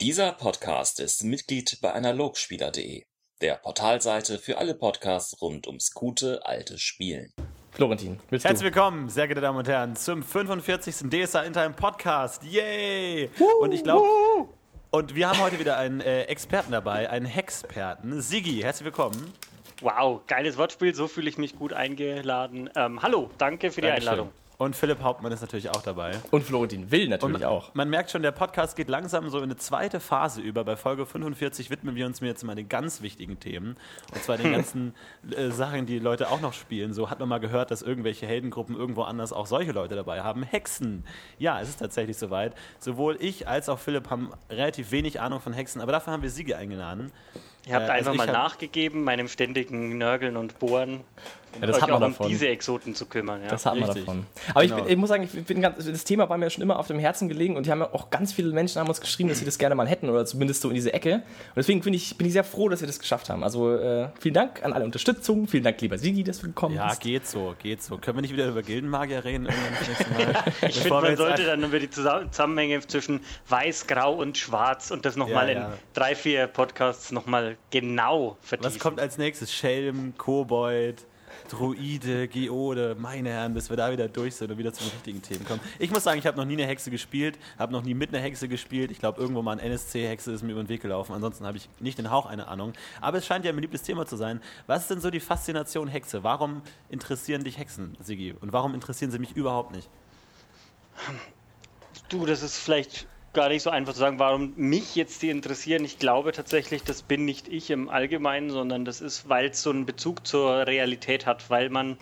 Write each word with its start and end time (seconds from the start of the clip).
Dieser 0.00 0.30
Podcast 0.30 1.00
ist 1.00 1.24
Mitglied 1.24 1.80
bei 1.82 1.92
Analogspieler.de, 1.92 3.02
der 3.42 3.54
Portalseite 3.56 4.38
für 4.38 4.58
alle 4.58 4.76
Podcasts 4.76 5.42
rund 5.42 5.66
ums 5.66 5.92
gute 5.92 6.46
alte 6.46 6.78
Spielen. 6.78 7.32
Florentin, 7.72 8.20
willst 8.30 8.44
du? 8.44 8.48
Herzlich 8.48 8.66
willkommen, 8.66 9.08
sehr 9.08 9.26
geehrte 9.26 9.40
Damen 9.40 9.58
und 9.58 9.66
Herren, 9.66 9.96
zum 9.96 10.22
45. 10.22 11.10
DSA 11.10 11.42
in 11.42 11.52
Time 11.52 11.70
Podcast. 11.70 12.44
Yay! 12.44 13.28
Und 13.60 13.72
ich 13.72 13.82
glaube, 13.82 14.06
und 14.92 15.16
wir 15.16 15.30
haben 15.30 15.40
heute 15.40 15.58
wieder 15.58 15.76
einen 15.78 16.00
äh, 16.00 16.22
Experten 16.26 16.70
dabei, 16.70 17.10
einen 17.10 17.26
Hexperten. 17.26 18.22
Sigi, 18.22 18.60
herzlich 18.62 18.84
willkommen. 18.84 19.34
Wow, 19.80 20.20
geiles 20.28 20.56
Wortspiel, 20.56 20.94
so 20.94 21.08
fühle 21.08 21.28
ich 21.28 21.38
mich 21.38 21.56
gut 21.56 21.72
eingeladen. 21.72 22.70
Ähm, 22.76 23.02
hallo, 23.02 23.30
danke 23.36 23.72
für 23.72 23.80
die 23.80 23.88
Dankeschön. 23.88 24.10
Einladung. 24.10 24.32
Und 24.60 24.74
Philipp 24.74 25.00
Hauptmann 25.04 25.30
ist 25.30 25.40
natürlich 25.40 25.70
auch 25.70 25.82
dabei. 25.82 26.16
Und 26.32 26.42
Florentin 26.42 26.90
Will 26.90 27.06
natürlich 27.08 27.36
Und 27.36 27.44
auch. 27.44 27.72
Man 27.74 27.88
merkt 27.88 28.10
schon, 28.10 28.22
der 28.22 28.32
Podcast 28.32 28.74
geht 28.76 28.88
langsam 28.88 29.30
so 29.30 29.38
in 29.38 29.44
eine 29.44 29.56
zweite 29.56 30.00
Phase 30.00 30.40
über. 30.40 30.64
Bei 30.64 30.74
Folge 30.76 31.06
45 31.06 31.70
widmen 31.70 31.94
wir 31.94 32.06
uns 32.06 32.20
mir 32.20 32.26
jetzt 32.26 32.42
mal 32.42 32.56
den 32.56 32.68
ganz 32.68 33.00
wichtigen 33.00 33.38
Themen. 33.38 33.76
Und 34.12 34.20
zwar 34.24 34.36
den 34.36 34.50
ganzen 34.58 34.96
äh, 35.30 35.50
Sachen, 35.50 35.86
die 35.86 36.00
Leute 36.00 36.28
auch 36.28 36.40
noch 36.40 36.54
spielen. 36.54 36.92
So 36.92 37.08
hat 37.08 37.20
man 37.20 37.28
mal 37.28 37.38
gehört, 37.38 37.70
dass 37.70 37.82
irgendwelche 37.82 38.26
Heldengruppen 38.26 38.74
irgendwo 38.74 39.02
anders 39.02 39.32
auch 39.32 39.46
solche 39.46 39.70
Leute 39.70 39.94
dabei 39.94 40.22
haben. 40.22 40.42
Hexen. 40.42 41.04
Ja, 41.38 41.60
es 41.60 41.68
ist 41.68 41.76
tatsächlich 41.78 42.16
soweit. 42.16 42.52
Sowohl 42.80 43.16
ich 43.20 43.46
als 43.46 43.68
auch 43.68 43.78
Philipp 43.78 44.10
haben 44.10 44.32
relativ 44.50 44.90
wenig 44.90 45.20
Ahnung 45.20 45.40
von 45.40 45.52
Hexen, 45.52 45.80
aber 45.80 45.92
dafür 45.92 46.12
haben 46.14 46.22
wir 46.24 46.30
Siege 46.30 46.56
eingeladen. 46.56 47.12
Ihr 47.64 47.74
habt 47.76 47.86
Äh, 47.88 47.92
also 47.92 48.10
einfach 48.10 48.26
mal 48.26 48.34
hab- 48.34 48.50
nachgegeben, 48.50 49.04
meinem 49.04 49.28
ständigen 49.28 49.98
Nörgeln 49.98 50.36
und 50.36 50.58
Bohren, 50.58 51.04
Ja, 51.60 51.66
das 51.66 51.76
euch 51.76 51.82
hat 51.82 51.90
man 51.90 52.02
auch 52.02 52.06
um 52.06 52.12
davon. 52.12 52.28
diese 52.28 52.48
Exoten 52.48 52.94
zu 52.94 53.06
kümmern. 53.06 53.42
Ja. 53.42 53.48
Das 53.48 53.66
hat 53.66 53.74
man 53.74 53.84
richtig. 53.84 54.04
davon. 54.06 54.26
Aber 54.50 54.64
ich, 54.64 54.70
Genau. 54.70 54.82
bin, 54.84 54.92
ich 54.92 54.96
muss 54.98 55.08
sagen, 55.08 55.22
ich 55.32 55.44
bin 55.44 55.60
ganz, 55.62 55.84
das 55.84 56.04
Thema 56.04 56.28
war 56.28 56.38
mir 56.38 56.50
schon 56.50 56.62
immer 56.62 56.78
auf 56.78 56.86
dem 56.86 56.98
Herzen 56.98 57.28
gelegen 57.28 57.56
und 57.56 57.66
die 57.66 57.70
haben 57.70 57.80
ja 57.80 57.92
auch 57.92 58.10
ganz 58.10 58.32
viele 58.32 58.52
Menschen 58.52 58.80
haben 58.80 58.88
uns 58.88 59.00
geschrieben, 59.00 59.28
dass 59.28 59.38
sie 59.38 59.44
das 59.44 59.58
gerne 59.58 59.74
mal 59.74 59.86
hätten 59.88 60.08
oder 60.10 60.24
zumindest 60.26 60.60
so 60.62 60.68
in 60.68 60.74
diese 60.74 60.92
Ecke. 60.92 61.14
Und 61.14 61.22
deswegen 61.56 61.80
bin 61.80 61.94
ich, 61.94 62.16
bin 62.18 62.26
ich 62.26 62.32
sehr 62.32 62.44
froh, 62.44 62.68
dass 62.68 62.80
wir 62.80 62.86
das 62.86 62.98
geschafft 62.98 63.28
haben. 63.30 63.42
Also 63.44 63.74
äh, 63.76 64.08
vielen 64.20 64.34
Dank 64.34 64.64
an 64.64 64.72
alle 64.72 64.84
Unterstützung, 64.84 65.48
vielen 65.48 65.64
Dank, 65.64 65.80
lieber 65.80 65.98
Sigi, 65.98 66.22
dass 66.24 66.40
du 66.40 66.46
gekommen 66.48 66.74
Ja, 66.76 66.88
bist. 66.88 67.00
geht 67.00 67.26
so, 67.26 67.54
geht 67.62 67.82
so. 67.82 67.98
Können 67.98 68.18
wir 68.18 68.22
nicht 68.22 68.32
wieder 68.32 68.48
über 68.48 68.62
Gildenmagier 68.62 69.24
reden? 69.24 69.48
Ich 70.68 70.80
finde, 70.80 71.00
man 71.00 71.16
sollte 71.16 71.44
dann 71.44 71.62
über 71.62 71.78
die 71.78 71.88
Zusa- 71.88 72.30
Zusammenhänge 72.30 72.80
zwischen 72.86 73.20
Weiß, 73.48 73.86
Grau 73.86 74.14
und 74.14 74.36
Schwarz 74.36 74.90
und 74.90 75.04
das 75.04 75.16
nochmal 75.16 75.48
Ja, 75.48 75.54
ja. 75.54 75.66
in 75.66 75.72
drei, 75.94 76.14
vier 76.14 76.46
Podcasts 76.46 77.12
nochmal 77.12 77.56
genau 77.70 78.36
vertiefen. 78.40 78.72
Was 78.74 78.78
kommt 78.78 79.00
als 79.00 79.18
nächstes? 79.18 79.52
Schelm, 79.52 80.14
Kobold, 80.16 81.04
Druide, 81.48 82.28
Geode, 82.28 82.96
meine 82.98 83.30
Herren, 83.30 83.54
bis 83.54 83.70
wir 83.70 83.76
da 83.76 83.90
wieder 83.90 84.08
durch 84.08 84.36
sind 84.36 84.50
und 84.50 84.58
wieder 84.58 84.72
zu 84.72 84.84
den 84.84 84.92
richtigen 84.92 85.22
Themen 85.22 85.44
kommen. 85.44 85.60
Ich 85.78 85.90
muss 85.90 86.04
sagen, 86.04 86.18
ich 86.18 86.26
habe 86.26 86.36
noch 86.36 86.44
nie 86.44 86.54
eine 86.54 86.66
Hexe 86.66 86.90
gespielt, 86.90 87.38
habe 87.58 87.72
noch 87.72 87.82
nie 87.82 87.94
mit 87.94 88.10
einer 88.14 88.22
Hexe 88.22 88.48
gespielt. 88.48 88.90
Ich 88.90 88.98
glaube, 88.98 89.20
irgendwo 89.20 89.42
mal 89.42 89.52
ein 89.52 89.58
NSC-Hexe 89.58 90.32
ist 90.32 90.42
mir 90.42 90.52
über 90.52 90.62
den 90.62 90.68
Weg 90.68 90.82
gelaufen. 90.82 91.14
Ansonsten 91.14 91.46
habe 91.46 91.56
ich 91.56 91.68
nicht 91.80 91.98
den 91.98 92.10
Hauch 92.10 92.26
eine 92.26 92.48
Ahnung. 92.48 92.72
Aber 93.00 93.18
es 93.18 93.26
scheint 93.26 93.44
ja 93.44 93.52
mein 93.52 93.62
liebes 93.62 93.82
Thema 93.82 94.06
zu 94.06 94.16
sein. 94.16 94.40
Was 94.66 94.82
ist 94.82 94.90
denn 94.90 95.00
so 95.00 95.10
die 95.10 95.20
Faszination 95.20 95.88
Hexe? 95.88 96.22
Warum 96.22 96.62
interessieren 96.88 97.44
dich 97.44 97.58
Hexen, 97.58 97.96
Sigi? 98.00 98.34
Und 98.40 98.52
warum 98.52 98.74
interessieren 98.74 99.10
sie 99.10 99.18
mich 99.18 99.34
überhaupt 99.36 99.72
nicht? 99.72 99.88
Du, 102.08 102.26
das 102.26 102.42
ist 102.42 102.58
vielleicht 102.58 103.06
gar 103.38 103.50
nicht 103.50 103.62
so 103.62 103.70
einfach 103.70 103.92
zu 103.92 104.00
sagen, 104.00 104.18
warum 104.18 104.52
mich 104.56 104.96
jetzt 104.96 105.22
die 105.22 105.30
interessieren. 105.30 105.84
Ich 105.84 106.00
glaube 106.00 106.32
tatsächlich, 106.32 106.82
das 106.82 107.02
bin 107.02 107.24
nicht 107.24 107.46
ich 107.46 107.70
im 107.70 107.88
Allgemeinen, 107.88 108.50
sondern 108.50 108.84
das 108.84 109.00
ist, 109.00 109.28
weil 109.28 109.50
es 109.50 109.62
so 109.62 109.70
einen 109.70 109.86
Bezug 109.86 110.26
zur 110.26 110.66
Realität 110.66 111.24
hat, 111.24 111.48
weil 111.48 111.70
man, 111.70 111.98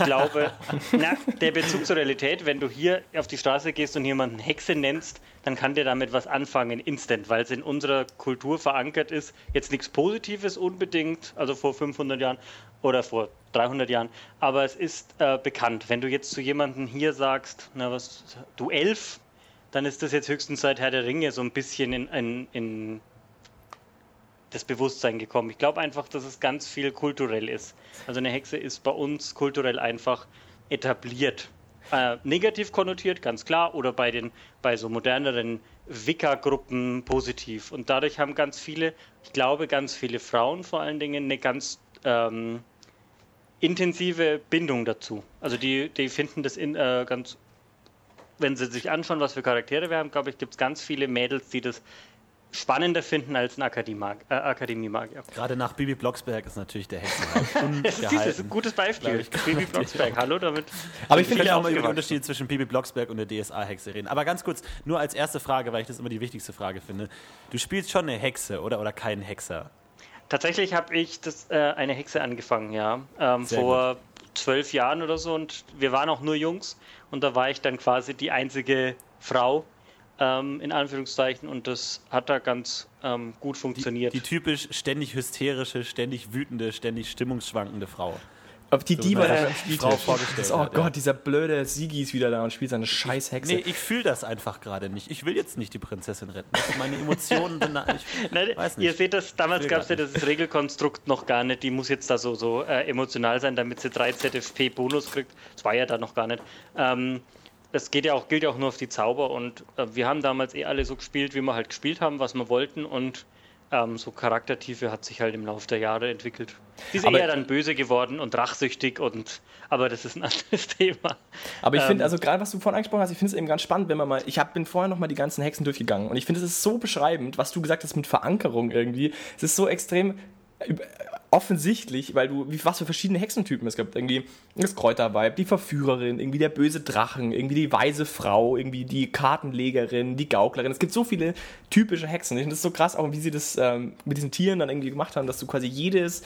ich 0.00 0.04
glaube, 0.04 0.50
na, 0.92 1.12
der 1.40 1.52
Bezug 1.52 1.86
zur 1.86 1.94
Realität, 1.94 2.44
wenn 2.44 2.58
du 2.58 2.68
hier 2.68 3.02
auf 3.14 3.28
die 3.28 3.38
Straße 3.38 3.72
gehst 3.72 3.96
und 3.96 4.04
jemanden 4.04 4.40
Hexe 4.40 4.74
nennst, 4.74 5.20
dann 5.44 5.54
kann 5.54 5.76
der 5.76 5.84
damit 5.84 6.12
was 6.12 6.26
anfangen, 6.26 6.80
instant, 6.80 7.28
weil 7.28 7.44
es 7.44 7.52
in 7.52 7.62
unserer 7.62 8.04
Kultur 8.18 8.58
verankert 8.58 9.12
ist. 9.12 9.32
Jetzt 9.54 9.70
nichts 9.70 9.88
Positives 9.88 10.56
unbedingt, 10.56 11.34
also 11.36 11.54
vor 11.54 11.72
500 11.72 12.20
Jahren 12.20 12.38
oder 12.82 13.04
vor 13.04 13.28
300 13.52 13.88
Jahren, 13.88 14.08
aber 14.40 14.64
es 14.64 14.74
ist 14.74 15.14
äh, 15.20 15.38
bekannt. 15.38 15.84
Wenn 15.86 16.00
du 16.00 16.08
jetzt 16.08 16.32
zu 16.32 16.40
jemandem 16.40 16.88
hier 16.88 17.12
sagst, 17.12 17.70
na 17.74 17.92
was, 17.92 18.24
du 18.56 18.70
Elf, 18.70 19.20
dann 19.70 19.84
ist 19.84 20.02
das 20.02 20.12
jetzt 20.12 20.28
höchstens 20.28 20.60
seit 20.60 20.80
Herr 20.80 20.90
der 20.90 21.04
Ringe 21.04 21.32
so 21.32 21.40
ein 21.40 21.50
bisschen 21.50 21.92
in, 21.92 22.08
in, 22.08 22.48
in 22.52 23.00
das 24.50 24.64
Bewusstsein 24.64 25.18
gekommen. 25.18 25.50
Ich 25.50 25.58
glaube 25.58 25.80
einfach, 25.80 26.08
dass 26.08 26.24
es 26.24 26.40
ganz 26.40 26.66
viel 26.66 26.90
kulturell 26.90 27.48
ist. 27.48 27.76
Also 28.06 28.18
eine 28.18 28.30
Hexe 28.30 28.56
ist 28.56 28.82
bei 28.82 28.90
uns 28.90 29.34
kulturell 29.34 29.78
einfach 29.78 30.26
etabliert. 30.68 31.48
Äh, 31.92 32.18
negativ 32.24 32.72
konnotiert, 32.72 33.22
ganz 33.22 33.44
klar, 33.44 33.74
oder 33.74 33.92
bei 33.92 34.10
den 34.10 34.30
bei 34.62 34.76
so 34.76 34.88
moderneren 34.88 35.60
Wicca-Gruppen 35.86 37.04
positiv. 37.04 37.72
Und 37.72 37.90
dadurch 37.90 38.18
haben 38.18 38.34
ganz 38.34 38.60
viele, 38.60 38.94
ich 39.24 39.32
glaube, 39.32 39.66
ganz 39.66 39.94
viele 39.94 40.18
Frauen 40.18 40.62
vor 40.62 40.80
allen 40.80 41.00
Dingen 41.00 41.24
eine 41.24 41.38
ganz 41.38 41.80
ähm, 42.04 42.60
intensive 43.60 44.40
Bindung 44.50 44.84
dazu. 44.84 45.24
Also 45.40 45.56
die, 45.56 45.88
die 45.88 46.08
finden 46.08 46.42
das 46.42 46.56
in, 46.56 46.76
äh, 46.76 47.04
ganz 47.08 47.38
wenn 48.40 48.56
sie 48.56 48.66
sich 48.66 48.90
anschauen, 48.90 49.20
was 49.20 49.34
für 49.34 49.42
Charaktere 49.42 49.90
wir 49.90 49.98
haben, 49.98 50.10
glaube 50.10 50.30
ich, 50.30 50.38
gibt 50.38 50.54
es 50.54 50.58
ganz 50.58 50.82
viele 50.82 51.08
Mädels, 51.08 51.48
die 51.50 51.60
das 51.60 51.82
spannender 52.52 53.02
finden 53.02 53.36
als 53.36 53.58
ein 53.58 53.62
Akademag 53.62 54.16
äh, 54.28 54.34
Akademiemagier. 54.34 55.22
Gerade 55.34 55.56
nach 55.56 55.72
Bibi 55.74 55.94
Blocksberg 55.94 56.46
ist 56.46 56.56
natürlich 56.56 56.88
der 56.88 57.00
Hexenhype 57.00 57.82
Das 57.82 58.26
ist, 58.26 58.40
ein 58.40 58.50
gutes 58.50 58.72
Beispiel. 58.72 59.20
Ich. 59.20 59.30
Baby 59.30 59.66
Blocksberg, 59.66 60.16
hallo 60.16 60.38
damit. 60.38 60.64
Aber 61.08 61.20
ich 61.20 61.28
finde 61.28 61.44
ja 61.44 61.56
auch 61.56 61.62
mal 61.62 61.70
über 61.70 61.82
den. 61.82 61.90
Unterschied 61.90 62.24
zwischen 62.24 62.46
Bibi 62.46 62.64
Blocksberg 62.64 63.08
und 63.10 63.18
der 63.18 63.28
DSA-Hexe 63.28 63.94
reden. 63.94 64.08
Aber 64.08 64.24
ganz 64.24 64.44
kurz, 64.44 64.62
nur 64.84 64.98
als 64.98 65.14
erste 65.14 65.40
Frage, 65.40 65.72
weil 65.72 65.82
ich 65.82 65.86
das 65.86 65.98
immer 65.98 66.08
die 66.08 66.20
wichtigste 66.20 66.52
Frage 66.52 66.80
finde. 66.80 67.08
Du 67.50 67.58
spielst 67.58 67.90
schon 67.90 68.08
eine 68.08 68.18
Hexe, 68.18 68.60
oder? 68.60 68.80
Oder 68.80 68.92
keinen 68.92 69.22
Hexer? 69.22 69.70
Tatsächlich 70.28 70.74
habe 70.74 70.96
ich 70.96 71.20
das, 71.20 71.50
äh, 71.50 71.56
eine 71.56 71.92
Hexe 71.92 72.20
angefangen, 72.20 72.72
ja. 72.72 73.00
Ähm, 73.18 73.46
vor 73.46 73.96
zwölf 74.34 74.72
Jahren 74.72 75.02
oder 75.02 75.18
so. 75.18 75.34
Und 75.34 75.64
wir 75.78 75.92
waren 75.92 76.08
auch 76.08 76.20
nur 76.20 76.34
Jungs. 76.34 76.78
Und 77.10 77.22
da 77.22 77.34
war 77.34 77.50
ich 77.50 77.60
dann 77.60 77.76
quasi 77.78 78.14
die 78.14 78.30
einzige 78.30 78.94
Frau, 79.18 79.64
ähm, 80.18 80.60
in 80.60 80.72
Anführungszeichen. 80.72 81.48
Und 81.48 81.66
das 81.66 82.02
hat 82.10 82.28
da 82.28 82.38
ganz 82.38 82.88
ähm, 83.02 83.34
gut 83.40 83.56
Die, 83.56 83.60
funktioniert. 83.60 84.12
die 84.12 84.20
typisch 84.20 84.68
ständig 84.70 85.14
hysterische, 85.14 85.84
ständig 85.84 86.32
wütende, 86.32 86.72
ständig 86.72 87.10
stimmungsschwankende 87.10 87.86
Frau. 87.86 88.18
Auf 88.72 88.84
die 88.84 88.94
Diva 88.96 89.22
was 89.22 89.26
der 89.28 89.36
er 89.48 89.52
die 89.68 89.76
Frau 89.78 89.90
vorgestellt 89.96 90.50
Oh 90.52 90.58
hat, 90.60 90.74
Gott, 90.74 90.84
ja. 90.84 90.90
dieser 90.90 91.12
blöde 91.12 91.64
Sigi 91.64 92.02
ist 92.02 92.14
wieder 92.14 92.30
da 92.30 92.44
und 92.44 92.52
spielt 92.52 92.70
seine 92.70 92.86
scheiß 92.86 93.32
Hexe. 93.32 93.54
Nee, 93.54 93.64
ich 93.66 93.74
fühle 93.76 94.04
das 94.04 94.22
einfach 94.22 94.60
gerade 94.60 94.88
nicht. 94.88 95.10
Ich 95.10 95.24
will 95.24 95.34
jetzt 95.34 95.58
nicht 95.58 95.74
die 95.74 95.78
Prinzessin 95.80 96.30
retten. 96.30 96.48
Sind 96.66 96.78
meine 96.78 96.96
Emotionen. 96.96 97.60
sind 97.60 97.74
da- 97.74 97.84
Ich 97.94 98.30
Nein, 98.30 98.48
weiß 98.54 98.78
Ihr 98.78 98.90
nicht. 98.90 98.98
seht 98.98 99.12
das, 99.14 99.34
damals 99.34 99.66
gab 99.66 99.82
es 99.82 99.88
ja 99.88 99.96
das 99.96 100.24
Regelkonstrukt 100.24 101.08
noch 101.08 101.26
gar 101.26 101.42
nicht. 101.42 101.62
Die 101.64 101.70
muss 101.72 101.88
jetzt 101.88 102.08
da 102.10 102.16
so, 102.18 102.34
so 102.36 102.62
äh, 102.62 102.88
emotional 102.88 103.40
sein, 103.40 103.56
damit 103.56 103.80
sie 103.80 103.90
3 103.90 104.12
ZFP-Bonus 104.12 105.10
kriegt. 105.10 105.32
Das 105.54 105.64
war 105.64 105.74
ja 105.74 105.86
da 105.86 105.98
noch 105.98 106.14
gar 106.14 106.26
nicht. 106.28 106.42
Ähm, 106.76 107.22
das 107.72 107.90
geht 107.90 108.04
ja 108.04 108.14
auch, 108.14 108.28
gilt 108.28 108.42
ja 108.42 108.50
auch 108.50 108.58
nur 108.58 108.68
auf 108.68 108.76
die 108.76 108.88
Zauber 108.88 109.30
und 109.30 109.64
äh, 109.76 109.86
wir 109.94 110.06
haben 110.08 110.22
damals 110.22 110.54
eh 110.54 110.64
alle 110.64 110.84
so 110.84 110.96
gespielt, 110.96 111.34
wie 111.34 111.40
wir 111.40 111.54
halt 111.54 111.68
gespielt 111.68 112.00
haben, 112.00 112.18
was 112.18 112.34
wir 112.34 112.48
wollten 112.48 112.84
und 112.84 113.26
ähm, 113.72 113.98
so 113.98 114.10
Charaktertiefe 114.10 114.90
hat 114.90 115.04
sich 115.04 115.20
halt 115.20 115.34
im 115.34 115.46
Laufe 115.46 115.66
der 115.68 115.78
Jahre 115.78 116.10
entwickelt. 116.10 116.54
Sie 116.92 116.98
ist 116.98 117.06
Aber- 117.06 117.18
eher 117.20 117.28
dann 117.28 117.46
böse 117.46 117.74
geworden 117.74 118.18
und 118.20 118.34
rachsüchtig 118.36 118.98
und 119.00 119.40
aber 119.68 119.88
das 119.88 120.04
ist 120.04 120.16
ein 120.16 120.22
anderes 120.24 120.66
Thema. 120.66 121.16
Aber 121.62 121.76
ich 121.76 121.82
finde, 121.82 122.02
Ähm, 122.02 122.06
also 122.06 122.18
gerade 122.18 122.40
was 122.40 122.50
du 122.50 122.58
vorhin 122.58 122.76
angesprochen 122.76 123.02
hast, 123.02 123.10
ich 123.12 123.18
finde 123.18 123.30
es 123.32 123.36
eben 123.38 123.46
ganz 123.46 123.62
spannend, 123.62 123.88
wenn 123.88 123.96
man 123.98 124.08
mal, 124.08 124.22
ich 124.26 124.38
hab, 124.38 124.54
bin 124.54 124.66
vorher 124.66 124.88
noch 124.88 124.98
mal 124.98 125.06
die 125.06 125.14
ganzen 125.14 125.42
Hexen 125.42 125.64
durchgegangen 125.64 126.08
und 126.08 126.16
ich 126.16 126.26
finde, 126.26 126.40
es 126.40 126.46
ist 126.46 126.62
so 126.62 126.78
beschreibend, 126.78 127.38
was 127.38 127.52
du 127.52 127.60
gesagt 127.62 127.84
hast 127.84 127.94
mit 127.96 128.06
Verankerung 128.08 128.70
irgendwie. 128.72 129.12
Es 129.36 129.42
ist 129.44 129.54
so 129.56 129.68
extrem 129.68 130.18
offensichtlich, 131.30 132.14
weil 132.14 132.28
du, 132.28 132.46
was 132.64 132.78
für 132.78 132.84
verschiedene 132.84 133.18
Hexentypen 133.18 133.66
es 133.66 133.76
gibt. 133.76 133.94
Irgendwie 133.94 134.24
das 134.56 134.74
Kräuterweib, 134.74 135.36
die 135.36 135.44
Verführerin, 135.44 136.18
irgendwie 136.18 136.38
der 136.38 136.48
böse 136.48 136.80
Drachen, 136.80 137.32
irgendwie 137.32 137.54
die 137.54 137.72
weise 137.72 138.04
Frau, 138.04 138.56
irgendwie 138.56 138.84
die 138.84 139.12
Kartenlegerin, 139.12 140.16
die 140.16 140.28
Gauklerin. 140.28 140.72
Es 140.72 140.78
gibt 140.78 140.92
so 140.92 141.04
viele 141.04 141.34
typische 141.70 142.06
Hexen. 142.06 142.36
Finde 142.36 142.50
das 142.54 142.62
so 142.62 142.70
krass, 142.70 142.96
auch 142.96 143.12
wie 143.12 143.20
sie 143.20 143.30
das 143.30 143.56
ähm, 143.56 143.92
mit 144.04 144.16
diesen 144.16 144.30
Tieren 144.30 144.58
dann 144.58 144.68
irgendwie 144.68 144.90
gemacht 144.90 145.16
haben, 145.16 145.26
dass 145.26 145.38
du 145.38 145.46
quasi 145.46 145.66
jedes 145.66 146.22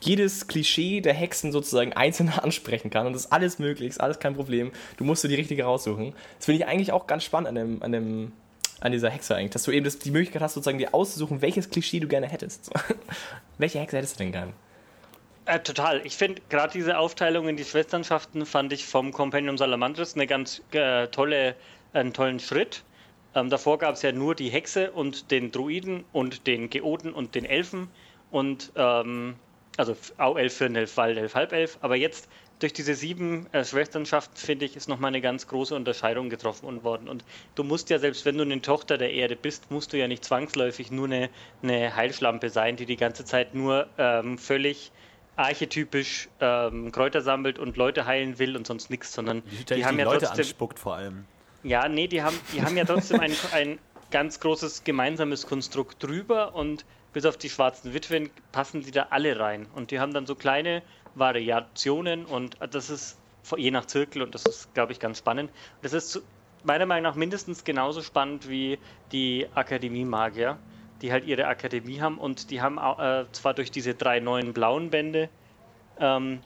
jedes 0.00 0.46
Klischee 0.46 1.00
der 1.00 1.14
Hexen 1.14 1.52
sozusagen 1.52 1.94
einzeln 1.94 2.28
ansprechen 2.42 2.90
kann 2.90 3.06
und 3.06 3.14
das 3.14 3.26
ist 3.26 3.32
alles 3.32 3.58
möglich, 3.58 3.88
ist 3.88 4.00
alles 4.00 4.18
kein 4.18 4.34
Problem. 4.34 4.70
Du 4.98 5.04
musst 5.04 5.24
dir 5.24 5.28
die 5.28 5.36
richtige 5.36 5.64
raussuchen. 5.64 6.12
Das 6.36 6.46
finde 6.46 6.62
ich 6.62 6.68
eigentlich 6.68 6.92
auch 6.92 7.06
ganz 7.06 7.24
spannend 7.24 7.48
an 7.48 7.54
dem, 7.54 7.82
an 7.82 7.92
dem, 7.92 8.32
an 8.80 8.92
dieser 8.92 9.10
Hexe 9.10 9.34
eigentlich, 9.34 9.52
dass 9.52 9.64
du 9.64 9.70
eben 9.70 9.84
das, 9.84 9.98
die 9.98 10.10
Möglichkeit 10.10 10.42
hast, 10.42 10.54
sozusagen 10.54 10.78
dir 10.78 10.94
auszusuchen, 10.94 11.42
welches 11.42 11.70
Klischee 11.70 12.00
du 12.00 12.08
gerne 12.08 12.28
hättest. 12.28 12.70
Welche 13.58 13.78
Hexe 13.78 13.96
hättest 13.96 14.16
du 14.16 14.24
denn 14.24 14.32
gern? 14.32 14.52
Äh, 15.46 15.60
total. 15.60 16.04
Ich 16.04 16.16
finde 16.16 16.42
gerade 16.48 16.72
diese 16.72 16.98
Aufteilung 16.98 17.48
in 17.48 17.56
die 17.56 17.64
Schwesternschaften 17.64 18.44
fand 18.44 18.72
ich 18.72 18.84
vom 18.84 19.12
Compendium 19.12 19.56
Salamandris 19.56 20.14
eine 20.14 20.26
ganz 20.26 20.60
äh, 20.72 21.06
tolle, 21.08 21.54
einen 21.92 22.12
tollen 22.12 22.40
Schritt. 22.40 22.82
Ähm, 23.34 23.48
davor 23.48 23.78
gab 23.78 23.94
es 23.94 24.02
ja 24.02 24.12
nur 24.12 24.34
die 24.34 24.48
Hexe 24.48 24.90
und 24.90 25.30
den 25.30 25.52
Druiden 25.52 26.04
und 26.12 26.46
den 26.46 26.68
Geoden 26.68 27.12
und 27.12 27.34
den 27.34 27.44
Elfen 27.44 27.88
und 28.30 28.72
ähm, 28.76 29.36
also 29.76 29.96
Auelf, 30.18 30.56
Fürnelf, 30.56 30.96
Waldelf, 30.96 31.34
Halbelf. 31.34 31.78
Aber 31.80 31.96
jetzt 31.96 32.28
durch 32.58 32.72
diese 32.72 32.94
sieben 32.94 33.46
äh, 33.52 33.64
Schwesternschaften, 33.64 34.36
finde 34.36 34.64
ich, 34.64 34.76
ist 34.76 34.88
nochmal 34.88 35.08
eine 35.08 35.20
ganz 35.20 35.46
große 35.46 35.74
Unterscheidung 35.74 36.30
getroffen 36.30 36.82
worden. 36.84 37.08
Und 37.08 37.24
du 37.54 37.64
musst 37.64 37.90
ja, 37.90 37.98
selbst 37.98 38.24
wenn 38.24 38.36
du 38.36 38.42
eine 38.42 38.62
Tochter 38.62 38.96
der 38.96 39.12
Erde 39.12 39.36
bist, 39.36 39.70
musst 39.70 39.92
du 39.92 39.98
ja 39.98 40.08
nicht 40.08 40.24
zwangsläufig 40.24 40.90
nur 40.90 41.06
eine, 41.06 41.28
eine 41.62 41.94
Heilschlampe 41.94 42.48
sein, 42.48 42.76
die 42.76 42.86
die 42.86 42.96
ganze 42.96 43.24
Zeit 43.24 43.54
nur 43.54 43.88
ähm, 43.98 44.38
völlig 44.38 44.90
archetypisch 45.36 46.28
ähm, 46.40 46.92
Kräuter 46.92 47.20
sammelt 47.20 47.58
und 47.58 47.76
Leute 47.76 48.06
heilen 48.06 48.38
will 48.38 48.56
und 48.56 48.66
sonst 48.66 48.88
nichts, 48.88 49.12
sondern 49.12 49.42
Die, 49.68 49.74
die 49.76 49.84
haben 49.84 49.98
ja 49.98 50.06
Leute 50.06 50.24
trotzdem. 50.24 50.44
anspuckt 50.44 50.78
vor 50.78 50.96
allem. 50.96 51.26
Ja, 51.62 51.88
nee, 51.88 52.06
die 52.06 52.22
haben, 52.22 52.38
die 52.54 52.62
haben 52.62 52.76
ja 52.76 52.84
trotzdem 52.84 53.20
ein, 53.20 53.32
ein 53.52 53.78
ganz 54.10 54.40
großes 54.40 54.84
gemeinsames 54.84 55.46
Konstrukt 55.46 56.02
drüber 56.02 56.54
und 56.54 56.86
bis 57.12 57.26
auf 57.26 57.36
die 57.36 57.50
schwarzen 57.50 57.92
Witwen 57.92 58.30
passen 58.52 58.82
die 58.82 58.90
da 58.90 59.08
alle 59.10 59.38
rein. 59.38 59.66
Und 59.74 59.90
die 59.90 60.00
haben 60.00 60.14
dann 60.14 60.26
so 60.26 60.34
kleine 60.34 60.82
Variationen 61.16 62.24
und 62.24 62.56
das 62.70 62.90
ist 62.90 63.18
je 63.56 63.70
nach 63.70 63.86
Zirkel 63.86 64.22
und 64.22 64.34
das 64.34 64.44
ist, 64.44 64.74
glaube 64.74 64.92
ich, 64.92 65.00
ganz 65.00 65.18
spannend. 65.18 65.50
Das 65.82 65.92
ist 65.92 66.22
meiner 66.64 66.86
Meinung 66.86 67.04
nach 67.04 67.16
mindestens 67.16 67.64
genauso 67.64 68.02
spannend 68.02 68.48
wie 68.48 68.78
die 69.12 69.46
Akademie-Magier, 69.54 70.58
die 71.02 71.12
halt 71.12 71.24
ihre 71.26 71.46
Akademie 71.46 72.00
haben 72.00 72.18
und 72.18 72.50
die 72.50 72.60
haben 72.60 72.78
äh, 72.78 73.24
zwar 73.32 73.54
durch 73.54 73.70
diese 73.70 73.94
drei 73.94 74.20
neuen 74.20 74.52
blauen 74.52 74.90
Bände 74.90 75.28
ähm, 76.00 76.40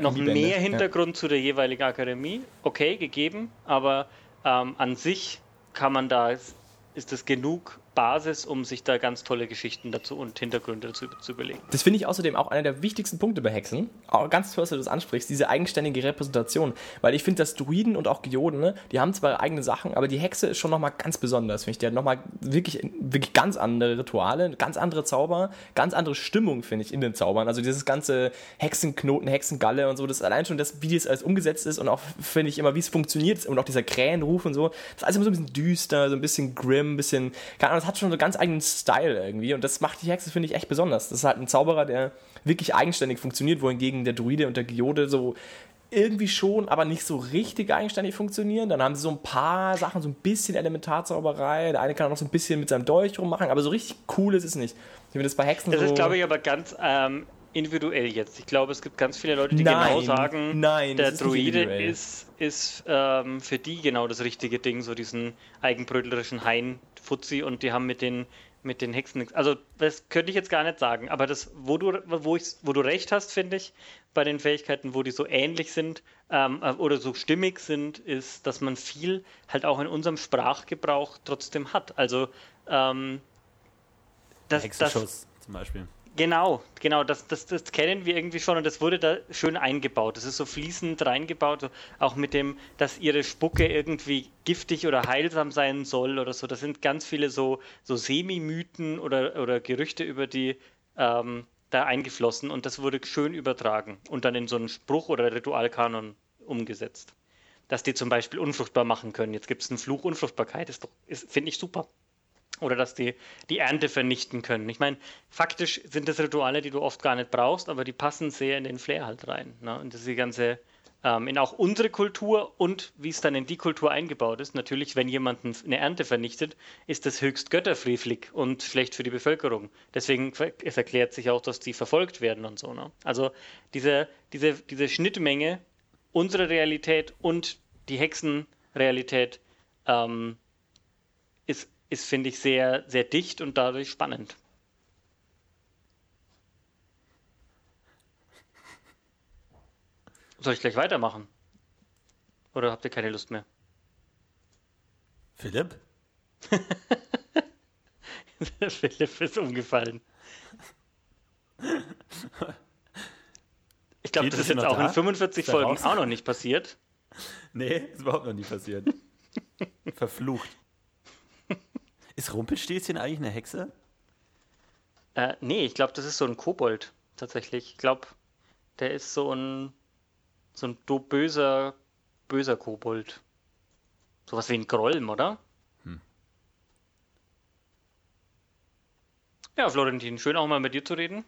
noch 0.00 0.16
mehr 0.16 0.36
ja. 0.36 0.56
Hintergrund 0.56 1.16
zu 1.16 1.28
der 1.28 1.40
jeweiligen 1.40 1.82
Akademie, 1.82 2.42
okay, 2.62 2.96
gegeben, 2.96 3.50
aber 3.64 4.06
ähm, 4.44 4.74
an 4.78 4.96
sich 4.96 5.40
kann 5.72 5.92
man 5.92 6.08
da, 6.08 6.30
ist, 6.30 6.54
ist 6.94 7.12
es 7.12 7.24
genug 7.24 7.80
Basis, 7.94 8.44
um 8.44 8.64
sich 8.64 8.82
da 8.82 8.98
ganz 8.98 9.24
tolle 9.24 9.46
Geschichten 9.46 9.92
dazu 9.92 10.16
und 10.16 10.38
Hintergründe 10.38 10.88
dazu 10.88 11.06
zu 11.20 11.32
überlegen. 11.32 11.60
Das 11.70 11.82
finde 11.82 11.98
ich 11.98 12.06
außerdem 12.06 12.36
auch 12.36 12.48
einer 12.48 12.62
der 12.62 12.82
wichtigsten 12.82 13.18
Punkte 13.18 13.40
bei 13.40 13.50
Hexen. 13.50 13.90
Auch 14.08 14.28
ganz 14.30 14.54
toll, 14.54 14.62
dass 14.62 14.70
du 14.70 14.76
das 14.76 14.88
ansprichst, 14.88 15.28
diese 15.28 15.48
eigenständige 15.48 16.02
Repräsentation. 16.02 16.74
Weil 17.00 17.14
ich 17.14 17.22
finde, 17.22 17.42
dass 17.42 17.54
Druiden 17.54 17.96
und 17.96 18.08
auch 18.08 18.22
Geoden, 18.22 18.60
ne, 18.60 18.74
die 18.92 19.00
haben 19.00 19.12
zwar 19.14 19.40
eigene 19.40 19.62
Sachen, 19.62 19.94
aber 19.94 20.08
die 20.08 20.18
Hexe 20.18 20.48
ist 20.48 20.58
schon 20.58 20.70
nochmal 20.70 20.92
ganz 20.96 21.18
besonders, 21.18 21.64
finde 21.64 21.72
ich. 21.72 21.78
Die 21.78 21.86
hat 21.86 21.94
nochmal 21.94 22.18
wirklich, 22.40 22.80
wirklich 23.00 23.32
ganz 23.32 23.56
andere 23.56 23.98
Rituale, 23.98 24.50
ganz 24.56 24.76
andere 24.76 25.04
Zauber, 25.04 25.50
ganz 25.74 25.94
andere 25.94 26.14
Stimmung, 26.14 26.62
finde 26.62 26.84
ich, 26.84 26.92
in 26.92 27.00
den 27.00 27.14
Zaubern. 27.14 27.48
Also 27.48 27.60
dieses 27.60 27.84
ganze 27.84 28.32
Hexenknoten, 28.58 29.28
Hexengalle 29.28 29.88
und 29.88 29.96
so, 29.96 30.06
das 30.06 30.18
ist 30.18 30.22
allein 30.22 30.44
schon 30.44 30.58
das, 30.58 30.82
wie 30.82 30.94
das 30.94 31.06
alles 31.06 31.22
umgesetzt 31.22 31.66
ist 31.66 31.78
und 31.78 31.88
auch, 31.88 32.00
finde 32.20 32.48
ich, 32.48 32.58
immer, 32.58 32.74
wie 32.74 32.80
es 32.80 32.88
funktioniert 32.88 33.46
und 33.46 33.58
auch 33.58 33.64
dieser 33.64 33.82
Krähenruf 33.82 34.44
und 34.46 34.54
so. 34.54 34.68
Das 34.68 34.96
ist 34.96 35.04
alles 35.04 35.16
immer 35.16 35.24
so 35.24 35.30
ein 35.30 35.36
bisschen 35.36 35.52
düster, 35.52 36.08
so 36.10 36.16
ein 36.16 36.20
bisschen 36.20 36.54
grim, 36.54 36.94
ein 36.94 36.96
bisschen, 36.96 37.32
keine 37.58 37.72
Ahnung, 37.72 37.83
das 37.84 37.88
hat 37.88 37.98
schon 37.98 38.10
so 38.10 38.16
ganz 38.16 38.38
eigenen 38.38 38.60
Style 38.60 39.24
irgendwie 39.26 39.52
und 39.54 39.62
das 39.62 39.80
macht 39.80 40.02
die 40.02 40.10
Hexe, 40.10 40.30
finde 40.30 40.48
ich, 40.48 40.54
echt 40.54 40.68
besonders. 40.68 41.10
Das 41.10 41.18
ist 41.18 41.24
halt 41.24 41.36
ein 41.36 41.46
Zauberer, 41.46 41.84
der 41.84 42.12
wirklich 42.44 42.74
eigenständig 42.74 43.18
funktioniert, 43.18 43.60
wohingegen 43.60 44.04
der 44.04 44.14
Druide 44.14 44.46
und 44.46 44.56
der 44.56 44.64
Geode 44.64 45.08
so 45.08 45.34
irgendwie 45.90 46.28
schon, 46.28 46.68
aber 46.68 46.84
nicht 46.84 47.04
so 47.04 47.16
richtig 47.16 47.72
eigenständig 47.72 48.14
funktionieren. 48.14 48.68
Dann 48.68 48.82
haben 48.82 48.94
sie 48.94 49.02
so 49.02 49.10
ein 49.10 49.22
paar 49.22 49.76
Sachen, 49.76 50.02
so 50.02 50.08
ein 50.08 50.14
bisschen 50.14 50.56
Elementarzauberei. 50.56 51.72
Der 51.72 51.80
eine 51.80 51.94
kann 51.94 52.06
auch 52.06 52.10
noch 52.10 52.16
so 52.16 52.24
ein 52.24 52.30
bisschen 52.30 52.58
mit 52.58 52.68
seinem 52.68 52.84
Dolch 52.84 53.18
rummachen, 53.18 53.48
aber 53.48 53.62
so 53.62 53.70
richtig 53.70 53.96
cool 54.16 54.34
ist 54.34 54.44
es 54.44 54.56
nicht. 54.56 54.74
Ich 55.08 55.12
finde 55.12 55.24
das 55.24 55.34
bei 55.34 55.44
Hexen 55.44 55.70
Das 55.70 55.80
so... 55.80 55.86
ist, 55.86 55.94
glaube 55.94 56.16
ich, 56.16 56.24
aber 56.24 56.38
ganz 56.38 56.74
ähm, 56.80 57.26
individuell 57.54 58.06
jetzt. 58.06 58.38
Ich 58.38 58.46
glaube, 58.46 58.72
es 58.72 58.82
gibt 58.82 58.98
ganz 58.98 59.16
viele 59.16 59.36
Leute, 59.36 59.54
die 59.54 59.64
Nein, 59.64 59.88
genau 59.88 60.00
sagen, 60.02 60.60
nein, 60.60 60.96
der 60.96 61.06
das 61.06 61.14
ist 61.14 61.22
Druide 61.22 61.62
individuell. 61.62 61.90
ist, 61.90 62.26
ist 62.38 62.84
ähm, 62.86 63.40
für 63.40 63.58
die 63.58 63.80
genau 63.80 64.06
das 64.06 64.22
richtige 64.22 64.58
Ding, 64.58 64.82
so 64.82 64.94
diesen 64.94 65.32
eigenbrötlerischen 65.62 66.44
Hain-Fuzzi 66.44 67.42
und 67.42 67.62
die 67.62 67.72
haben 67.72 67.86
mit 67.86 68.02
den 68.02 68.26
mit 68.64 68.80
den 68.80 68.94
Hexen 68.94 69.18
nichts. 69.18 69.34
Also 69.34 69.56
das 69.76 70.08
könnte 70.08 70.30
ich 70.30 70.34
jetzt 70.34 70.48
gar 70.48 70.64
nicht 70.64 70.78
sagen, 70.78 71.10
aber 71.10 71.26
das, 71.26 71.50
wo 71.54 71.76
du, 71.76 72.02
wo 72.06 72.34
ich, 72.34 72.44
wo 72.62 72.72
du 72.72 72.80
recht 72.80 73.12
hast, 73.12 73.30
finde 73.30 73.56
ich, 73.56 73.74
bei 74.14 74.24
den 74.24 74.40
Fähigkeiten, 74.40 74.94
wo 74.94 75.02
die 75.02 75.10
so 75.10 75.26
ähnlich 75.26 75.72
sind 75.72 76.02
ähm, 76.30 76.60
äh, 76.62 76.72
oder 76.72 76.96
so 76.96 77.12
stimmig 77.12 77.58
sind, 77.58 77.98
ist, 77.98 78.46
dass 78.46 78.62
man 78.62 78.76
viel 78.76 79.22
halt 79.48 79.66
auch 79.66 79.80
in 79.80 79.86
unserem 79.86 80.16
Sprachgebrauch 80.16 81.18
trotzdem 81.24 81.72
hat. 81.74 81.98
Also 81.98 82.28
ähm, 82.66 83.20
das, 84.48 84.62
das, 84.62 84.64
Hexenschuss 84.64 85.26
zum 85.40 85.52
Beispiel. 85.52 85.86
Genau, 86.16 86.62
genau, 86.80 87.02
das, 87.02 87.26
das, 87.26 87.46
das 87.46 87.72
kennen 87.72 88.04
wir 88.06 88.16
irgendwie 88.16 88.38
schon 88.38 88.56
und 88.56 88.64
das 88.64 88.80
wurde 88.80 89.00
da 89.00 89.16
schön 89.30 89.56
eingebaut. 89.56 90.16
Das 90.16 90.24
ist 90.24 90.36
so 90.36 90.46
fließend 90.46 91.04
reingebaut, 91.04 91.68
auch 91.98 92.14
mit 92.14 92.34
dem, 92.34 92.56
dass 92.76 92.98
ihre 92.98 93.24
Spucke 93.24 93.66
irgendwie 93.66 94.30
giftig 94.44 94.86
oder 94.86 95.06
heilsam 95.06 95.50
sein 95.50 95.84
soll 95.84 96.20
oder 96.20 96.32
so. 96.32 96.46
Das 96.46 96.60
sind 96.60 96.82
ganz 96.82 97.04
viele 97.04 97.30
so, 97.30 97.60
so 97.82 97.96
Semi-Mythen 97.96 99.00
oder, 99.00 99.40
oder 99.42 99.58
Gerüchte 99.58 100.04
über 100.04 100.28
die 100.28 100.56
ähm, 100.96 101.46
da 101.70 101.82
eingeflossen 101.84 102.50
und 102.52 102.64
das 102.64 102.78
wurde 102.80 103.00
schön 103.04 103.34
übertragen 103.34 103.98
und 104.08 104.24
dann 104.24 104.36
in 104.36 104.46
so 104.46 104.54
einen 104.54 104.68
Spruch 104.68 105.08
oder 105.08 105.32
Ritualkanon 105.34 106.14
umgesetzt. 106.46 107.14
Dass 107.66 107.82
die 107.82 107.94
zum 107.94 108.08
Beispiel 108.08 108.38
unfruchtbar 108.38 108.84
machen 108.84 109.12
können. 109.12 109.34
Jetzt 109.34 109.48
gibt 109.48 109.62
es 109.62 109.70
einen 109.70 109.78
Fluch 109.78 110.04
Unfruchtbarkeit, 110.04 110.68
ist 110.68 110.86
ist, 111.08 111.32
finde 111.32 111.48
ich 111.48 111.58
super 111.58 111.88
oder 112.60 112.76
dass 112.76 112.94
die 112.94 113.14
die 113.50 113.58
Ernte 113.58 113.88
vernichten 113.88 114.42
können. 114.42 114.68
Ich 114.68 114.78
meine, 114.78 114.96
faktisch 115.28 115.80
sind 115.84 116.08
das 116.08 116.20
Rituale, 116.20 116.60
die 116.60 116.70
du 116.70 116.80
oft 116.80 117.02
gar 117.02 117.16
nicht 117.16 117.30
brauchst, 117.30 117.68
aber 117.68 117.84
die 117.84 117.92
passen 117.92 118.30
sehr 118.30 118.58
in 118.58 118.64
den 118.64 118.78
Flair 118.78 119.06
halt 119.06 119.26
rein. 119.26 119.54
Ne? 119.60 119.78
Und 119.78 119.92
das 119.92 120.02
ist 120.02 120.06
die 120.06 120.14
ganze, 120.14 120.58
ähm, 121.02 121.26
in 121.28 121.36
auch 121.36 121.52
unsere 121.52 121.90
Kultur 121.90 122.54
und 122.58 122.92
wie 122.96 123.08
es 123.10 123.20
dann 123.20 123.34
in 123.34 123.44
die 123.46 123.56
Kultur 123.56 123.90
eingebaut 123.90 124.40
ist. 124.40 124.54
Natürlich, 124.54 124.94
wenn 124.96 125.08
jemand 125.08 125.44
ein- 125.44 125.56
eine 125.64 125.78
Ernte 125.78 126.04
vernichtet, 126.04 126.56
ist 126.86 127.06
das 127.06 127.20
höchst 127.20 127.50
götterfreundlich 127.50 128.32
und 128.32 128.62
schlecht 128.62 128.94
für 128.94 129.02
die 129.02 129.10
Bevölkerung. 129.10 129.68
Deswegen 129.92 130.32
es 130.64 130.76
erklärt 130.76 131.12
sich 131.12 131.30
auch, 131.30 131.42
dass 131.42 131.60
die 131.60 131.72
verfolgt 131.72 132.20
werden 132.20 132.44
und 132.44 132.58
so. 132.58 132.72
Ne? 132.72 132.90
Also 133.02 133.32
diese, 133.74 134.08
diese, 134.32 134.54
diese 134.54 134.88
Schnittmenge, 134.88 135.60
unsere 136.12 136.48
Realität 136.48 137.14
und 137.20 137.58
die 137.88 137.98
Hexenrealität 137.98 139.40
ähm, 139.86 140.38
ist, 141.90 142.06
finde 142.06 142.28
ich, 142.30 142.38
sehr, 142.38 142.84
sehr 142.88 143.04
dicht 143.04 143.40
und 143.40 143.58
dadurch 143.58 143.90
spannend. 143.90 144.36
Soll 150.40 150.54
ich 150.54 150.60
gleich 150.60 150.76
weitermachen? 150.76 151.28
Oder 152.54 152.70
habt 152.70 152.84
ihr 152.84 152.90
keine 152.90 153.10
Lust 153.10 153.30
mehr? 153.30 153.44
Philipp? 155.36 155.74
Philipp 158.68 159.20
ist 159.20 159.38
umgefallen. 159.38 160.00
Ich 164.02 164.12
glaube, 164.12 164.28
das 164.28 164.40
ist 164.40 164.48
jetzt 164.48 164.64
auch 164.64 164.76
da? 164.76 164.86
in 164.86 164.92
45 164.92 165.42
Ist 165.42 165.48
er 165.48 165.52
Folgen 165.52 165.70
raus? 165.70 165.84
auch 165.84 165.96
noch 165.96 166.06
nicht 166.06 166.24
passiert. 166.24 166.76
Nee, 167.52 167.76
ist 167.92 168.02
überhaupt 168.02 168.26
noch 168.26 168.32
nie 168.34 168.42
passiert. 168.42 168.86
Verflucht. 169.94 170.48
Ist 172.16 172.32
Rumpelstilzchen 172.32 172.96
eigentlich 172.96 173.18
eine 173.18 173.30
Hexe? 173.30 173.72
Äh, 175.14 175.34
nee, 175.40 175.64
ich 175.64 175.74
glaube, 175.74 175.92
das 175.92 176.04
ist 176.04 176.18
so 176.18 176.24
ein 176.24 176.36
Kobold 176.36 176.92
tatsächlich. 177.16 177.72
Ich 177.72 177.78
glaube, 177.78 178.06
der 178.78 178.92
ist 178.92 179.14
so 179.14 179.32
ein 179.32 179.72
so 180.52 180.68
ein 180.68 180.76
böser 180.76 181.74
böser 182.28 182.56
Kobold. 182.56 183.20
Sowas 184.28 184.48
wie 184.48 184.54
ein 184.54 184.66
Grolm, 184.66 185.10
oder? 185.10 185.38
Ja, 189.56 189.68
Florentin, 189.68 190.18
schön 190.18 190.36
auch 190.36 190.48
mal 190.48 190.58
mit 190.58 190.74
dir 190.74 190.84
zu 190.84 190.94
reden. 190.94 191.24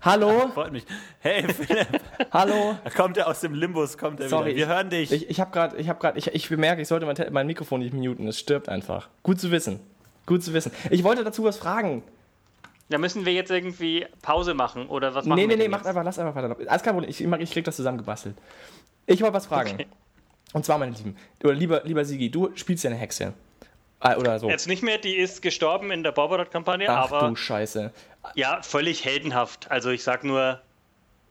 Hallo? 0.00 0.48
Freut 0.54 0.70
mich. 0.70 0.84
Hey, 1.18 1.42
Philipp. 1.52 1.88
Hallo? 2.32 2.76
Da 2.84 2.90
kommt 2.90 3.16
er 3.16 3.26
aus 3.26 3.40
dem 3.40 3.52
Limbus, 3.54 3.98
kommt 3.98 4.20
er 4.20 4.28
Sorry, 4.28 4.50
wieder. 4.54 4.56
Wir 4.58 4.64
ich- 4.64 4.68
hören 4.70 4.90
dich. 4.90 5.12
Ich, 5.12 5.28
ich 5.30 5.40
habe 5.40 5.50
gerade, 5.50 5.76
ich 5.76 5.88
habe 5.88 5.98
gerade, 5.98 6.16
ich, 6.16 6.28
ich 6.28 6.48
bemerke, 6.48 6.82
ich 6.82 6.86
sollte 6.88 7.04
mein, 7.04 7.16
mein 7.32 7.46
Mikrofon 7.48 7.80
nicht 7.80 7.92
muten. 7.92 8.28
Es 8.28 8.38
stirbt 8.38 8.68
einfach. 8.68 9.08
Gut 9.24 9.40
zu 9.40 9.50
wissen. 9.50 9.80
Gut 10.26 10.44
zu 10.44 10.52
wissen. 10.54 10.70
Ich 10.90 11.02
wollte 11.02 11.24
dazu 11.24 11.42
was 11.42 11.56
fragen. 11.58 12.04
Da 12.90 12.98
müssen 12.98 13.24
wir 13.26 13.32
jetzt 13.32 13.50
irgendwie 13.50 14.06
Pause 14.22 14.54
machen 14.54 14.86
oder 14.88 15.14
was 15.16 15.24
machen 15.26 15.36
Nee, 15.40 15.48
wir 15.48 15.56
nee, 15.56 15.64
nee, 15.64 15.68
macht 15.68 15.80
jetzt? 15.80 15.88
einfach, 15.88 16.04
lass 16.04 16.18
einfach 16.18 16.34
weiter. 16.36 16.56
Alles 16.70 16.82
kein 16.82 16.92
Problem. 16.94 17.10
Ich, 17.10 17.20
ich, 17.20 17.26
mach- 17.26 17.38
ich 17.38 17.50
krieg 17.50 17.64
das 17.64 17.74
zusammengebastelt. 17.74 18.36
Ich 19.06 19.20
wollte 19.20 19.34
was 19.34 19.46
fragen. 19.46 19.70
Okay. 19.72 19.86
Und 20.52 20.64
zwar, 20.64 20.78
meine 20.78 20.92
Lieben, 20.92 21.16
oder 21.42 21.54
lieber, 21.54 21.82
lieber 21.84 22.04
Sigi, 22.04 22.30
du 22.30 22.50
spielst 22.54 22.84
ja 22.84 22.90
eine 22.90 22.98
Hexe. 23.00 23.32
Ah, 24.04 24.16
oder 24.18 24.38
so. 24.38 24.48
Jetzt 24.50 24.68
nicht 24.68 24.82
mehr, 24.82 24.98
die 24.98 25.16
ist 25.16 25.40
gestorben 25.42 25.90
in 25.90 26.02
der 26.02 26.12
Barbarat-Kampagne, 26.12 26.88
Ach 26.90 27.10
aber 27.10 27.28
du 27.28 27.36
Scheiße. 27.36 27.90
ja, 28.34 28.60
völlig 28.62 29.04
heldenhaft. 29.04 29.70
Also 29.70 29.90
ich 29.90 30.02
sag 30.04 30.24
nur 30.24 30.60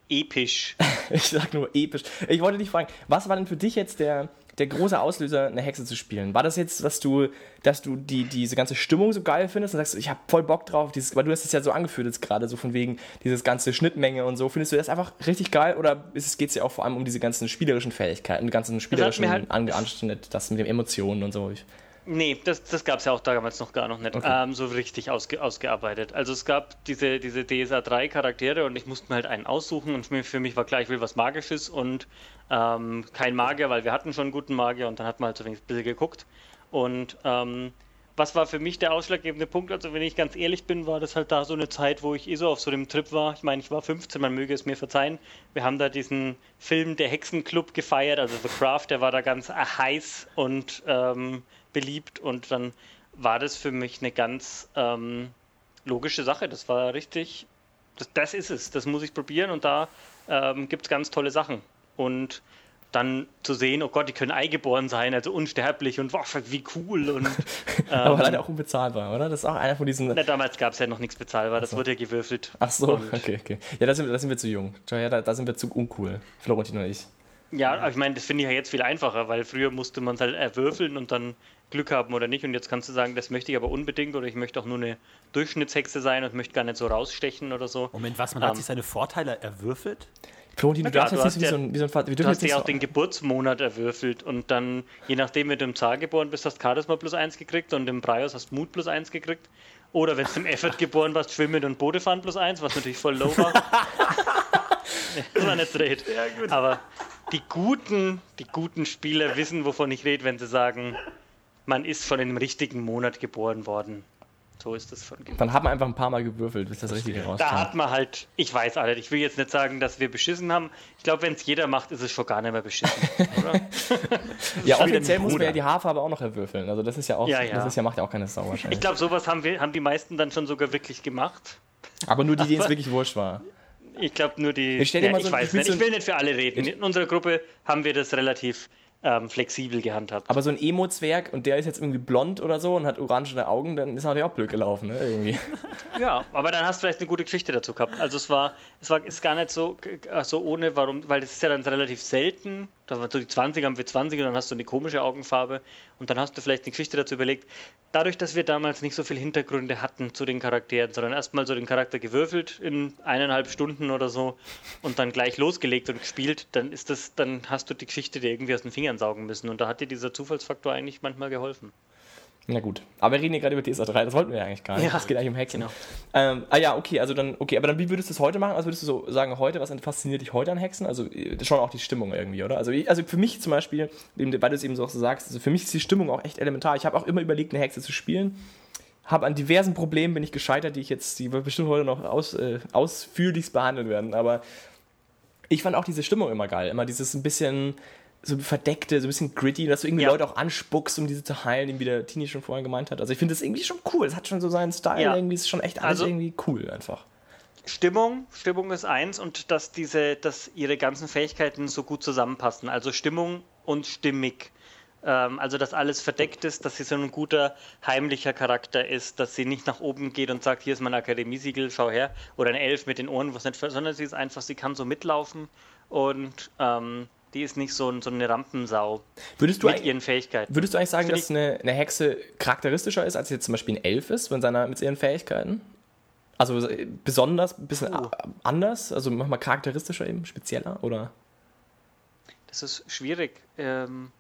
episch. 0.10 0.76
Ich 1.10 1.24
sag 1.24 1.54
nur 1.54 1.70
episch. 1.76 2.04
Ich 2.30 2.40
wollte 2.42 2.58
dich 2.58 2.70
fragen, 2.70 2.88
was 3.10 3.28
war 3.30 3.36
denn 3.36 3.46
für 3.46 3.58
dich 3.58 3.76
jetzt 3.76 4.00
der, 4.00 4.30
der 4.58 4.68
große 4.68 5.00
Auslöser, 5.00 5.48
eine 5.48 5.62
Hexe 5.62 5.84
zu 5.86 5.96
spielen? 5.98 6.34
War 6.34 6.42
das 6.44 6.56
jetzt, 6.56 6.82
dass 6.84 7.02
du, 7.02 7.28
dass 7.62 7.82
du 7.82 7.98
die, 7.98 8.24
diese 8.24 8.56
ganze 8.56 8.74
Stimmung 8.74 9.12
so 9.12 9.22
geil 9.22 9.50
findest 9.50 9.74
und 9.76 9.80
sagst, 9.80 9.96
ich 9.96 10.10
habe 10.10 10.20
voll 10.30 10.42
Bock 10.44 10.66
drauf, 10.66 10.92
dieses, 10.94 11.16
weil 11.16 11.26
du 11.26 11.32
hast 11.32 11.44
es 11.46 11.52
ja 11.52 11.62
so 11.62 11.72
angeführt 11.72 12.08
jetzt 12.08 12.22
gerade, 12.22 12.48
so 12.48 12.56
von 12.56 12.74
wegen 12.74 12.98
dieses 13.24 13.44
ganze 13.44 13.74
Schnittmenge 13.74 14.26
und 14.26 14.38
so. 14.38 14.48
Findest 14.50 14.72
du 14.72 14.78
das 14.78 14.88
einfach 14.90 15.12
richtig 15.28 15.52
geil 15.52 15.76
oder 15.76 16.06
geht 16.14 16.50
es 16.50 16.56
ja 16.56 16.64
auch 16.64 16.72
vor 16.72 16.86
allem 16.86 16.96
um 16.96 17.04
diese 17.06 17.20
ganzen 17.20 17.50
spielerischen 17.50 17.92
Fähigkeiten, 17.92 18.46
den 18.46 18.52
ganzen 18.52 18.80
spielerischen 18.80 19.30
halt- 19.30 19.52
Anschnitt, 19.52 20.34
das 20.34 20.50
mit 20.52 20.60
den 20.62 20.68
Emotionen 20.68 21.22
und 21.22 21.34
so? 21.34 21.52
Ich, 21.52 21.66
Nee, 22.06 22.40
das, 22.44 22.64
das 22.64 22.84
gab 22.84 23.00
es 23.00 23.06
ja 23.06 23.14
auch 23.14 23.22
damals 23.22 23.60
noch 23.60 23.72
gar 23.72 23.88
noch 23.88 23.98
nicht 23.98 24.16
Okay. 24.16 24.44
ähm, 24.44 24.54
so 24.54 24.66
richtig 24.66 25.10
ausge, 25.10 25.42
ausgearbeitet. 25.42 26.14
Also 26.14 26.34
es 26.34 26.44
gab 26.44 26.84
diese, 26.86 27.20
diese 27.20 27.46
DSA 27.46 27.82
3 27.82 28.10
Charaktere 28.10 28.66
und 28.66 28.76
ich 28.76 28.86
musste 28.86 29.08
mir 29.10 29.16
halt 29.16 29.26
einen 29.26 29.46
aussuchen 29.46 29.96
und 29.96 30.06
für 30.08 30.16
mich, 30.16 30.28
für 30.28 30.40
mich 30.40 30.56
war 30.56 30.66
klar, 30.66 30.82
ich 30.82 30.90
will 30.90 31.00
was 31.00 31.16
Magisches 31.16 31.70
und 31.70 32.08
ähm, 32.50 33.06
kein 33.14 33.36
Magier, 33.36 33.70
weil 33.70 33.86
wir 33.86 33.94
hatten 33.94 34.12
schon 34.14 34.24
einen 34.24 34.32
guten 34.32 34.54
Magier 34.54 34.88
und 34.88 35.00
dann 35.00 35.08
hat 35.08 35.20
man 35.20 35.28
halt 35.28 35.38
so 35.38 35.46
ein 35.46 35.58
bisschen 35.66 35.84
geguckt. 35.84 36.26
Und 36.72 37.18
ähm, 37.24 37.72
was 38.16 38.36
war 38.36 38.46
für 38.46 38.60
mich 38.60 38.78
der 38.80 38.94
ausschlaggebende 38.94 39.48
Punkt? 39.48 39.72
Also 39.72 39.94
wenn 39.94 40.02
ich 40.02 40.16
ganz 40.16 40.36
ehrlich 40.36 40.66
bin, 40.66 40.86
war 40.86 41.00
das 41.00 41.16
halt 41.16 41.32
da 41.32 41.46
so 41.46 41.54
eine 41.54 41.70
Zeit, 41.70 42.04
wo 42.04 42.14
ich 42.14 42.28
eh 42.28 42.36
so 42.36 42.50
auf 42.50 42.60
so 42.60 42.70
einem 42.70 42.88
Trip 42.88 43.12
war. 43.12 43.34
Ich 43.34 43.44
meine, 43.44 43.60
ich 43.62 43.72
war 43.72 43.82
15, 43.82 44.22
man 44.22 44.34
möge 44.36 44.54
es 44.54 44.66
mir 44.66 44.76
verzeihen. 44.76 45.18
Wir 45.54 45.64
haben 45.64 45.80
da 45.80 45.90
diesen 45.90 46.36
Film 46.60 46.96
Der 46.96 47.08
Hexenclub 47.08 47.74
gefeiert, 47.74 48.20
also 48.20 48.36
The 48.44 48.50
Craft, 48.50 48.88
der 48.90 49.02
war 49.02 49.12
da 49.12 49.22
ganz 49.22 49.50
äh, 49.50 49.54
heiß 49.54 50.28
und 50.36 50.84
ähm, 50.86 51.44
beliebt 51.74 52.20
und 52.20 52.52
dann 52.52 52.74
war 53.14 53.40
das 53.40 53.56
für 53.58 53.72
mich 53.72 54.00
eine 54.02 54.12
ganz 54.12 54.70
ähm, 54.76 55.30
logische 55.86 56.24
Sache. 56.24 56.48
Das 56.50 56.70
war 56.70 56.94
richtig, 56.94 57.46
das, 57.98 58.10
das 58.14 58.34
ist 58.34 58.50
es, 58.50 58.72
das 58.72 58.86
muss 58.86 59.04
ich 59.04 59.14
probieren 59.14 59.52
und 59.52 59.66
da 59.66 59.88
ähm, 60.28 60.70
gibt 60.70 60.86
es 60.86 60.90
ganz 60.90 61.12
tolle 61.12 61.32
Sachen. 61.32 61.62
Und 61.98 62.42
dann 62.92 63.26
zu 63.42 63.56
sehen, 63.56 63.82
oh 63.82 63.88
Gott, 63.90 64.08
die 64.08 64.14
können 64.14 64.30
eingeboren 64.30 64.88
sein, 64.88 65.16
also 65.16 65.32
unsterblich 65.32 66.00
und 66.00 66.14
wow, 66.14 66.38
wie 66.50 66.64
cool. 66.76 67.10
Und, 67.10 67.28
Aber 67.90 68.16
ähm, 68.16 68.22
leider 68.22 68.40
auch 68.40 68.50
unbezahlbar, 68.50 69.16
oder? 69.16 69.30
Das 69.30 69.40
ist 69.42 69.46
auch 69.46 69.56
einer 69.56 69.76
von 69.76 69.88
diesen. 69.88 70.08
na, 70.10 70.22
damals 70.22 70.58
gab 70.58 70.74
es 70.74 70.80
ja 70.80 70.86
noch 70.86 71.00
nichts 71.00 71.16
bezahlbar, 71.16 71.60
das 71.60 71.76
wurde 71.76 71.92
ja 71.94 71.98
gewürfelt. 71.98 72.52
Ach 72.60 72.70
so, 72.70 72.94
Und- 72.94 73.12
okay, 73.14 73.40
okay. 73.42 73.58
Ja, 73.80 73.88
da 73.88 73.96
sind, 73.96 74.06
wir- 74.06 74.14
da 74.14 74.20
sind 74.20 74.30
wir 74.30 74.38
zu 74.38 74.48
jung. 74.48 74.76
Ja, 74.92 75.10
da, 75.10 75.22
da 75.22 75.34
sind 75.34 75.48
wir 75.48 75.56
zu 75.56 75.72
uncool. 75.72 76.22
Florentin 76.40 76.78
und 76.78 76.86
ich. 76.86 77.08
Ja, 77.52 77.74
aber 77.74 77.90
ich 77.90 77.96
meine, 77.96 78.14
das 78.16 78.26
finde 78.26 78.44
ich 78.44 78.50
ja 78.50 78.54
jetzt 78.56 78.70
viel 78.70 78.82
einfacher, 78.84 79.28
weil 79.28 79.44
früher 79.44 79.70
musste 79.72 80.00
man 80.02 80.16
es 80.16 80.22
halt 80.22 80.36
erwürfeln 80.36 80.96
und 80.98 81.12
dann 81.12 81.36
Glück 81.74 81.92
haben 81.92 82.14
oder 82.14 82.28
nicht. 82.30 82.46
Und 82.46 82.54
jetzt 82.54 82.70
kannst 82.70 82.88
du 82.88 82.94
sagen, 82.94 83.16
das 83.16 83.30
möchte 83.30 83.52
ich 83.52 83.58
aber 83.58 83.68
unbedingt 83.70 84.16
oder 84.16 84.26
ich 84.26 84.36
möchte 84.36 84.60
auch 84.60 84.66
nur 84.66 84.78
eine 84.78 84.96
Durchschnittshexe 85.34 86.00
sein 86.00 86.24
und 86.24 86.34
möchte 86.34 86.54
gar 86.54 86.64
nicht 86.64 86.78
so 86.78 86.88
rausstechen 86.88 87.52
oder 87.52 87.68
so. 87.68 87.90
Moment, 87.92 88.18
was? 88.18 88.34
Man 88.34 88.44
hat 88.44 88.52
Ähm. 88.52 88.56
sich 88.56 88.66
seine 88.66 88.84
Vorteile 88.84 89.40
erwürfelt? 89.42 90.08
Florentin, 90.56 90.86
du 90.86 90.92
klar, 90.92 91.10
darfst 91.10 91.20
du 91.20 91.26
jetzt 91.26 91.36
nicht 91.38 91.42
wie 91.42 91.46
hast 91.46 91.50
so 91.52 91.58
ja- 91.58 91.64
ein, 91.64 91.74
wie 91.74 91.78
so 91.80 91.84
ein 91.86 91.90
Vater. 91.90 92.08
Wir 92.10 92.16
Du 92.16 92.26
hast 92.26 92.42
ja 92.44 92.56
auch 92.56 92.60
so, 92.62 92.66
den 92.68 92.80
Geburtsmonat 92.80 93.60
erwürfelt 93.60 94.22
und 94.24 94.52
dann, 94.52 94.84
je 95.08 95.16
nachdem, 95.16 95.50
wenn 95.50 95.58
du 95.58 95.66
im 95.66 95.76
Zahl 95.76 95.98
geboren 95.98 96.30
bist, 96.30 96.46
hast 96.46 96.62
Charisma 96.62 96.96
plus 96.96 97.16
eins 97.16 97.38
gekriegt 97.38 97.74
und 97.74 97.90
im 97.90 98.02
Breios 98.02 98.34
hast 98.36 98.52
Mut 98.52 98.72
plus 98.72 98.88
eins 98.88 99.10
gekriegt. 99.12 99.50
Oder 99.94 100.16
wenn 100.16 100.26
du 100.26 100.40
im 100.40 100.46
Effort 100.46 100.78
geboren 100.78 101.14
warst, 101.16 101.32
Schwimmen 101.32 101.66
und 101.66 101.78
Bodefahren 101.80 102.22
plus 102.22 102.38
eins, 102.38 102.62
was 102.62 102.76
natürlich 102.76 102.98
voll 102.98 103.16
low 103.18 103.36
war. 103.38 103.52
Das 105.36 105.46
war 105.46 105.56
nicht 105.56 105.78
dreht. 105.78 106.04
Aber 106.50 106.80
die 107.32 107.42
guten, 107.48 108.22
die 108.40 108.46
guten 108.46 108.86
Spieler 108.86 109.36
wissen, 109.36 109.64
wovon 109.66 109.92
ich 109.92 110.06
rede, 110.06 110.24
wenn 110.24 110.40
sie 110.40 110.48
sagen, 110.48 110.96
man 111.66 111.86
ist 111.86 112.04
von 112.06 112.20
einem 112.20 112.38
richtigen 112.38 112.82
Monat 112.82 113.20
geboren 113.20 113.66
worden. 113.66 114.04
So 114.62 114.76
ist 114.76 114.94
das 114.94 115.04
von 115.04 115.18
Dann 115.38 115.52
hat 115.52 115.64
man 115.64 115.74
einfach 115.74 115.88
ein 115.88 115.94
paar 115.96 116.10
Mal 116.10 116.24
gewürfelt, 116.24 116.70
bis 116.70 116.80
das 116.80 116.94
Richtige 116.94 117.20
da 117.20 117.26
rauskam. 117.26 117.52
hat 117.52 117.76
man 117.76 117.90
halt, 117.90 118.28
ich 118.38 118.54
weiß 118.54 118.78
alle, 118.78 118.94
ich 118.96 119.12
will 119.12 119.20
jetzt 119.20 119.38
nicht 119.38 119.52
sagen, 119.52 119.82
dass 119.82 120.00
wir 120.00 120.10
beschissen 120.10 120.54
haben. 120.54 120.70
Ich 120.98 121.04
glaube, 121.04 121.22
wenn 121.24 121.34
es 121.34 121.46
jeder 121.46 121.68
macht, 121.68 121.92
ist 121.92 122.02
es 122.02 122.12
schon 122.12 122.26
gar 122.26 122.42
nicht 122.42 122.54
mehr 122.54 122.62
beschissen. 122.62 123.02
Oder? 123.40 123.60
Ja, 124.64 124.80
offiziell 124.80 125.20
muss 125.20 125.34
man 125.34 125.42
ja 125.42 125.52
die 125.52 125.64
Haarfarbe 125.64 126.00
auch 126.00 126.08
noch 126.08 126.22
erwürfeln. 126.22 126.70
Also 126.70 126.82
das 126.82 126.98
ist 126.98 127.10
ja 127.10 127.18
auch, 127.18 127.28
Ja, 127.28 127.42
ja. 127.42 127.56
das 127.56 127.66
ist 127.66 127.76
ja, 127.76 127.84
macht 127.84 127.98
ja 127.98 128.04
auch 128.06 128.10
keine 128.10 128.28
Sau 128.28 128.48
wahrscheinlich. 128.48 128.78
Ich 128.78 128.82
glaube, 128.82 128.96
sowas 128.98 129.28
haben, 129.28 129.44
wir, 129.44 129.60
haben 129.60 129.74
die 129.74 129.82
meisten 129.82 130.16
dann 130.18 130.32
schon 130.32 130.48
sogar 130.48 130.72
wirklich 130.72 131.04
gemacht. 131.04 131.60
Aber 132.08 132.24
nur 132.24 132.38
die, 132.38 132.48
denen 132.48 132.62
es 132.62 132.70
wirklich 132.70 132.90
wurscht 132.90 133.18
war. 133.18 133.42
Ich 134.00 134.14
glaube 134.14 134.42
nur 134.42 134.54
die. 134.54 134.78
Ich 134.78 134.90
stell 134.90 135.02
dir 135.02 135.08
ja, 135.08 135.12
mal 135.12 135.20
ich 135.20 135.26
so- 135.26 135.32
weiß 135.32 135.54
nicht. 135.54 135.68
Ich 135.70 135.80
will 135.80 135.90
nicht 135.92 136.04
für 136.04 136.16
alle 136.16 136.38
reden. 136.38 136.66
In 136.66 136.82
unserer 136.84 137.06
Gruppe 137.06 137.42
haben 137.66 137.84
wir 137.84 137.94
das 137.94 138.14
relativ 138.14 138.70
ähm, 139.04 139.30
flexibel 139.30 139.82
gehandhabt. 139.82 140.30
Aber 140.30 140.42
so 140.42 140.50
ein 140.50 140.58
Emo-Zwerg 140.60 141.32
und 141.34 141.46
der 141.46 141.58
ist 141.58 141.66
jetzt 141.66 141.80
irgendwie 141.80 141.98
blond 141.98 142.42
oder 142.42 142.60
so 142.60 142.76
und 142.76 142.86
hat 142.86 143.00
orangene 143.00 143.48
Augen, 143.48 143.76
dann 143.76 143.98
ist 143.98 144.04
natürlich 144.04 144.24
auch 144.24 144.32
blöd 144.32 144.50
gelaufen, 144.50 144.90
ne? 144.90 144.98
Irgendwie. 145.00 145.38
Ja, 146.00 146.26
aber 146.34 146.52
dann 146.52 146.66
hast 146.66 146.78
du 146.80 146.88
vielleicht 146.88 147.02
eine 147.02 147.08
gute 147.08 147.24
Geschichte 147.24 147.52
dazu 147.52 147.74
gehabt. 147.74 148.00
Also 148.00 148.18
es 148.18 148.28
war, 148.28 148.54
es 148.82 148.90
war 148.90 149.06
ist 149.06 149.22
gar 149.22 149.36
nicht 149.36 149.52
so, 149.52 149.78
so 150.24 150.42
ohne, 150.42 150.76
warum, 150.76 151.08
weil 151.08 151.22
das 151.22 151.34
ist 151.34 151.44
ja 151.44 151.50
dann 151.50 151.62
relativ 151.62 152.02
selten. 152.02 152.68
Da 152.88 153.00
war 153.00 153.10
so 153.12 153.20
die 153.20 153.28
20 153.28 153.64
haben 153.64 153.78
wir 153.78 153.86
20 153.86 154.20
und 154.20 154.26
dann 154.26 154.36
hast 154.36 154.50
du 154.50 154.56
eine 154.56 154.64
komische 154.64 155.04
Augenfarbe 155.04 155.62
und 156.00 156.10
dann 156.10 156.20
hast 156.20 156.36
du 156.36 156.42
vielleicht 156.42 156.64
eine 156.64 156.72
Geschichte 156.72 156.98
dazu 156.98 157.14
überlegt. 157.14 157.48
Dadurch, 157.92 158.18
dass 158.18 158.36
wir 158.36 158.44
damals 158.44 158.82
nicht 158.82 158.96
so 158.96 159.04
viel 159.04 159.18
Hintergründe 159.18 159.82
hatten 159.82 160.14
zu 160.14 160.26
den 160.26 160.40
Charakteren, 160.40 160.92
sondern 160.92 161.14
erstmal 161.14 161.46
so 161.46 161.54
den 161.56 161.66
Charakter 161.66 162.00
gewürfelt 162.00 162.60
in 162.60 162.94
eineinhalb 163.04 163.48
Stunden 163.48 163.92
oder 163.92 164.10
so 164.10 164.38
und 164.82 165.00
dann 165.00 165.12
gleich 165.12 165.38
losgelegt 165.38 165.90
und 165.90 166.00
gespielt, 166.00 166.48
dann 166.54 166.72
ist 166.72 166.90
das, 166.90 167.14
dann 167.16 167.44
hast 167.50 167.70
du 167.70 167.74
die 167.74 167.86
Geschichte 167.86 168.20
dir 168.20 168.32
irgendwie 168.32 168.56
aus 168.56 168.64
den 168.64 168.72
Fingern 168.72 168.93
saugen 168.98 169.26
müssen 169.26 169.50
und 169.50 169.62
da 169.62 169.68
hat 169.68 169.82
dir 169.82 169.88
dieser 169.88 170.14
Zufallsfaktor 170.14 170.72
eigentlich 170.72 171.02
manchmal 171.02 171.30
geholfen. 171.30 171.72
Na 172.46 172.60
gut. 172.60 172.82
Aber 173.00 173.16
wir 173.16 173.22
reden 173.22 173.34
hier 173.34 173.42
gerade 173.42 173.56
über 173.58 173.64
DSA 173.64 173.86
3, 173.86 174.04
das 174.06 174.14
wollten 174.14 174.32
wir 174.32 174.40
ja 174.40 174.46
eigentlich 174.46 174.66
gar 174.66 174.78
nicht. 174.78 174.92
Ja. 174.92 174.98
Es 174.98 175.08
geht 175.08 175.16
eigentlich 175.16 175.30
um 175.30 175.36
Hexen. 175.36 175.62
Genau. 175.62 175.72
Ähm, 176.14 176.44
ah 176.50 176.58
ja, 176.58 176.76
okay, 176.76 177.00
also 177.00 177.14
dann, 177.14 177.36
okay, 177.40 177.58
aber 177.58 177.68
dann 177.68 177.80
wie 177.80 177.90
würdest 177.90 178.10
du 178.10 178.14
es 178.14 178.20
heute 178.20 178.38
machen? 178.38 178.56
Also 178.56 178.68
würdest 178.68 178.84
du 178.84 178.88
so 178.88 179.10
sagen, 179.10 179.40
heute, 179.40 179.62
was 179.62 179.74
fasziniert 179.82 180.22
dich 180.22 180.34
heute 180.34 180.52
an 180.52 180.58
Hexen? 180.58 180.86
Also 180.86 181.06
äh, 181.06 181.44
schon 181.46 181.60
auch 181.60 181.70
die 181.70 181.80
Stimmung 181.80 182.14
irgendwie, 182.14 182.44
oder? 182.44 182.58
Also, 182.58 182.74
also 182.88 183.04
für 183.04 183.16
mich 183.16 183.42
zum 183.42 183.52
Beispiel, 183.52 183.90
weil 184.16 184.50
du 184.50 184.56
es 184.56 184.64
eben 184.64 184.76
so 184.76 184.84
auch 184.84 184.90
so 184.90 185.00
sagst, 185.00 185.28
also 185.28 185.40
für 185.40 185.52
mich 185.52 185.64
ist 185.64 185.74
die 185.74 185.80
Stimmung 185.80 186.10
auch 186.10 186.24
echt 186.26 186.38
elementar. 186.38 186.76
Ich 186.76 186.86
habe 186.86 186.98
auch 186.98 187.08
immer 187.08 187.22
überlegt, 187.22 187.54
eine 187.54 187.64
Hexe 187.64 187.82
zu 187.82 187.94
spielen. 187.94 188.38
Habe 189.06 189.26
an 189.26 189.36
diversen 189.36 189.74
Problemen 189.74 190.14
bin 190.14 190.24
ich 190.24 190.34
gescheitert, 190.34 190.76
die 190.76 190.82
ich 190.82 190.90
jetzt, 190.90 191.20
die 191.20 191.30
bestimmt 191.30 191.70
heute 191.70 191.86
noch 191.86 192.04
aus, 192.04 192.34
äh, 192.34 192.60
ausführlichst 192.74 193.54
behandeln 193.54 193.88
werden. 193.88 194.14
Aber 194.14 194.42
ich 195.48 195.64
fand 195.64 195.78
auch 195.78 195.86
diese 195.86 196.04
Stimmung 196.04 196.30
immer 196.30 196.50
geil. 196.50 196.70
Immer 196.70 196.86
dieses 196.86 197.14
ein 197.14 197.24
bisschen 197.24 197.76
so 198.26 198.38
verdeckte, 198.38 199.00
so 199.02 199.06
ein 199.06 199.10
bisschen 199.10 199.36
gritty, 199.36 199.68
dass 199.68 199.82
du 199.82 199.88
irgendwie 199.88 200.06
Ja. 200.06 200.12
Leute 200.12 200.26
auch 200.26 200.38
anspuckst, 200.38 200.98
um 200.98 201.08
diese 201.08 201.24
zu 201.24 201.44
heilen, 201.44 201.80
wie 201.80 201.86
der 201.86 202.06
Tini 202.08 202.28
schon 202.28 202.42
vorhin 202.42 202.64
gemeint 202.64 202.90
hat. 202.90 203.02
Also 203.02 203.12
ich 203.12 203.20
finde 203.20 203.34
das 203.34 203.42
irgendwie 203.42 203.64
schon 203.64 203.78
cool. 203.94 204.08
Es 204.08 204.16
hat 204.16 204.28
schon 204.28 204.40
so 204.40 204.48
seinen 204.50 204.72
Style, 204.72 205.02
Ja. 205.02 205.16
irgendwie 205.16 205.36
ist 205.36 205.50
schon 205.50 205.60
echt 205.60 205.80
alles 205.80 206.00
Also- 206.02 206.06
irgendwie 206.08 206.34
cool 206.48 206.70
einfach. 206.72 207.06
Stimmung, 207.66 208.26
Stimmung 208.34 208.72
ist 208.72 208.84
eins 208.86 209.20
und 209.20 209.50
dass 209.52 209.72
diese, 209.72 210.16
dass 210.18 210.52
ihre 210.54 210.76
ganzen 210.78 211.08
Fähigkeiten 211.08 211.68
so 211.70 211.84
gut 211.84 212.04
zusammenpassen. 212.04 212.68
Also 212.68 212.92
Stimmung 212.92 213.42
und 213.66 213.86
stimmig. 213.88 214.52
Ähm, 215.06 215.40
also 215.40 215.58
dass 215.58 215.74
alles 215.74 216.02
verdeckt 216.02 216.44
ist, 216.46 216.66
dass 216.66 216.78
sie 216.78 216.84
so 216.84 216.96
ein 216.96 217.12
guter 217.12 217.56
heimlicher 217.86 218.34
Charakter 218.34 218.86
ist, 218.88 219.20
dass 219.20 219.36
sie 219.36 219.46
nicht 219.46 219.66
nach 219.68 219.80
oben 219.82 220.12
geht 220.14 220.30
und 220.30 220.44
sagt, 220.44 220.64
hier 220.64 220.74
ist 220.74 220.80
mein 220.82 220.94
Akademiesiegel, 220.94 221.72
schau 221.72 221.90
her. 221.90 222.14
Oder 222.38 222.50
ein 222.50 222.56
Elf 222.56 222.86
mit 222.86 222.98
den 222.98 223.08
Ohren, 223.10 223.34
was 223.34 223.44
nicht, 223.46 223.56
sondern 223.60 223.94
sie 223.94 224.04
ist 224.04 224.14
einfach, 224.14 224.42
sie 224.42 224.56
kann 224.56 224.76
so 224.76 224.84
mitlaufen 224.86 225.48
und 225.90 226.52
ähm, 226.60 227.08
die 227.34 227.44
ist 227.44 227.58
nicht 227.58 227.74
so, 227.74 227.90
ein- 227.90 228.02
so 228.02 228.10
eine 228.10 228.28
Rampensau 228.30 229.02
Würdest 229.38 229.64
du, 229.64 229.68
mit 229.68 229.84
ihren 229.84 230.02
Fähigkeiten. 230.02 230.54
würdest 230.56 230.74
du 230.74 230.78
eigentlich 230.78 230.90
sagen, 230.90 231.08
Find 231.08 231.18
dass 231.20 231.30
eine, 231.30 231.60
eine 231.62 231.72
Hexe 231.74 232.18
charakteristischer 232.40 233.06
ist, 233.06 233.16
als 233.16 233.30
jetzt 233.30 233.46
zum 233.46 233.54
Beispiel 233.54 233.78
ein 233.78 233.84
Elf 233.84 234.10
ist, 234.10 234.30
mit, 234.32 234.42
seiner, 234.42 234.68
mit 234.68 234.82
ihren 234.82 234.96
Fähigkeiten? 234.96 235.62
Also 236.38 236.68
äh, 236.68 236.88
besonders, 237.04 237.58
ein 237.58 237.68
bisschen 237.68 237.92
Puh. 237.92 237.98
a- 238.06 238.12
anders, 238.44 238.92
also 238.92 239.12
manchmal 239.12 239.40
charakteristischer 239.40 240.08
eben, 240.08 240.26
spezieller, 240.26 240.80
oder? 240.82 241.12
Das 242.48 242.64
ist 242.64 242.84
schwierig. 242.88 243.40
Ähm, 243.58 244.12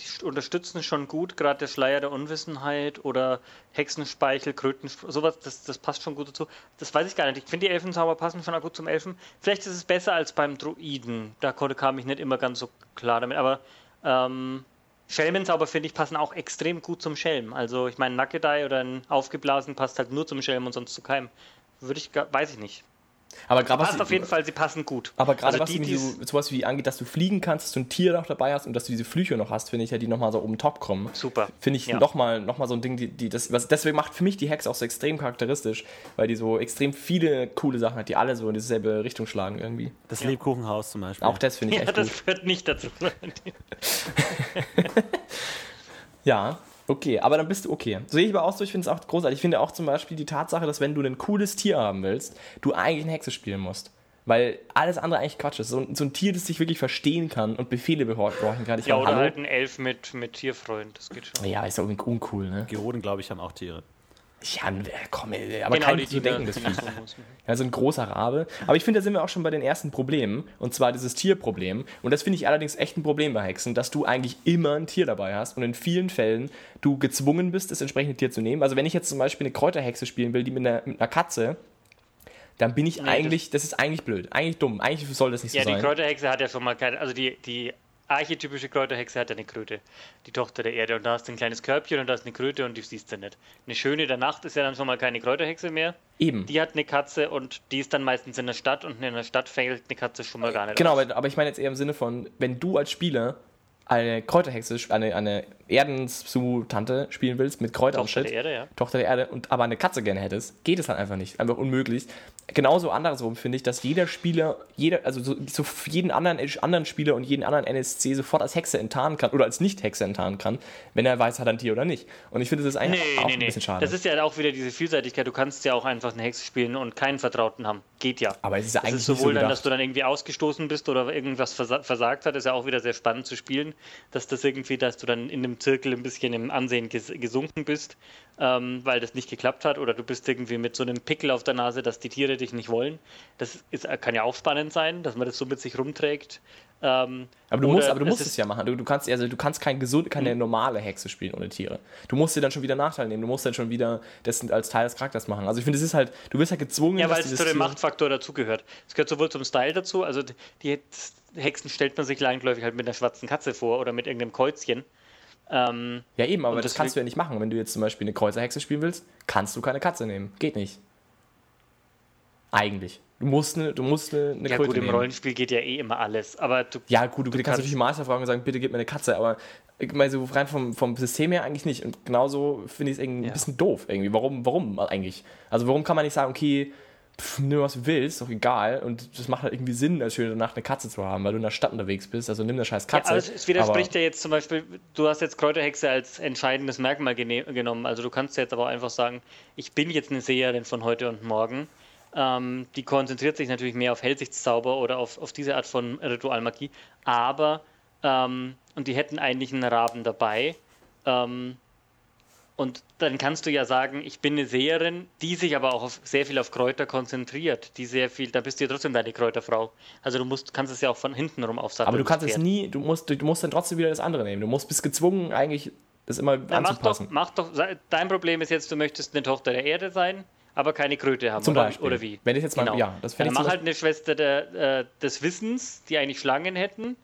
die 0.00 0.04
st- 0.04 0.24
unterstützen 0.24 0.82
schon 0.82 1.08
gut, 1.08 1.36
gerade 1.36 1.58
der 1.60 1.66
Schleier 1.68 2.00
der 2.00 2.10
Unwissenheit 2.12 3.04
oder 3.04 3.40
Hexenspeichel, 3.72 4.52
Krötenspeichel, 4.52 5.12
sowas, 5.12 5.38
das, 5.40 5.64
das 5.64 5.78
passt 5.78 6.02
schon 6.02 6.14
gut 6.14 6.28
dazu. 6.28 6.46
Das 6.78 6.92
weiß 6.94 7.06
ich 7.06 7.16
gar 7.16 7.26
nicht. 7.26 7.38
Ich 7.38 7.44
finde, 7.50 7.66
die 7.66 7.72
Elfenzauber 7.72 8.14
passen 8.16 8.42
schon 8.42 8.54
auch 8.54 8.60
gut 8.60 8.76
zum 8.76 8.88
Elfen. 8.88 9.18
Vielleicht 9.40 9.62
ist 9.66 9.74
es 9.74 9.84
besser 9.84 10.12
als 10.12 10.32
beim 10.32 10.58
Druiden. 10.58 11.34
Da 11.40 11.52
kam 11.52 11.98
ich 11.98 12.04
nicht 12.04 12.20
immer 12.20 12.38
ganz 12.38 12.58
so 12.58 12.68
klar 12.94 13.20
damit. 13.20 13.38
Aber 13.38 13.60
ähm, 14.04 14.64
Schelmenzauber, 15.08 15.66
finde 15.66 15.86
ich, 15.86 15.94
passen 15.94 16.16
auch 16.16 16.32
extrem 16.32 16.82
gut 16.82 17.00
zum 17.00 17.16
Schelm. 17.16 17.52
Also, 17.54 17.86
ich 17.88 17.96
meine, 17.98 18.16
Nackedei 18.16 18.64
oder 18.64 18.80
ein 18.80 19.02
Aufgeblasen 19.08 19.74
passt 19.76 19.98
halt 19.98 20.10
nur 20.12 20.26
zum 20.26 20.42
Schelm 20.42 20.66
und 20.66 20.72
sonst 20.72 20.94
zu 20.94 21.00
keinem. 21.02 21.30
Würde 21.80 21.98
ich, 21.98 22.10
weiß 22.14 22.52
ich 22.52 22.58
nicht. 22.58 22.84
Aber 23.48 23.62
gerade 23.62 23.84
Passt 23.84 24.00
auf 24.00 24.10
jeden 24.10 24.24
Fall, 24.24 24.44
sie 24.44 24.50
passen 24.50 24.84
gut. 24.84 25.12
Aber 25.16 25.34
gerade 25.34 25.60
Also 25.60 25.60
was 25.60 25.70
die, 25.70 25.94
so, 25.96 26.14
sowas 26.24 26.50
wie 26.52 26.64
angeht, 26.64 26.86
dass 26.86 26.96
du 26.96 27.04
fliegen 27.04 27.40
kannst, 27.40 27.66
dass 27.66 27.72
du 27.72 27.80
ein 27.80 27.88
Tier 27.88 28.12
noch 28.14 28.26
dabei 28.26 28.52
hast 28.54 28.66
und 28.66 28.72
dass 28.72 28.84
du 28.86 28.92
diese 28.92 29.04
Flüche 29.04 29.36
noch 29.36 29.50
hast, 29.50 29.70
finde 29.70 29.84
ich 29.84 29.90
ja, 29.90 29.98
die 29.98 30.08
nochmal 30.08 30.32
so 30.32 30.40
oben 30.42 30.58
top 30.58 30.80
kommen. 30.80 31.10
Super. 31.12 31.48
Finde 31.60 31.76
ich 31.76 31.86
Ja. 31.86 32.00
nochmal 32.00 32.40
noch 32.40 32.58
mal 32.58 32.66
so 32.66 32.74
ein 32.74 32.80
Ding, 32.80 32.96
die, 32.96 33.08
die 33.08 33.28
das, 33.28 33.52
was, 33.52 33.68
deswegen 33.68 33.94
macht 33.94 34.14
für 34.14 34.24
mich 34.24 34.36
die 34.36 34.48
Hex 34.48 34.66
auch 34.66 34.74
so 34.74 34.84
extrem 34.84 35.18
charakteristisch, 35.18 35.84
weil 36.16 36.26
die 36.28 36.34
so 36.34 36.58
extrem 36.58 36.92
viele 36.92 37.46
coole 37.46 37.78
Sachen 37.78 37.98
hat, 37.98 38.08
die 38.08 38.16
alle 38.16 38.34
so 38.36 38.48
in 38.48 38.54
dieselbe 38.54 39.04
Richtung 39.04 39.26
schlagen 39.26 39.58
irgendwie. 39.58 39.92
Das 40.08 40.24
Lebkuchenhaus 40.24 40.90
zum 40.90 41.02
Beispiel. 41.02 41.28
Auch 41.28 41.38
das 41.38 41.58
finde 41.58 41.74
ich 41.74 41.80
Ja, 41.82 41.86
echt 41.86 41.94
gut. 41.94 42.04
das 42.06 42.10
führt 42.20 42.44
nicht 42.46 42.66
dazu. 42.66 42.88
Ja, 46.24 46.58
okay, 46.88 47.20
aber 47.20 47.36
dann 47.36 47.48
bist 47.48 47.64
du 47.64 47.72
okay. 47.72 48.00
So 48.06 48.16
sehe 48.18 48.26
ich 48.26 48.34
aber 48.34 48.44
auch 48.44 48.56
so, 48.56 48.64
ich 48.64 48.72
finde 48.72 48.88
es 48.88 48.94
auch 48.96 49.06
großartig. 49.06 49.36
Ich 49.38 49.40
finde 49.42 49.60
auch 49.60 49.72
zum 49.72 49.86
Beispiel 49.86 50.16
die 50.16 50.26
Tatsache, 50.26 50.66
dass 50.66 50.80
wenn 50.80 50.94
du 50.94 51.02
ein 51.02 51.18
cooles 51.18 51.56
Tier 51.56 51.78
haben 51.78 52.02
willst, 52.02 52.36
du 52.60 52.72
eigentlich 52.72 53.04
eine 53.04 53.12
Hexe 53.12 53.30
spielen 53.30 53.60
musst. 53.60 53.90
Weil 54.28 54.58
alles 54.74 54.98
andere 54.98 55.20
eigentlich 55.20 55.38
Quatsch 55.38 55.60
ist. 55.60 55.68
So, 55.68 55.78
ein- 55.78 55.94
so 55.94 56.02
ein 56.04 56.12
Tier, 56.12 56.32
das 56.32 56.44
dich 56.44 56.58
wirklich 56.58 56.78
verstehen 56.80 57.28
kann 57.28 57.54
und 57.54 57.70
Befehle 57.70 58.04
behorchen 58.06 58.64
kann. 58.66 58.80
Ich 58.80 58.86
Ja, 58.86 58.96
oder 58.96 59.06
hallo? 59.06 59.18
halt 59.18 59.36
ein 59.36 59.44
Elf 59.44 59.78
mit, 59.78 60.14
mit 60.14 60.32
Tierfreund, 60.32 60.98
das 60.98 61.10
geht 61.10 61.26
schon. 61.26 61.48
Ja, 61.48 61.64
ist 61.64 61.78
ja 61.78 61.84
irgendwie 61.84 62.02
uncool, 62.02 62.50
ne? 62.50 62.66
Geoden, 62.68 63.02
glaube 63.02 63.20
ich, 63.20 63.30
haben 63.30 63.38
auch 63.38 63.52
Tiere. 63.52 63.84
Ja, 64.42 64.70
komm, 65.10 65.32
ey, 65.32 65.62
aber 65.62 65.76
Genau, 65.76 65.86
kein 65.86 65.98
die, 65.98 66.06
die 66.06 66.20
denken, 66.20 66.46
das 66.46 66.60
muss. 67.00 67.16
Ja, 67.48 67.56
so 67.56 67.64
ein 67.64 67.70
großer 67.70 68.04
Rabe. 68.04 68.46
Aber 68.66 68.76
ich 68.76 68.84
finde, 68.84 69.00
da 69.00 69.02
sind 69.02 69.14
wir 69.14 69.24
auch 69.24 69.28
schon 69.28 69.42
bei 69.42 69.50
den 69.50 69.62
ersten 69.62 69.90
Problemen. 69.90 70.44
Und 70.58 70.74
zwar 70.74 70.92
dieses 70.92 71.14
Tierproblem. 71.14 71.84
Und 72.02 72.10
das 72.10 72.22
finde 72.22 72.36
ich 72.36 72.46
allerdings 72.46 72.76
echt 72.76 72.96
ein 72.96 73.02
Problem 73.02 73.32
bei 73.32 73.42
Hexen, 73.42 73.74
dass 73.74 73.90
du 73.90 74.04
eigentlich 74.04 74.36
immer 74.44 74.74
ein 74.74 74.86
Tier 74.86 75.06
dabei 75.06 75.34
hast 75.34 75.56
und 75.56 75.62
in 75.62 75.74
vielen 75.74 76.10
Fällen 76.10 76.50
du 76.80 76.98
gezwungen 76.98 77.50
bist, 77.50 77.70
das 77.70 77.80
entsprechende 77.80 78.16
Tier 78.16 78.30
zu 78.30 78.40
nehmen. 78.40 78.62
Also 78.62 78.76
wenn 78.76 78.86
ich 78.86 78.92
jetzt 78.92 79.08
zum 79.08 79.18
Beispiel 79.18 79.46
eine 79.46 79.52
Kräuterhexe 79.52 80.06
spielen 80.06 80.32
will, 80.32 80.44
die 80.44 80.50
mit 80.50 80.66
einer, 80.66 80.82
mit 80.84 81.00
einer 81.00 81.08
Katze, 81.08 81.56
dann 82.58 82.74
bin 82.74 82.86
ich 82.86 83.02
eigentlich, 83.02 83.50
das, 83.50 83.64
ist 83.64 83.78
eigentlich 83.78 84.04
blöd, 84.04 84.28
eigentlich 84.30 84.58
dumm. 84.58 84.80
Eigentlich 84.80 85.08
soll 85.14 85.30
das 85.30 85.42
nicht 85.42 85.52
so 85.52 85.58
Ja, 85.58 85.64
die 85.64 85.72
sein. 85.72 85.82
Kräuterhexe 85.82 86.28
hat 86.30 86.40
ja 86.40 86.48
schon 86.48 86.62
mal 86.64 86.74
keine, 86.74 86.98
also 87.00 87.12
die, 87.12 87.36
die 87.44 87.72
archetypische 88.08 88.68
Kräuterhexe 88.68 89.18
hat 89.20 89.30
ja 89.30 89.36
eine 89.36 89.44
Kröte, 89.44 89.80
die 90.26 90.32
Tochter 90.32 90.62
der 90.62 90.74
Erde. 90.74 90.96
Und 90.96 91.04
da 91.06 91.12
hast 91.12 91.26
du 91.28 91.32
ein 91.32 91.36
kleines 91.36 91.62
Körbchen 91.62 91.98
und 92.00 92.06
da 92.06 92.14
ist 92.14 92.24
eine 92.24 92.32
Kröte 92.32 92.64
und 92.64 92.76
die 92.76 92.82
siehst 92.82 93.10
du 93.12 93.16
nicht. 93.18 93.36
Eine 93.66 93.74
Schöne 93.74 94.06
der 94.06 94.16
Nacht 94.16 94.44
ist 94.44 94.56
ja 94.56 94.62
dann 94.62 94.74
schon 94.76 94.86
mal 94.86 94.98
keine 94.98 95.20
Kräuterhexe 95.20 95.70
mehr. 95.70 95.94
Eben. 96.18 96.46
Die 96.46 96.60
hat 96.60 96.72
eine 96.74 96.84
Katze 96.84 97.30
und 97.30 97.60
die 97.72 97.80
ist 97.80 97.92
dann 97.92 98.02
meistens 98.02 98.38
in 98.38 98.46
der 98.46 98.54
Stadt 98.54 98.84
und 98.84 99.02
in 99.02 99.14
der 99.14 99.22
Stadt 99.24 99.48
fällt 99.48 99.82
eine 99.88 99.96
Katze 99.96 100.24
schon 100.24 100.40
mal 100.40 100.52
gar 100.52 100.66
nicht 100.66 100.76
Genau, 100.76 100.92
auf. 100.98 101.10
aber, 101.10 101.26
ich 101.28 101.36
meine 101.36 101.48
jetzt 101.50 101.58
eher 101.58 101.68
im 101.68 101.76
Sinne 101.76 101.94
von, 101.94 102.28
wenn 102.38 102.60
du 102.60 102.78
als 102.78 102.90
Spieler 102.90 103.36
eine 103.86 104.20
Kräuterhexe, 104.22 104.74
sp- 104.82 104.92
eine, 104.92 105.44
eine 105.68 105.78
Erdenssu-Tante 105.78 107.06
spielen 107.10 107.38
willst 107.38 107.60
mit 107.60 107.72
Kräuter 107.72 108.00
und 108.00 108.06
Tochter 108.06 108.22
der 108.22 108.32
Erde, 108.32 108.52
ja. 108.52 108.68
Tochter 108.76 108.98
der 108.98 109.06
Erde, 109.06 109.26
und 109.26 109.50
aber 109.50 109.64
eine 109.64 109.76
Katze 109.76 110.02
gerne 110.02 110.20
hättest, 110.20 110.64
geht 110.64 110.78
es 110.78 110.88
halt 110.88 110.98
einfach 110.98 111.16
nicht. 111.16 111.40
Einfach 111.40 111.56
unmöglich. 111.56 112.06
Genauso 112.48 112.90
andersrum 112.90 113.34
finde 113.34 113.56
ich, 113.56 113.64
dass 113.64 113.82
jeder 113.82 114.06
Spieler, 114.06 114.56
jeder, 114.76 115.00
also 115.04 115.20
so, 115.20 115.34
so 115.48 115.64
jeden 115.86 116.12
anderen, 116.12 116.38
anderen 116.62 116.84
Spieler 116.86 117.16
und 117.16 117.24
jeden 117.24 117.42
anderen 117.42 117.66
NSC 117.66 118.14
sofort 118.14 118.40
als 118.40 118.54
Hexe 118.54 118.78
enttarnen 118.78 119.18
kann 119.18 119.30
oder 119.30 119.44
als 119.44 119.60
Nicht-Hexe 119.60 120.04
enttarnen 120.04 120.38
kann, 120.38 120.60
wenn 120.94 121.06
er 121.06 121.18
weiß, 121.18 121.40
hat 121.40 121.48
er 121.48 121.54
ein 121.54 121.58
Tier 121.58 121.72
oder 121.72 121.84
nicht. 121.84 122.06
Und 122.30 122.42
ich 122.42 122.48
finde, 122.48 122.62
das 122.62 122.74
ist 122.74 122.80
eigentlich 122.80 123.00
Nee, 123.00 123.18
auch 123.18 123.26
nee, 123.26 123.32
ein 123.32 123.38
nee. 123.40 123.46
bisschen 123.46 123.62
schade. 123.62 123.84
Das 123.84 123.92
ist 123.92 124.04
ja 124.04 124.22
auch 124.22 124.38
wieder 124.38 124.52
diese 124.52 124.70
Vielseitigkeit. 124.70 125.26
Du 125.26 125.32
kannst 125.32 125.64
ja 125.64 125.74
auch 125.74 125.84
einfach 125.84 126.12
eine 126.12 126.22
Hexe 126.22 126.44
spielen 126.44 126.76
und 126.76 126.94
keinen 126.94 127.18
Vertrauten 127.18 127.66
haben. 127.66 127.82
Geht 127.98 128.20
ja. 128.20 128.36
aber 128.42 128.58
es 128.58 128.66
ist 128.66 128.74
ja 128.74 128.82
Das 128.82 128.90
eigentlich 128.90 129.00
ist 129.00 129.08
nicht 129.08 129.18
so 129.18 129.22
sowohl 129.22 129.34
dann, 129.34 129.48
dass 129.48 129.62
du 129.62 129.70
dann 129.70 129.80
irgendwie 129.80 130.04
ausgestoßen 130.04 130.68
bist 130.68 130.88
oder 130.88 131.12
irgendwas 131.12 131.52
versa 131.52 131.82
versagt 131.82 132.26
hat, 132.26 132.36
ist 132.36 132.44
ja 132.44 132.52
auch 132.52 132.66
wieder 132.66 132.78
sehr 132.78 132.92
spannend 132.92 133.26
zu 133.26 133.36
spielen, 133.36 133.74
dass 134.12 134.28
das 134.28 134.44
irgendwie, 134.44 134.78
dass 134.78 134.96
du 134.98 135.06
dann 135.06 135.30
in 135.30 135.42
Zirkel 135.58 135.92
ein 135.92 136.02
bisschen 136.02 136.32
im 136.32 136.50
Ansehen 136.50 136.88
ges 136.88 137.12
gesunken 137.14 137.64
bist, 137.64 137.96
ähm, 138.38 138.80
weil 138.84 139.00
das 139.00 139.14
nicht 139.14 139.30
geklappt 139.30 139.64
hat 139.64 139.78
oder 139.78 139.94
du 139.94 140.02
bist 140.02 140.28
irgendwie 140.28 140.58
mit 140.58 140.76
so 140.76 140.82
einem 140.82 141.00
Pickel 141.00 141.30
auf 141.30 141.44
der 141.44 141.54
Nase, 141.54 141.82
dass 141.82 141.98
die 141.98 142.08
Tiere 142.08 142.36
dich 142.36 142.52
nicht 142.52 142.68
wollen. 142.68 142.98
Das 143.38 143.64
ist, 143.70 143.86
kann 144.00 144.14
ja 144.14 144.22
auch 144.22 144.34
spannend 144.34 144.72
sein, 144.72 145.02
dass 145.02 145.16
man 145.16 145.26
das 145.26 145.38
so 145.38 145.46
mit 145.46 145.60
sich 145.60 145.78
rumträgt. 145.78 146.40
Ähm, 146.82 147.26
Aber 147.48 147.62
du 147.62 147.68
musst, 147.68 147.88
aber 147.88 148.00
du 148.00 148.04
es 148.04 148.10
musst 148.10 148.20
es 148.26 148.36
ja 148.36 148.44
machen. 148.44 148.66
Du, 148.66 148.76
du 148.76 148.84
kannst, 148.84 149.08
also 149.08 149.26
du 149.26 149.36
kannst 149.36 149.62
kein 149.62 149.80
gesund, 149.80 150.10
keine 150.10 150.36
normale 150.36 150.78
Hexe 150.78 151.08
spielen 151.08 151.32
ohne 151.32 151.48
Tiere. 151.48 151.78
Du 152.08 152.16
musst 152.16 152.36
dir 152.36 152.42
dann 152.42 152.50
schon 152.50 152.60
wieder 152.62 152.74
Nachteil 152.74 153.08
nehmen. 153.08 153.22
Du 153.22 153.26
musst 153.28 153.46
dann 153.46 153.54
schon 153.54 153.70
wieder 153.70 154.02
das 154.24 154.46
als 154.50 154.68
Teil 154.68 154.84
des 154.84 154.94
Charakters 154.94 155.26
machen. 155.26 155.48
Also 155.48 155.58
ich 155.58 155.64
finde, 155.64 155.78
es 155.78 155.82
ist 155.82 155.94
halt, 155.94 156.12
du 156.28 156.38
wirst 156.38 156.50
halt 156.52 156.58
gezwungen, 156.58 156.98
Ja, 156.98 157.08
weil 157.08 157.20
es 157.20 157.34
zu 157.34 157.44
dem 157.44 157.56
Machtfaktor 157.56 158.10
dazugehört. 158.10 158.62
Es 158.86 158.94
gehört 158.94 159.08
sowohl 159.08 159.30
zum 159.30 159.42
Style 159.44 159.72
dazu, 159.72 160.02
also 160.02 160.22
die- 160.22 160.34
die 160.62 160.78
Hexen 161.34 161.70
stellt 161.70 161.96
man 161.96 162.04
sich 162.04 162.20
langläufig 162.20 162.62
halt 162.62 162.74
mit 162.74 162.86
einer 162.86 162.94
schwarzen 162.94 163.26
Katze 163.26 163.54
vor 163.54 163.78
oder 163.80 163.92
mit 163.94 164.06
irgendeinem 164.06 164.32
Kreuzchen. 164.34 164.84
Ähm, 165.50 166.02
Ja, 166.16 166.26
eben, 166.26 166.44
aber 166.44 166.60
das 166.60 166.74
kannst 166.74 166.96
du 166.96 167.00
ja 167.00 167.04
nicht 167.04 167.16
machen. 167.16 167.40
Wenn 167.40 167.50
du 167.50 167.56
jetzt 167.56 167.72
zum 167.72 167.82
Beispiel 167.82 168.04
eine 168.06 168.12
Kreuzerhexe 168.12 168.60
spielen 168.60 168.82
willst, 168.82 169.04
kannst 169.26 169.54
du 169.56 169.60
keine 169.60 169.80
Katze 169.80 170.06
nehmen. 170.06 170.32
Geht 170.38 170.56
nicht. 170.56 170.78
Eigentlich. 172.50 173.00
Du 173.18 173.26
musst 173.26 173.56
eine, 173.56 173.72
du 173.72 173.82
musst 173.82 174.12
eine, 174.12 174.32
eine 174.32 174.48
ja 174.48 174.56
Kröte 174.56 174.68
gut, 174.68 174.76
im 174.76 174.84
nehmen. 174.84 174.94
Rollenspiel 174.94 175.32
geht 175.34 175.50
ja 175.50 175.58
eh 175.58 175.76
immer 175.78 175.98
alles, 175.98 176.36
aber 176.36 176.64
du 176.64 176.80
Ja, 176.88 177.06
gut, 177.06 177.26
du, 177.26 177.30
kannst 177.30 177.44
kannst- 177.44 177.58
natürlich 177.60 177.76
Master 177.76 178.04
fragen 178.04 178.20
und 178.20 178.26
sagen, 178.26 178.42
bitte 178.44 178.60
gib 178.60 178.72
mir 178.72 178.76
eine 178.78 178.84
Katze, 178.84 179.16
aber 179.16 179.36
ich 179.78 179.92
meine, 179.92 180.10
so 180.10 180.22
rein 180.24 180.46
vom, 180.46 180.74
vom 180.74 180.96
System 180.96 181.32
her 181.32 181.42
eigentlich 181.44 181.64
nicht. 181.64 181.84
Und 181.84 182.04
genauso 182.04 182.64
finde 182.66 182.92
ich 182.92 182.98
es 182.98 183.02
irgendwie 183.02 183.20
ein 183.20 183.28
Ja. 183.28 183.32
bisschen 183.32 183.56
doof 183.56 183.86
irgendwie. 183.88 184.12
Warum, 184.12 184.44
warum 184.44 184.78
eigentlich? 184.78 185.24
Also 185.50 185.66
warum 185.66 185.82
kann 185.82 185.96
man 185.96 186.04
nicht 186.04 186.14
sagen, 186.14 186.30
okay, 186.30 186.72
pff, 187.20 187.38
nimm 187.38 187.60
was 187.60 187.74
du 187.74 187.86
willst, 187.86 188.20
doch 188.20 188.28
egal. 188.28 188.80
Und 188.82 189.18
das 189.18 189.28
macht 189.28 189.42
halt 189.42 189.52
irgendwie 189.52 189.72
Sinn, 189.72 190.02
als 190.02 190.14
schöne 190.14 190.36
Nacht 190.36 190.56
eine 190.56 190.62
Katze 190.62 190.88
zu 190.88 191.04
haben, 191.04 191.24
weil 191.24 191.32
du 191.32 191.36
in 191.36 191.42
der 191.42 191.50
Stadt 191.50 191.72
unterwegs 191.72 192.06
bist. 192.06 192.28
Also 192.28 192.44
nimm 192.44 192.56
eine 192.56 192.64
scheiß 192.64 192.84
Ja, 192.84 192.98
Katze. 192.98 193.10
aber 193.10 193.18
es, 193.18 193.48
widerspricht 193.48 193.90
aber, 193.90 193.98
ja 193.98 194.04
jetzt 194.04 194.20
zum 194.20 194.30
Beispiel, 194.30 194.64
du 194.94 195.08
hast 195.08 195.20
jetzt 195.20 195.38
Kräuterhexe 195.38 195.88
als 195.88 196.18
entscheidendes 196.18 196.78
Merkmal 196.78 197.14
genommen. 197.14 197.86
Also 197.86 198.02
du 198.02 198.10
kannst 198.10 198.36
jetzt 198.36 198.52
aber 198.52 198.66
einfach 198.68 198.90
sagen, 198.90 199.22
ich 199.56 199.72
bin 199.72 199.90
jetzt 199.90 200.10
eine 200.10 200.20
Seherin 200.20 200.64
von 200.64 200.84
heute 200.84 201.08
und 201.08 201.22
morgen. 201.22 201.68
Ähm, 202.14 202.66
die 202.76 202.82
konzentriert 202.82 203.36
sich 203.36 203.48
natürlich 203.48 203.74
mehr 203.74 203.92
auf 203.92 204.02
Hellsichtszauber 204.02 204.76
oder 204.78 204.98
auf, 204.98 205.18
auf 205.18 205.32
diese 205.32 205.54
Art 205.56 205.66
von 205.66 205.98
Ritualmagie. 205.98 206.70
Aber, 207.04 207.62
ähm, 208.02 208.54
und 208.74 208.88
die 208.88 208.94
hätten 208.94 209.18
eigentlich 209.18 209.52
einen 209.52 209.64
Raben 209.64 210.02
dabei. 210.02 210.56
Ähm, 211.04 211.56
und 212.56 212.82
dann 212.98 213.18
kannst 213.18 213.44
du 213.44 213.50
ja 213.50 213.66
sagen, 213.66 214.02
ich 214.02 214.20
bin 214.20 214.32
eine 214.32 214.46
Seherin, 214.46 215.06
die 215.20 215.34
sich 215.36 215.54
aber 215.56 215.74
auch 215.74 215.82
auf, 215.82 216.00
sehr 216.04 216.24
viel 216.24 216.38
auf 216.38 216.50
Kräuter 216.50 216.86
konzentriert. 216.86 217.76
Die 217.76 217.84
sehr 217.84 218.08
viel, 218.08 218.30
da 218.30 218.40
bist 218.40 218.58
du 218.60 218.64
ja 218.64 218.68
trotzdem 218.68 218.94
deine 218.94 219.12
Kräuterfrau. 219.12 219.72
Also 220.02 220.18
du 220.18 220.24
musst, 220.24 220.54
kannst 220.54 220.72
es 220.72 220.80
ja 220.80 220.88
auch 220.88 220.96
von 220.96 221.12
hinten 221.12 221.44
rum 221.44 221.58
aufsatteln. 221.58 221.88
aber 221.88 221.98
du 221.98 222.04
kannst 222.04 222.26
es 222.26 222.38
nie, 222.38 222.68
du 222.68 222.80
musst, 222.80 223.10
du 223.10 223.24
musst 223.26 223.44
dann 223.44 223.50
trotzdem 223.50 223.76
wieder 223.76 223.90
das 223.90 224.00
andere 224.00 224.24
nehmen. 224.24 224.40
Du 224.40 224.46
musst 224.46 224.68
bist 224.68 224.82
gezwungen, 224.82 225.32
eigentlich 225.32 225.70
das 226.06 226.18
immer 226.18 226.34
Ja, 226.34 226.38
mach 226.38 226.48
doch, 226.62 226.68
anzupassen. 226.70 227.08
mach 227.10 227.30
doch, 227.30 227.50
dein 227.90 228.08
Problem 228.08 228.40
ist 228.40 228.50
jetzt, 228.50 228.72
du 228.72 228.76
möchtest 228.76 229.14
eine 229.14 229.22
Tochter 229.22 229.52
der 229.52 229.64
Erde 229.66 229.90
sein, 229.90 230.24
aber 230.54 230.72
keine 230.72 230.96
Kröte 230.96 231.32
haben. 231.32 231.44
Zum 231.44 231.52
oder, 231.52 231.64
Beispiel. 231.64 231.86
oder 231.86 232.00
wie? 232.00 232.20
Wenn 232.24 232.36
ich 232.36 232.42
jetzt 232.42 232.56
mal- 232.56 232.64
genau. 232.64 232.78
ja, 232.78 232.96
das 233.02 233.12
fänd 233.12 233.26
Dann 233.28 233.34
ich 233.34 233.38
mach 233.40 233.50
halt 233.50 233.60
eine 233.60 233.74
Schwester 233.74 234.14
der, 234.14 234.54
äh, 234.80 234.84
des 235.02 235.20
Wissens, 235.20 235.82
die 235.90 235.98
eigentlich 235.98 236.20
Schlangen 236.20 236.56
hätten. 236.56 236.96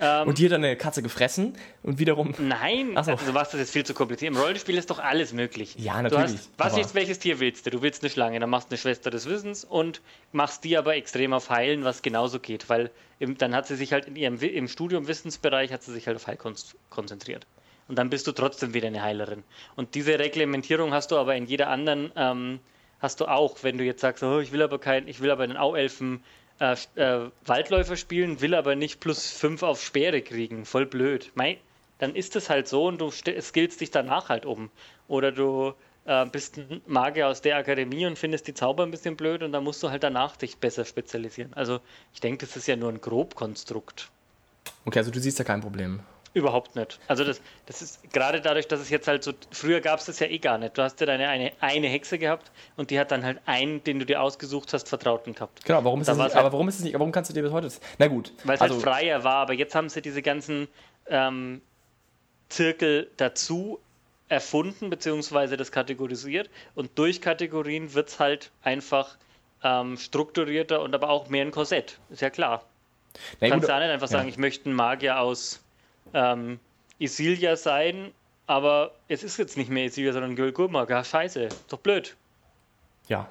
Ähm, 0.00 0.28
Und 0.28 0.38
die 0.38 0.46
hat 0.46 0.52
dann 0.52 0.64
eine 0.64 0.76
Katze 0.76 1.02
gefressen 1.02 1.54
und 1.82 1.98
wiederum. 1.98 2.34
Nein, 2.38 2.92
Ach 2.94 3.04
so. 3.04 3.10
also 3.12 3.26
du 3.26 3.32
machst 3.32 3.52
das 3.52 3.60
jetzt 3.60 3.72
viel 3.72 3.84
zu 3.84 3.92
kompliziert. 3.92 4.32
Im 4.34 4.40
Rollenspiel 4.40 4.76
ist 4.78 4.88
doch 4.90 4.98
alles 4.98 5.32
möglich. 5.32 5.74
Ja, 5.78 5.96
Du 5.98 6.02
natürlich, 6.04 6.32
hast, 6.38 6.50
was 6.56 6.78
ist, 6.78 6.94
welches 6.94 7.18
Tier 7.18 7.38
willst 7.40 7.66
du? 7.66 7.70
Du 7.70 7.82
willst 7.82 8.02
eine 8.02 8.10
Schlange, 8.10 8.40
dann 8.40 8.48
machst 8.48 8.68
du 8.68 8.72
eine 8.72 8.78
Schwester 8.78 9.10
des 9.10 9.26
Wissens 9.26 9.64
und 9.64 10.00
machst 10.32 10.64
die 10.64 10.78
aber 10.78 10.96
extrem 10.96 11.32
auf 11.34 11.50
Heilen, 11.50 11.84
was 11.84 12.00
genauso 12.02 12.40
geht, 12.40 12.68
weil 12.70 12.90
im, 13.18 13.36
dann 13.36 13.54
hat 13.54 13.66
sie 13.66 13.76
sich 13.76 13.92
halt 13.92 14.06
in 14.06 14.16
ihrem 14.16 14.38
im 14.40 14.68
Studium 14.68 15.06
Wissensbereich 15.06 15.72
hat 15.72 15.82
sie 15.82 15.92
sich 15.92 16.06
halt 16.06 16.16
auf 16.16 16.26
Heilkunst 16.26 16.76
konzentriert. 16.88 17.46
Und 17.88 17.98
dann 17.98 18.08
bist 18.08 18.26
du 18.26 18.32
trotzdem 18.32 18.72
wieder 18.72 18.86
eine 18.86 19.02
Heilerin. 19.02 19.42
Und 19.76 19.94
diese 19.96 20.18
Reglementierung 20.18 20.94
hast 20.94 21.10
du 21.10 21.16
aber 21.18 21.34
in 21.34 21.44
jeder 21.46 21.68
anderen, 21.68 22.12
ähm, 22.16 22.60
hast 23.00 23.20
du 23.20 23.26
auch, 23.26 23.58
wenn 23.62 23.78
du 23.78 23.84
jetzt 23.84 24.00
sagst, 24.00 24.22
oh, 24.22 24.38
ich 24.38 24.52
will 24.52 24.62
aber 24.62 24.78
kein, 24.78 25.08
ich 25.08 25.20
will 25.20 25.30
aber 25.30 25.42
einen 25.42 25.56
Auelfen 25.56 26.22
äh, 26.60 26.76
äh, 26.94 27.30
Waldläufer 27.44 27.96
spielen, 27.96 28.40
will 28.40 28.54
aber 28.54 28.76
nicht 28.76 29.00
plus 29.00 29.30
5 29.32 29.62
auf 29.64 29.82
Speere 29.82 30.22
kriegen. 30.22 30.64
Voll 30.64 30.86
blöd. 30.86 31.32
Mei, 31.34 31.58
dann 31.98 32.14
ist 32.14 32.36
es 32.36 32.48
halt 32.48 32.68
so 32.68 32.86
und 32.86 33.00
du 33.00 33.06
st- 33.08 33.40
skillst 33.42 33.80
dich 33.80 33.90
danach 33.90 34.28
halt 34.28 34.46
um. 34.46 34.70
Oder 35.08 35.32
du 35.32 35.74
äh, 36.04 36.24
bist 36.26 36.58
ein 36.58 36.80
Magier 36.86 37.28
aus 37.28 37.42
der 37.42 37.56
Akademie 37.56 38.06
und 38.06 38.18
findest 38.18 38.46
die 38.46 38.54
Zauber 38.54 38.84
ein 38.84 38.90
bisschen 38.90 39.16
blöd 39.16 39.42
und 39.42 39.52
dann 39.52 39.64
musst 39.64 39.82
du 39.82 39.90
halt 39.90 40.02
danach 40.02 40.36
dich 40.36 40.58
besser 40.58 40.84
spezialisieren. 40.84 41.52
Also 41.54 41.80
ich 42.14 42.20
denke, 42.20 42.46
das 42.46 42.56
ist 42.56 42.68
ja 42.68 42.76
nur 42.76 42.90
ein 42.90 43.00
Grobkonstrukt. 43.00 44.10
Okay, 44.84 44.98
also 44.98 45.10
du 45.10 45.20
siehst 45.20 45.40
da 45.40 45.44
kein 45.44 45.60
Problem. 45.60 46.00
Überhaupt 46.32 46.76
nicht. 46.76 47.00
Also 47.08 47.24
das, 47.24 47.40
das 47.66 47.82
ist 47.82 48.12
gerade 48.12 48.40
dadurch, 48.40 48.68
dass 48.68 48.78
es 48.80 48.88
jetzt 48.88 49.08
halt 49.08 49.24
so, 49.24 49.32
früher 49.50 49.80
gab 49.80 49.98
es 49.98 50.06
das 50.06 50.20
ja 50.20 50.28
eh 50.28 50.38
gar 50.38 50.58
nicht. 50.58 50.78
Du 50.78 50.82
hast 50.82 51.00
ja 51.00 51.06
deine 51.06 51.28
eine, 51.28 51.52
eine 51.60 51.88
Hexe 51.88 52.18
gehabt 52.18 52.52
und 52.76 52.90
die 52.90 53.00
hat 53.00 53.10
dann 53.10 53.24
halt 53.24 53.40
einen, 53.46 53.82
den 53.82 53.98
du 53.98 54.06
dir 54.06 54.22
ausgesucht 54.22 54.72
hast, 54.72 54.88
Vertrauten 54.88 55.34
gehabt. 55.34 55.64
Genau, 55.64 55.82
warum 55.82 56.00
ist 56.00 56.06
Da 56.06 56.12
das 56.12 56.18
nicht, 56.18 56.34
halt- 56.36 56.44
aber 56.44 56.52
warum 56.52 56.68
ist 56.68 56.76
es 56.78 56.84
nicht, 56.84 56.94
warum 56.94 57.10
kannst 57.10 57.30
du 57.30 57.34
dir 57.34 57.42
bis 57.42 57.50
heute. 57.50 57.68
Na 57.98 58.06
gut. 58.06 58.32
Weil 58.44 58.54
es 58.54 58.60
also, 58.60 58.74
halt 58.76 58.84
freier 58.84 59.24
war, 59.24 59.36
aber 59.36 59.54
jetzt 59.54 59.74
haben 59.74 59.88
sie 59.88 60.02
diese 60.02 60.22
ganzen 60.22 60.68
ähm, 61.08 61.62
Zirkel 62.48 63.10
dazu 63.16 63.80
erfunden, 64.28 64.90
beziehungsweise 64.90 65.56
das 65.56 65.72
kategorisiert. 65.72 66.48
Und 66.76 66.96
durch 66.96 67.20
Kategorien 67.20 67.94
wird 67.94 68.08
es 68.08 68.20
halt 68.20 68.52
einfach 68.62 69.16
ähm, 69.64 69.96
strukturierter 69.96 70.80
und 70.80 70.94
aber 70.94 71.10
auch 71.10 71.28
mehr 71.28 71.44
ein 71.44 71.50
Korsett. 71.50 71.98
Ist 72.10 72.22
ja 72.22 72.30
klar. 72.30 72.64
na 73.40 73.48
Du 73.48 73.50
kannst 73.50 73.66
gut, 73.66 73.68
ja 73.68 73.80
nicht 73.80 73.90
einfach 73.90 74.08
sagen, 74.08 74.28
ich 74.28 74.38
möchte 74.38 74.70
ein 74.70 74.74
Magier 74.74 75.18
aus 75.18 75.60
ähm, 76.14 76.58
Isilia 76.98 77.56
sein, 77.56 78.12
aber 78.46 78.92
es 79.08 79.22
ist 79.22 79.36
jetzt 79.38 79.56
nicht 79.56 79.70
mehr 79.70 79.86
Isilia, 79.86 80.12
sondern 80.12 80.36
Gulgurmaga. 80.36 81.04
Scheiße, 81.04 81.44
ist 81.44 81.72
doch 81.72 81.78
blöd. 81.78 82.16
Ja. 83.08 83.28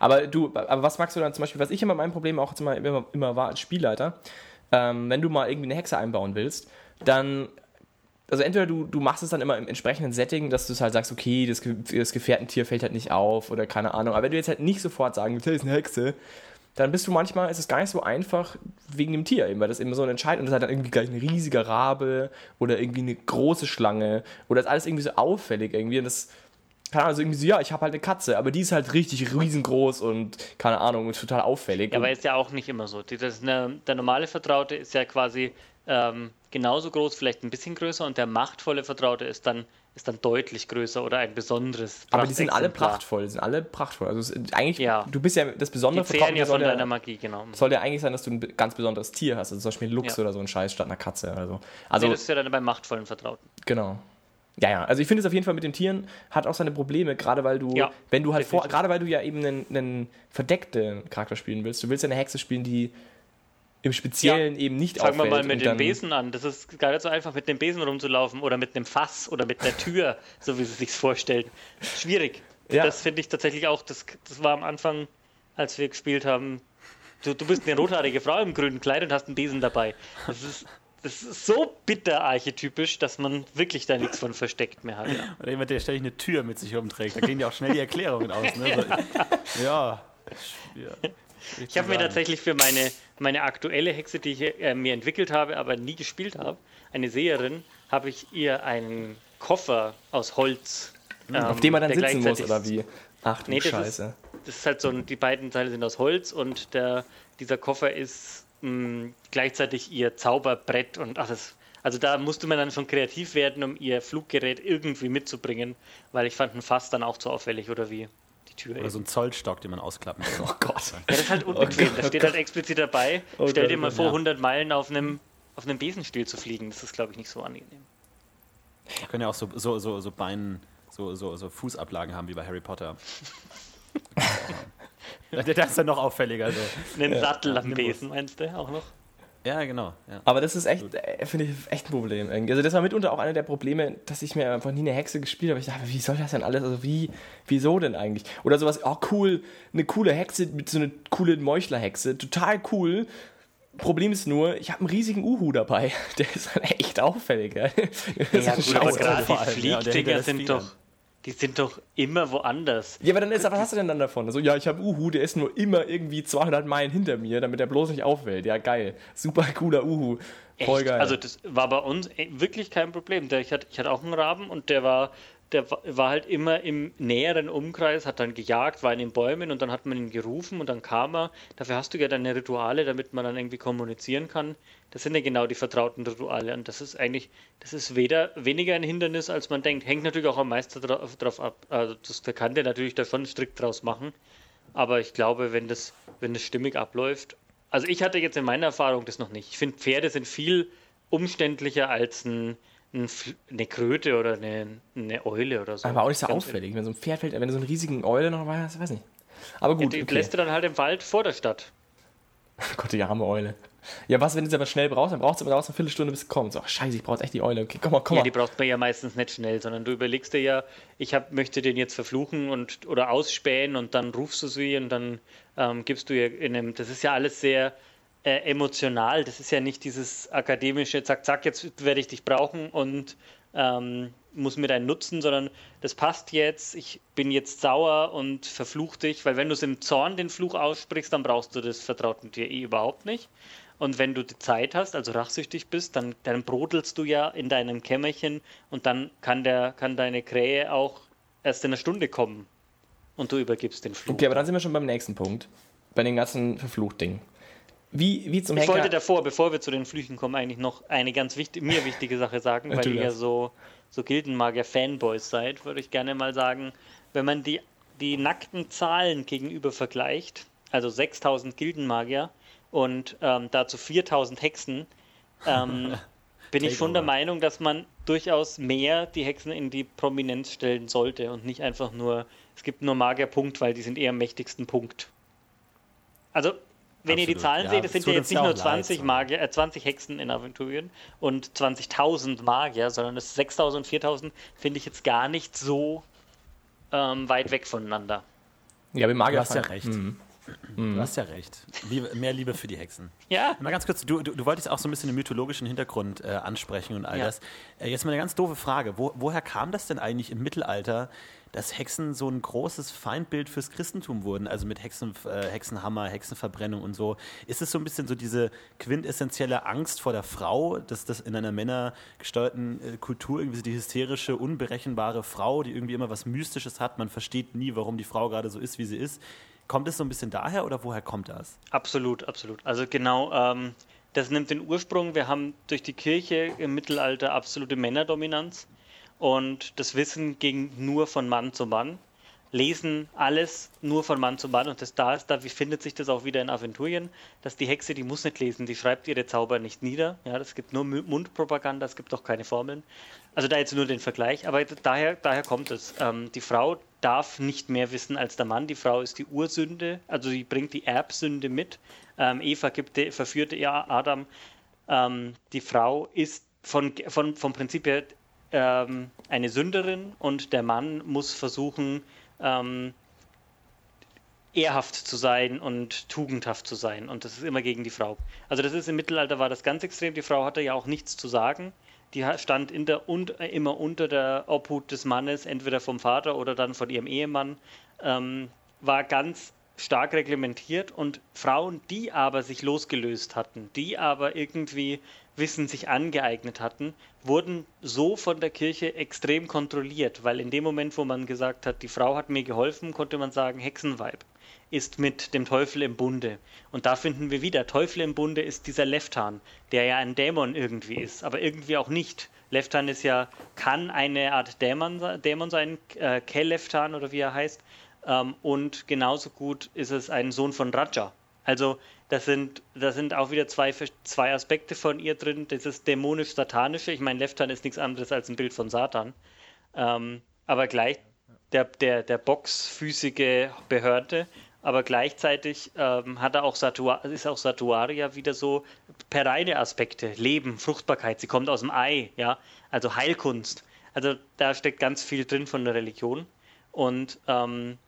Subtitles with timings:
[0.00, 2.58] Aber du, aber was magst du dann zum Beispiel, was ich immer mein Problem auch
[2.58, 4.14] immer, immer, immer war als Spielleiter,
[4.72, 6.70] ähm, wenn du mal irgendwie eine Hexe einbauen willst,
[7.04, 7.48] dann,
[8.30, 10.92] also entweder du, du machst es dann immer im entsprechenden Setting, dass du es halt
[10.92, 14.36] sagst, okay, das, das Gefährtentier fällt halt nicht auf oder keine Ahnung, aber wenn du
[14.36, 16.14] jetzt halt nicht sofort sagen willst, hey, ist eine Hexe,
[16.76, 18.56] dann bist du manchmal, ist es gar nicht so einfach
[18.88, 20.70] wegen dem Tier eben, weil das eben so ein Entscheid und das ist halt dann
[20.70, 25.02] irgendwie gleich ein riesiger Rabe oder irgendwie eine große Schlange oder das ist alles irgendwie
[25.02, 26.28] so auffällig irgendwie und das,
[26.92, 28.92] keine Ahnung, also irgendwie so, ja, ich habe halt eine Katze, aber die ist halt
[28.92, 31.92] richtig riesengroß und keine Ahnung, total auffällig.
[31.92, 33.02] Ja, aber ist ja auch nicht immer so.
[33.02, 35.52] Das ist eine, der normale Vertraute ist ja quasi
[35.86, 39.64] ähm, genauso groß, vielleicht ein bisschen größer und der machtvolle Vertraute ist dann,
[39.96, 42.06] ist dann deutlich größer oder ein besonderes.
[42.10, 44.06] Aber die sind alle prachtvoll, die sind alle prachtvoll.
[44.08, 45.06] Also eigentlich, Ja.
[45.10, 47.46] du bist ja das Besondere Die zehren ja von ja- deiner Magie, genau.
[47.52, 49.94] soll ja eigentlich sein, dass du ein ganz besonderes Tier hast, also zum Beispiel ein
[49.94, 50.22] Luchs Ja.
[50.22, 51.60] oder so ein Scheiß statt einer Katze oder so.
[51.88, 53.48] Also nee, das ist ja dann beim machtvollen Vertrauten.
[53.64, 53.98] Genau.
[54.58, 56.70] Ja, ja, also ich finde es auf jeden Fall mit den Tieren hat auch seine
[56.70, 58.72] Probleme, gerade weil du, Ja, wenn du halt vor, definitiv.
[58.74, 62.14] gerade weil du ja eben einen, einen verdeckten Charakter spielen willst, du willst ja eine
[62.16, 62.90] Hexe spielen, die
[63.82, 65.46] im Speziellen eben nicht Fangen wir auffällt.
[65.46, 66.32] mal mit dem Besen an.
[66.32, 69.46] Das ist gar nicht so einfach, mit dem Besen rumzulaufen oder mit einem Fass oder
[69.46, 71.44] mit einer Tür, so wie sie sich vorstellen.
[71.80, 72.42] Schwierig.
[72.70, 72.84] Ja.
[72.84, 73.82] Das finde ich tatsächlich auch.
[73.82, 75.06] Das, das war am Anfang,
[75.54, 76.60] als wir gespielt haben.
[77.22, 79.94] Du, du bist eine rothaarige Frau im grünen Kleid und hast einen Besen dabei.
[80.26, 80.66] Das ist,
[81.02, 85.08] das ist so bitter archetypisch, dass man wirklich da nichts von versteckt mehr hat.
[85.08, 85.36] Ja.
[85.40, 87.16] Oder jemand, der ständig eine Tür mit sich rumträgt.
[87.16, 88.56] Da gehen ja auch schnell die Erklärungen aus.
[88.56, 88.84] Ne?
[89.54, 90.02] So, ja.
[90.74, 91.10] ja.
[91.64, 95.56] Ich habe mir tatsächlich für meine, meine aktuelle Hexe, die ich äh, mir entwickelt habe,
[95.56, 96.58] aber nie gespielt habe,
[96.92, 100.92] eine Seherin, habe ich ihr einen Koffer aus Holz.
[101.28, 102.84] Hm, auf dem man dann sitzen muss, oder wie?
[103.22, 104.14] Ach du Nee, das Scheiße.
[104.44, 107.04] Das ist halt so, die beiden Teile sind aus Holz und der,
[107.40, 112.70] dieser Koffer ist mh, gleichzeitig ihr Zauberbrett und ach, das, also da musste man dann
[112.70, 115.74] schon kreativ werden, um ihr Fluggerät irgendwie mitzubringen,
[116.12, 118.08] weil ich fand ein Fass dann auch zu auffällig oder wie
[118.56, 118.72] Tür.
[118.72, 118.90] Oder eben.
[118.90, 120.44] so ein Zollstock, den man ausklappen kann.
[120.48, 120.92] Oh Gott.
[120.92, 121.90] Ja, das ist halt unbequem.
[121.96, 123.22] da steht halt explizit dabei.
[123.38, 124.10] Oh Stell Gott, dir mal oh vor, ja.
[124.10, 125.20] 100 Meilen auf einem,
[125.54, 126.70] auf einem Besenstiel zu fliegen.
[126.70, 127.84] Das ist, glaube ich, nicht so angenehm.
[129.00, 132.34] Da können ja auch so, so, so, so Beinen, so, so, so Fußablagen haben wie
[132.34, 132.96] bei Harry Potter.
[135.30, 136.50] Das ist dann noch auffälliger.
[136.50, 137.02] So.
[137.02, 137.74] Einen Sattel am.
[137.74, 138.82] Besen, meinst du auch noch?
[139.46, 139.92] Ja, genau.
[140.10, 140.22] Ja.
[140.24, 142.30] Aber das ist echt, äh, finde ich, echt ein Problem.
[142.30, 142.52] irgendwie.
[142.52, 145.20] Also das war mitunter auch einer der Probleme, dass ich mir einfach nie eine Hexe
[145.20, 145.60] gespielt habe.
[145.60, 146.64] Ich dachte, wie soll das denn alles?
[146.64, 147.10] Also wie,
[147.46, 148.24] wieso denn eigentlich?
[148.42, 153.06] Oder sowas, oh cool, eine coole Hexe, mit so eine coole Meuchlerhexe, total cool.
[153.78, 155.92] Problem ist nur, ich habe einen riesigen Uhu dabei.
[156.18, 157.54] Der ist halt echt auffällig.
[157.54, 157.66] Ja,
[158.32, 160.74] Ja, gut, aber gerade die ja, Fliegdinger hinterlässt sind doch,
[161.26, 162.98] die sind doch immer woanders.
[163.02, 164.26] Ja, aber dann ist, was hast du denn dann davon?
[164.26, 167.60] Also, ja, ich habe Uhu, der ist nur immer irgendwie 200 Meilen hinter mir, damit
[167.60, 168.46] er bloß nicht auffällt.
[168.46, 168.94] Ja, geil.
[169.14, 170.18] Super cooler Uhu.
[170.64, 170.88] Voll Echt?
[170.88, 171.00] geil.
[171.00, 173.28] Also das war bei uns eh wirklich kein Problem.
[173.30, 175.10] Ich, hatte, ich hatte auch einen Raben und der war,
[175.52, 179.50] der wa- war halt immer im näheren Umkreis, hat dann gejagt, war in den Bäumen
[179.50, 181.30] und dann hat man ihn gerufen und dann kam er.
[181.56, 184.54] Dafür hast du ja deine Rituale, damit man dann irgendwie kommunizieren kann.
[184.96, 187.28] Das sind ja genau die vertrauten Rituale und das ist eigentlich,
[187.60, 189.86] das ist weder weniger ein Hindernis, als man denkt.
[189.86, 191.66] Hängt natürlich auch am Meister drauf, drauf ab.
[191.68, 194.14] Also das, kann der natürlich da schon strikt draus machen.
[194.72, 197.36] Aber ich glaube, wenn das, wenn das stimmig abläuft.
[197.68, 199.50] Also ich hatte jetzt in meiner Erfahrung das noch nicht.
[199.50, 200.70] Ich finde, Pferde sind viel
[201.10, 202.56] umständlicher als ein,
[202.94, 203.06] ein,
[203.50, 205.86] eine Kröte oder eine, eine Eule oder so.
[205.86, 206.74] aber auch nicht so Ganz auffällig.
[206.74, 209.02] Wenn so ein Pferd fällt, wenn du so einen riesigen Eule noch hast, weiß nicht.
[209.60, 210.14] Aber gut, Die okay.
[210.14, 211.70] lässt du dann halt im Wald vor der Stadt.
[212.78, 213.54] Gott, die arme Eule.
[214.08, 216.10] Ja, was, wenn du sie aber schnell brauchst, dann brauchst du aber dauernd eine Viertelstunde,
[216.12, 216.52] bis sie kommt.
[216.52, 217.62] So, ach, scheiße, ich brauche echt die Eule.
[217.62, 218.24] Okay, komm mal, komm Ja, mal.
[218.24, 220.64] die braucht man ja meistens nicht schnell, sondern du überlegst dir ja,
[220.98, 224.88] ich hab, möchte den jetzt verfluchen und oder ausspähen und dann rufst du sie und
[224.88, 225.20] dann
[225.56, 227.72] ähm, gibst du ihr in einem, das ist ja alles sehr
[228.24, 232.70] äh, emotional, das ist ja nicht dieses akademische, zack, zack, jetzt werde ich dich brauchen
[232.70, 233.16] und
[233.54, 235.48] ähm, muss mir deinen nutzen, sondern
[235.80, 239.80] das passt jetzt, ich bin jetzt sauer und verfluch dich, weil wenn du es im
[239.80, 243.28] Zorn den Fluch aussprichst, dann brauchst du das vertrauten Tier eh überhaupt nicht.
[243.78, 247.48] Und wenn du die Zeit hast, also rachsüchtig bist, dann, dann brodelst du ja in
[247.48, 251.00] deinem Kämmerchen und dann kann, der, kann deine Krähe auch
[251.42, 252.46] erst in einer Stunde kommen
[253.16, 254.14] und du übergibst den Fluch.
[254.14, 255.48] Okay, aber dann sind wir schon beim nächsten Punkt.
[255.94, 257.20] Bei den ganzen Verfluchtdingen.
[257.92, 261.12] Wie, wie zum Ich wollte davor, bevor wir zu den Flüchen kommen, eigentlich noch eine
[261.12, 263.52] ganz wichtig, mir wichtige Sache sagen, weil ihr ja so,
[263.90, 266.72] so Gildenmagier-Fanboys seid, würde ich gerne mal sagen,
[267.12, 267.60] wenn man die,
[268.00, 272.30] die nackten Zahlen gegenüber vergleicht, also 6000 Gildenmagier
[272.70, 274.86] und ähm, dazu 4000 Hexen,
[275.46, 275.94] ähm,
[276.50, 277.02] bin ich schon der.
[277.02, 281.92] Meinung, dass man durchaus mehr die Hexen in die Prominenz stellen sollte und nicht einfach
[281.92, 285.10] nur, es gibt nur Magierpunkt, weil die sind eher am mächtigsten Punkt.
[286.32, 286.52] Also,
[287.02, 287.42] wenn ihr die Absolut.
[287.42, 289.04] Zahlen Ja, seht, es sind ja jetzt nicht nur auch leid, 20 so.
[289.04, 294.78] Magier, äh, 20 Hexen in Aventurien und 20.000 Magier, sondern es 6.000 und 4.000 finde
[294.78, 296.02] ich jetzt gar nicht so
[296.92, 298.24] ähm, weit weg voneinander.
[298.92, 299.86] Ja, mit Magier Du hast ja recht.
[299.86, 300.18] Mhm.
[300.76, 301.66] Du hast ja recht.
[301.90, 303.10] Liebe, mehr Liebe für die Hexen.
[303.28, 306.22] Ja, Mal ganz kurz, du, du, du wolltest auch so ein bisschen den mythologischen Hintergrund
[306.22, 307.24] äh, ansprechen und all Ja.
[307.26, 307.40] das.
[307.78, 308.98] Äh, jetzt mal eine ganz doofe Frage.
[308.98, 311.08] Wo, woher kam das denn eigentlich im Mittelalter,
[311.52, 314.46] dass Hexen so ein großes Feindbild fürs Christentum wurden?
[314.46, 317.16] Also mit Hexen, äh, Hexenhammer, Hexenverbrennung und so.
[317.46, 321.34] Ist es so ein bisschen so diese quintessentielle Angst vor der Frau, dass das in
[321.34, 326.80] einer männergesteuerten äh, Kultur irgendwie so die hysterische, unberechenbare Frau, die irgendwie immer was Mystisches
[326.80, 329.22] hat, man versteht nie, warum die Frau gerade so ist, wie sie ist.
[329.68, 331.58] Kommt es so ein bisschen daher oder woher kommt das?
[331.70, 332.60] absolut, absolut.
[332.64, 333.74] Also genau, ähm,
[334.12, 335.14] Das nimmt den Ursprung.
[335.14, 338.66] Wir haben durch die Kirche im Mittelalter absolute Männerdominanz
[339.18, 341.98] und das Wissen ging nur von Mann zu Mann.
[342.52, 346.08] Lesen alles nur von Mann zu Mann und das da ist, da findet sich das
[346.08, 347.10] auch wieder in Aventurien,
[347.42, 350.18] dass die Hexe, die muss nicht lesen, die schreibt ihre Zauber nicht nieder.
[350.24, 352.82] Ja, das gibt nur Mundpropaganda, es gibt auch keine Formeln.
[353.34, 355.94] Also da jetzt nur den Vergleich, aber daher, daher kommt es.
[356.00, 358.66] Ähm, die Frau darf nicht mehr wissen als der Mann.
[358.66, 361.78] Die Frau ist die Ursünde, also sie bringt die Erbsünde mit.
[362.16, 364.26] Ähm, Eva gibt, verführte ja Adam.
[364.88, 368.04] Ähm, die Frau ist von, von, vom Prinzip her
[368.52, 372.02] ähm, eine Sünderin und der Mann muss versuchen,
[372.40, 372.94] ähm,
[374.52, 377.08] ehrhaft zu sein und tugendhaft zu sein.
[377.08, 378.16] Und das ist immer gegen die Frau.
[378.48, 380.14] Also das ist im Mittelalter war das ganz extrem.
[380.14, 381.72] Die Frau hatte ja auch nichts zu sagen.
[382.14, 386.54] Die stand der, und, äh, immer unter der Obhut des Mannes, entweder vom Vater oder
[386.54, 387.58] dann von ihrem Ehemann.
[388.00, 388.48] Ähm,
[388.80, 395.00] war ganz stark reglementiert und Frauen, die aber sich losgelöst hatten, die aber irgendwie
[395.36, 400.96] Wissen sich angeeignet hatten, wurden so von der Kirche extrem kontrolliert, weil in dem Moment,
[400.96, 404.24] wo man gesagt hat, die Frau hat mir geholfen, konnte man sagen, Hexenweib
[404.70, 406.38] ist mit dem Teufel im Bunde.
[406.72, 409.40] Und da finden wir wieder, Teufel im Bunde ist dieser Leftan,
[409.72, 412.30] der ja ein Dämon irgendwie ist, aber irgendwie auch nicht.
[412.50, 417.60] Leftan ist ja, kann eine Art Dämon, Dämon sein, äh, Kel-Leftan oder wie er heißt,
[418.06, 421.12] ähm, und genauso gut ist es ein Sohn von Raja.
[421.44, 423.72] Also das sind, das sind auch wieder zwei,
[424.04, 425.46] zwei Aspekte von ihr drin.
[425.48, 426.92] Das ist dämonisch-satanische.
[426.92, 429.12] Ich meine, Leftan ist nichts anderes als ein Bild von Satan.
[429.74, 430.98] Ähm, aber gleich
[431.52, 434.28] der, der, der boxfüßige Behörde.
[434.62, 438.64] Aber gleichzeitig ähm, hat er auch ist auch Satuaria wieder so
[439.10, 440.12] pereine Aspekte.
[440.16, 441.20] Leben, Fruchtbarkeit.
[441.20, 442.38] Sie kommt aus dem Ei, ja.
[442.70, 443.64] Also Heilkunst.
[443.94, 446.26] Also da steckt ganz viel drin von der Religion.
[446.72, 447.78] Und ähm,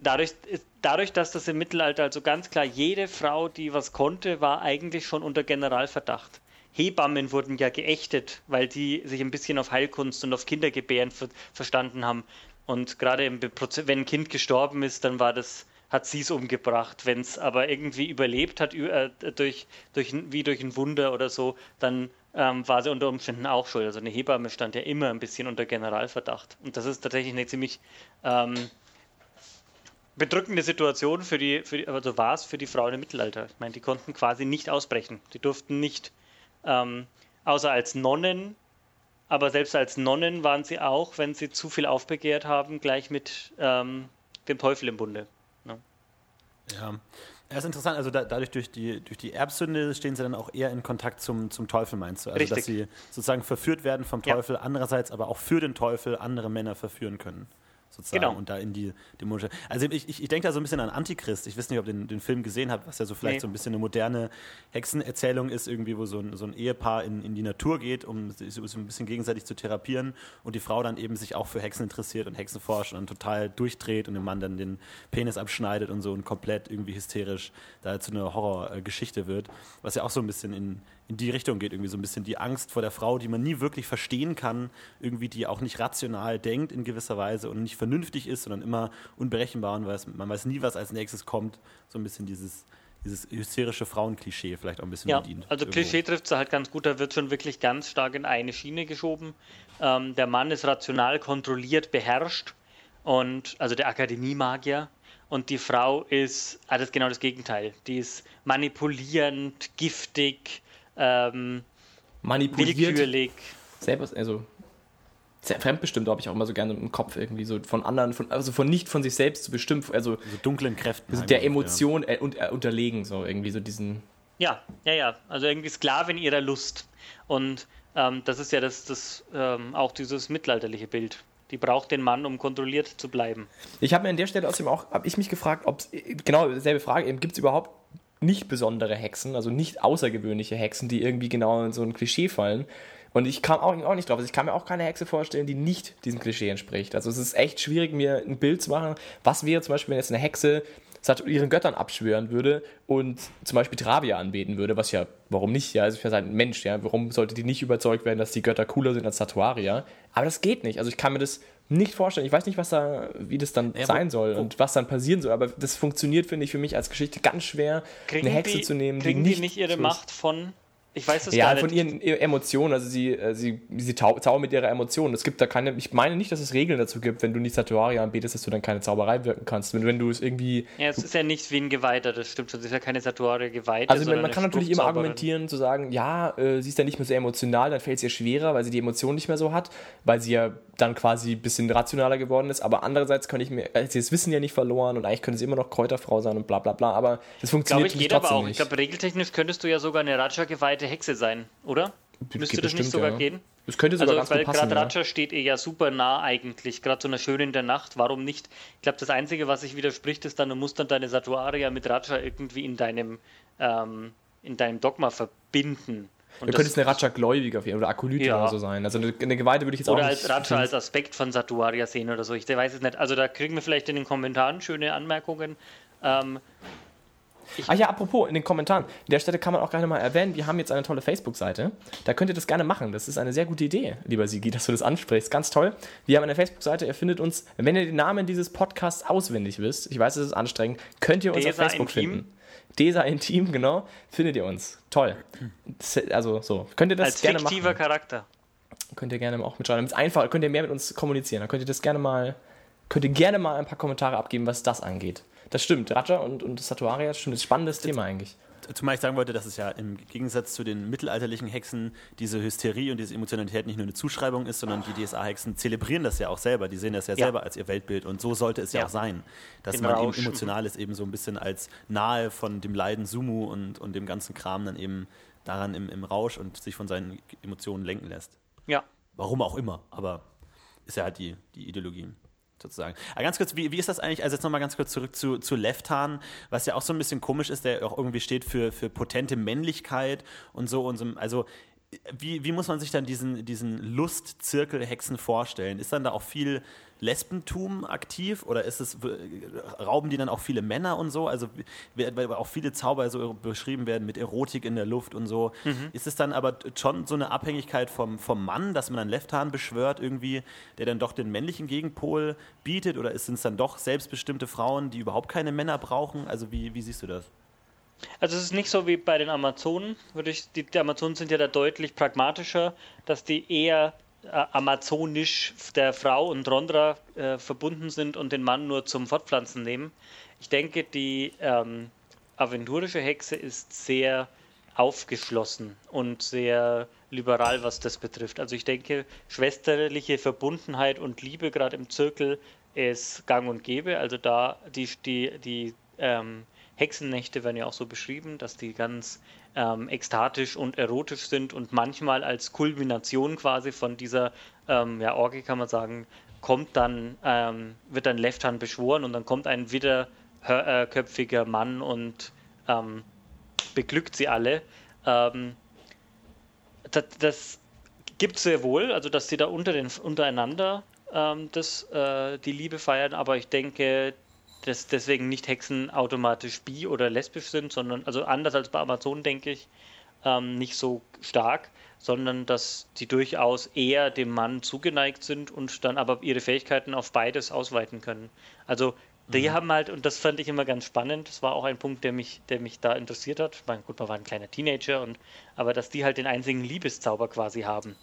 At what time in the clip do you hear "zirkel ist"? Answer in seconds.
341.90-343.26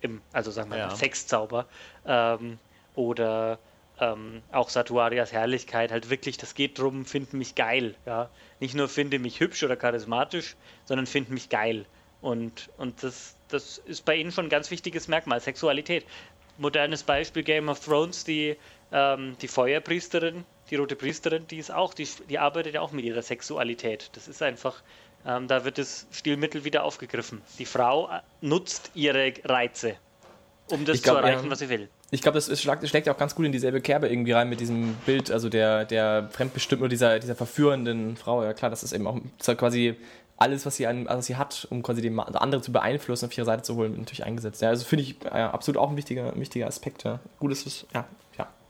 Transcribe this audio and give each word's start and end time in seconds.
Im, 0.00 0.22
also 0.32 0.50
sagen 0.50 0.70
wir 0.70 0.76
Ja. 0.76 0.82
mal 0.86 0.90
Sexzauber. 0.90 1.68
Ähm, 2.04 2.58
oder 2.94 3.58
ähm, 4.00 4.42
auch 4.50 4.68
Satuarias 4.68 5.32
Herrlichkeit, 5.32 5.92
halt 5.92 6.10
wirklich, 6.10 6.38
das 6.38 6.54
geht 6.54 6.78
drum, 6.78 7.04
find 7.04 7.32
mich 7.34 7.54
geil. 7.54 7.94
Ja? 8.06 8.30
Nicht 8.58 8.74
nur 8.74 8.88
finde 8.88 9.18
mich 9.18 9.40
hübsch 9.40 9.62
oder 9.62 9.76
charismatisch, 9.76 10.56
sondern 10.84 11.06
find 11.06 11.30
mich 11.30 11.48
geil. 11.48 11.84
Und, 12.20 12.70
und 12.76 13.02
das, 13.02 13.36
das 13.48 13.78
ist 13.78 14.04
bei 14.04 14.16
ihnen 14.16 14.32
schon 14.32 14.46
ein 14.46 14.50
ganz 14.50 14.70
wichtiges 14.70 15.08
Merkmal, 15.08 15.40
Sexualität. 15.40 16.04
Modernes 16.58 17.02
Beispiel 17.02 17.42
Game 17.42 17.68
of 17.68 17.80
Thrones, 17.80 18.24
die, 18.24 18.56
ähm, 18.92 19.36
die 19.40 19.48
Feuerpriesterin, 19.48 20.44
die 20.70 20.76
rote 20.76 20.96
Priesterin, 20.96 21.46
die 21.46 21.58
ist 21.58 21.72
auch, 21.72 21.94
die, 21.94 22.06
die 22.28 22.38
arbeitet 22.38 22.74
ja 22.74 22.80
auch 22.80 22.92
mit 22.92 23.04
ihrer 23.04 23.22
Sexualität. 23.22 24.10
Das 24.12 24.28
ist 24.28 24.42
einfach, 24.42 24.82
ähm, 25.26 25.48
da 25.48 25.64
wird 25.64 25.78
das 25.78 26.06
Stilmittel 26.12 26.64
wieder 26.64 26.84
aufgegriffen. 26.84 27.40
Die 27.58 27.64
Frau 27.64 28.10
äh, 28.10 28.20
nutzt 28.40 28.90
ihre 28.94 29.32
Reize, 29.44 29.96
um 30.70 30.84
das 30.84 31.02
glaub, 31.02 31.16
zu 31.16 31.22
erreichen, 31.22 31.44
ja. 31.44 31.50
was 31.50 31.58
sie 31.60 31.68
will. 31.70 31.88
Ich 32.12 32.22
glaube, 32.22 32.36
das 32.36 32.48
ist, 32.48 32.62
schlägt, 32.62 33.06
ja 33.06 33.12
auch 33.12 33.18
ganz 33.18 33.34
gut 33.34 33.46
in 33.46 33.52
dieselbe 33.52 33.80
Kerbe 33.80 34.08
irgendwie 34.08 34.32
rein 34.32 34.48
mit 34.48 34.60
diesem 34.60 34.94
Bild, 35.06 35.30
also 35.30 35.48
der, 35.48 35.84
der 35.84 36.28
fremdbestimmten 36.32 36.82
oder 36.82 36.88
dieser, 36.88 37.18
dieser 37.20 37.36
verführenden 37.36 38.16
Frau. 38.16 38.42
Ja 38.42 38.52
klar, 38.52 38.70
das 38.70 38.82
ist 38.82 38.92
eben 38.92 39.06
auch 39.06 39.18
ist 39.38 39.54
quasi 39.56 39.96
alles, 40.36 40.64
was 40.66 40.76
sie, 40.76 40.86
an, 40.86 41.06
was 41.06 41.26
sie 41.26 41.36
hat, 41.36 41.68
um 41.70 41.82
quasi 41.82 42.00
den 42.00 42.14
Ma- 42.14 42.24
andere 42.24 42.62
zu 42.62 42.72
beeinflussen, 42.72 43.26
auf 43.26 43.36
ihre 43.36 43.44
Seite 43.44 43.62
zu 43.62 43.76
holen, 43.76 43.94
natürlich 43.98 44.24
eingesetzt. 44.24 44.62
Ja, 44.62 44.70
also 44.70 44.84
finde 44.84 45.04
ich 45.04 45.16
ja, 45.22 45.50
absolut 45.50 45.80
auch 45.80 45.90
ein 45.90 45.96
wichtiger, 45.96 46.34
wichtiger 46.34 46.66
Aspekt. 46.66 47.04
Ja. 47.04 47.20
Gut, 47.38 47.52
ist 47.52 47.66
es, 47.66 47.86
ja, 47.94 48.06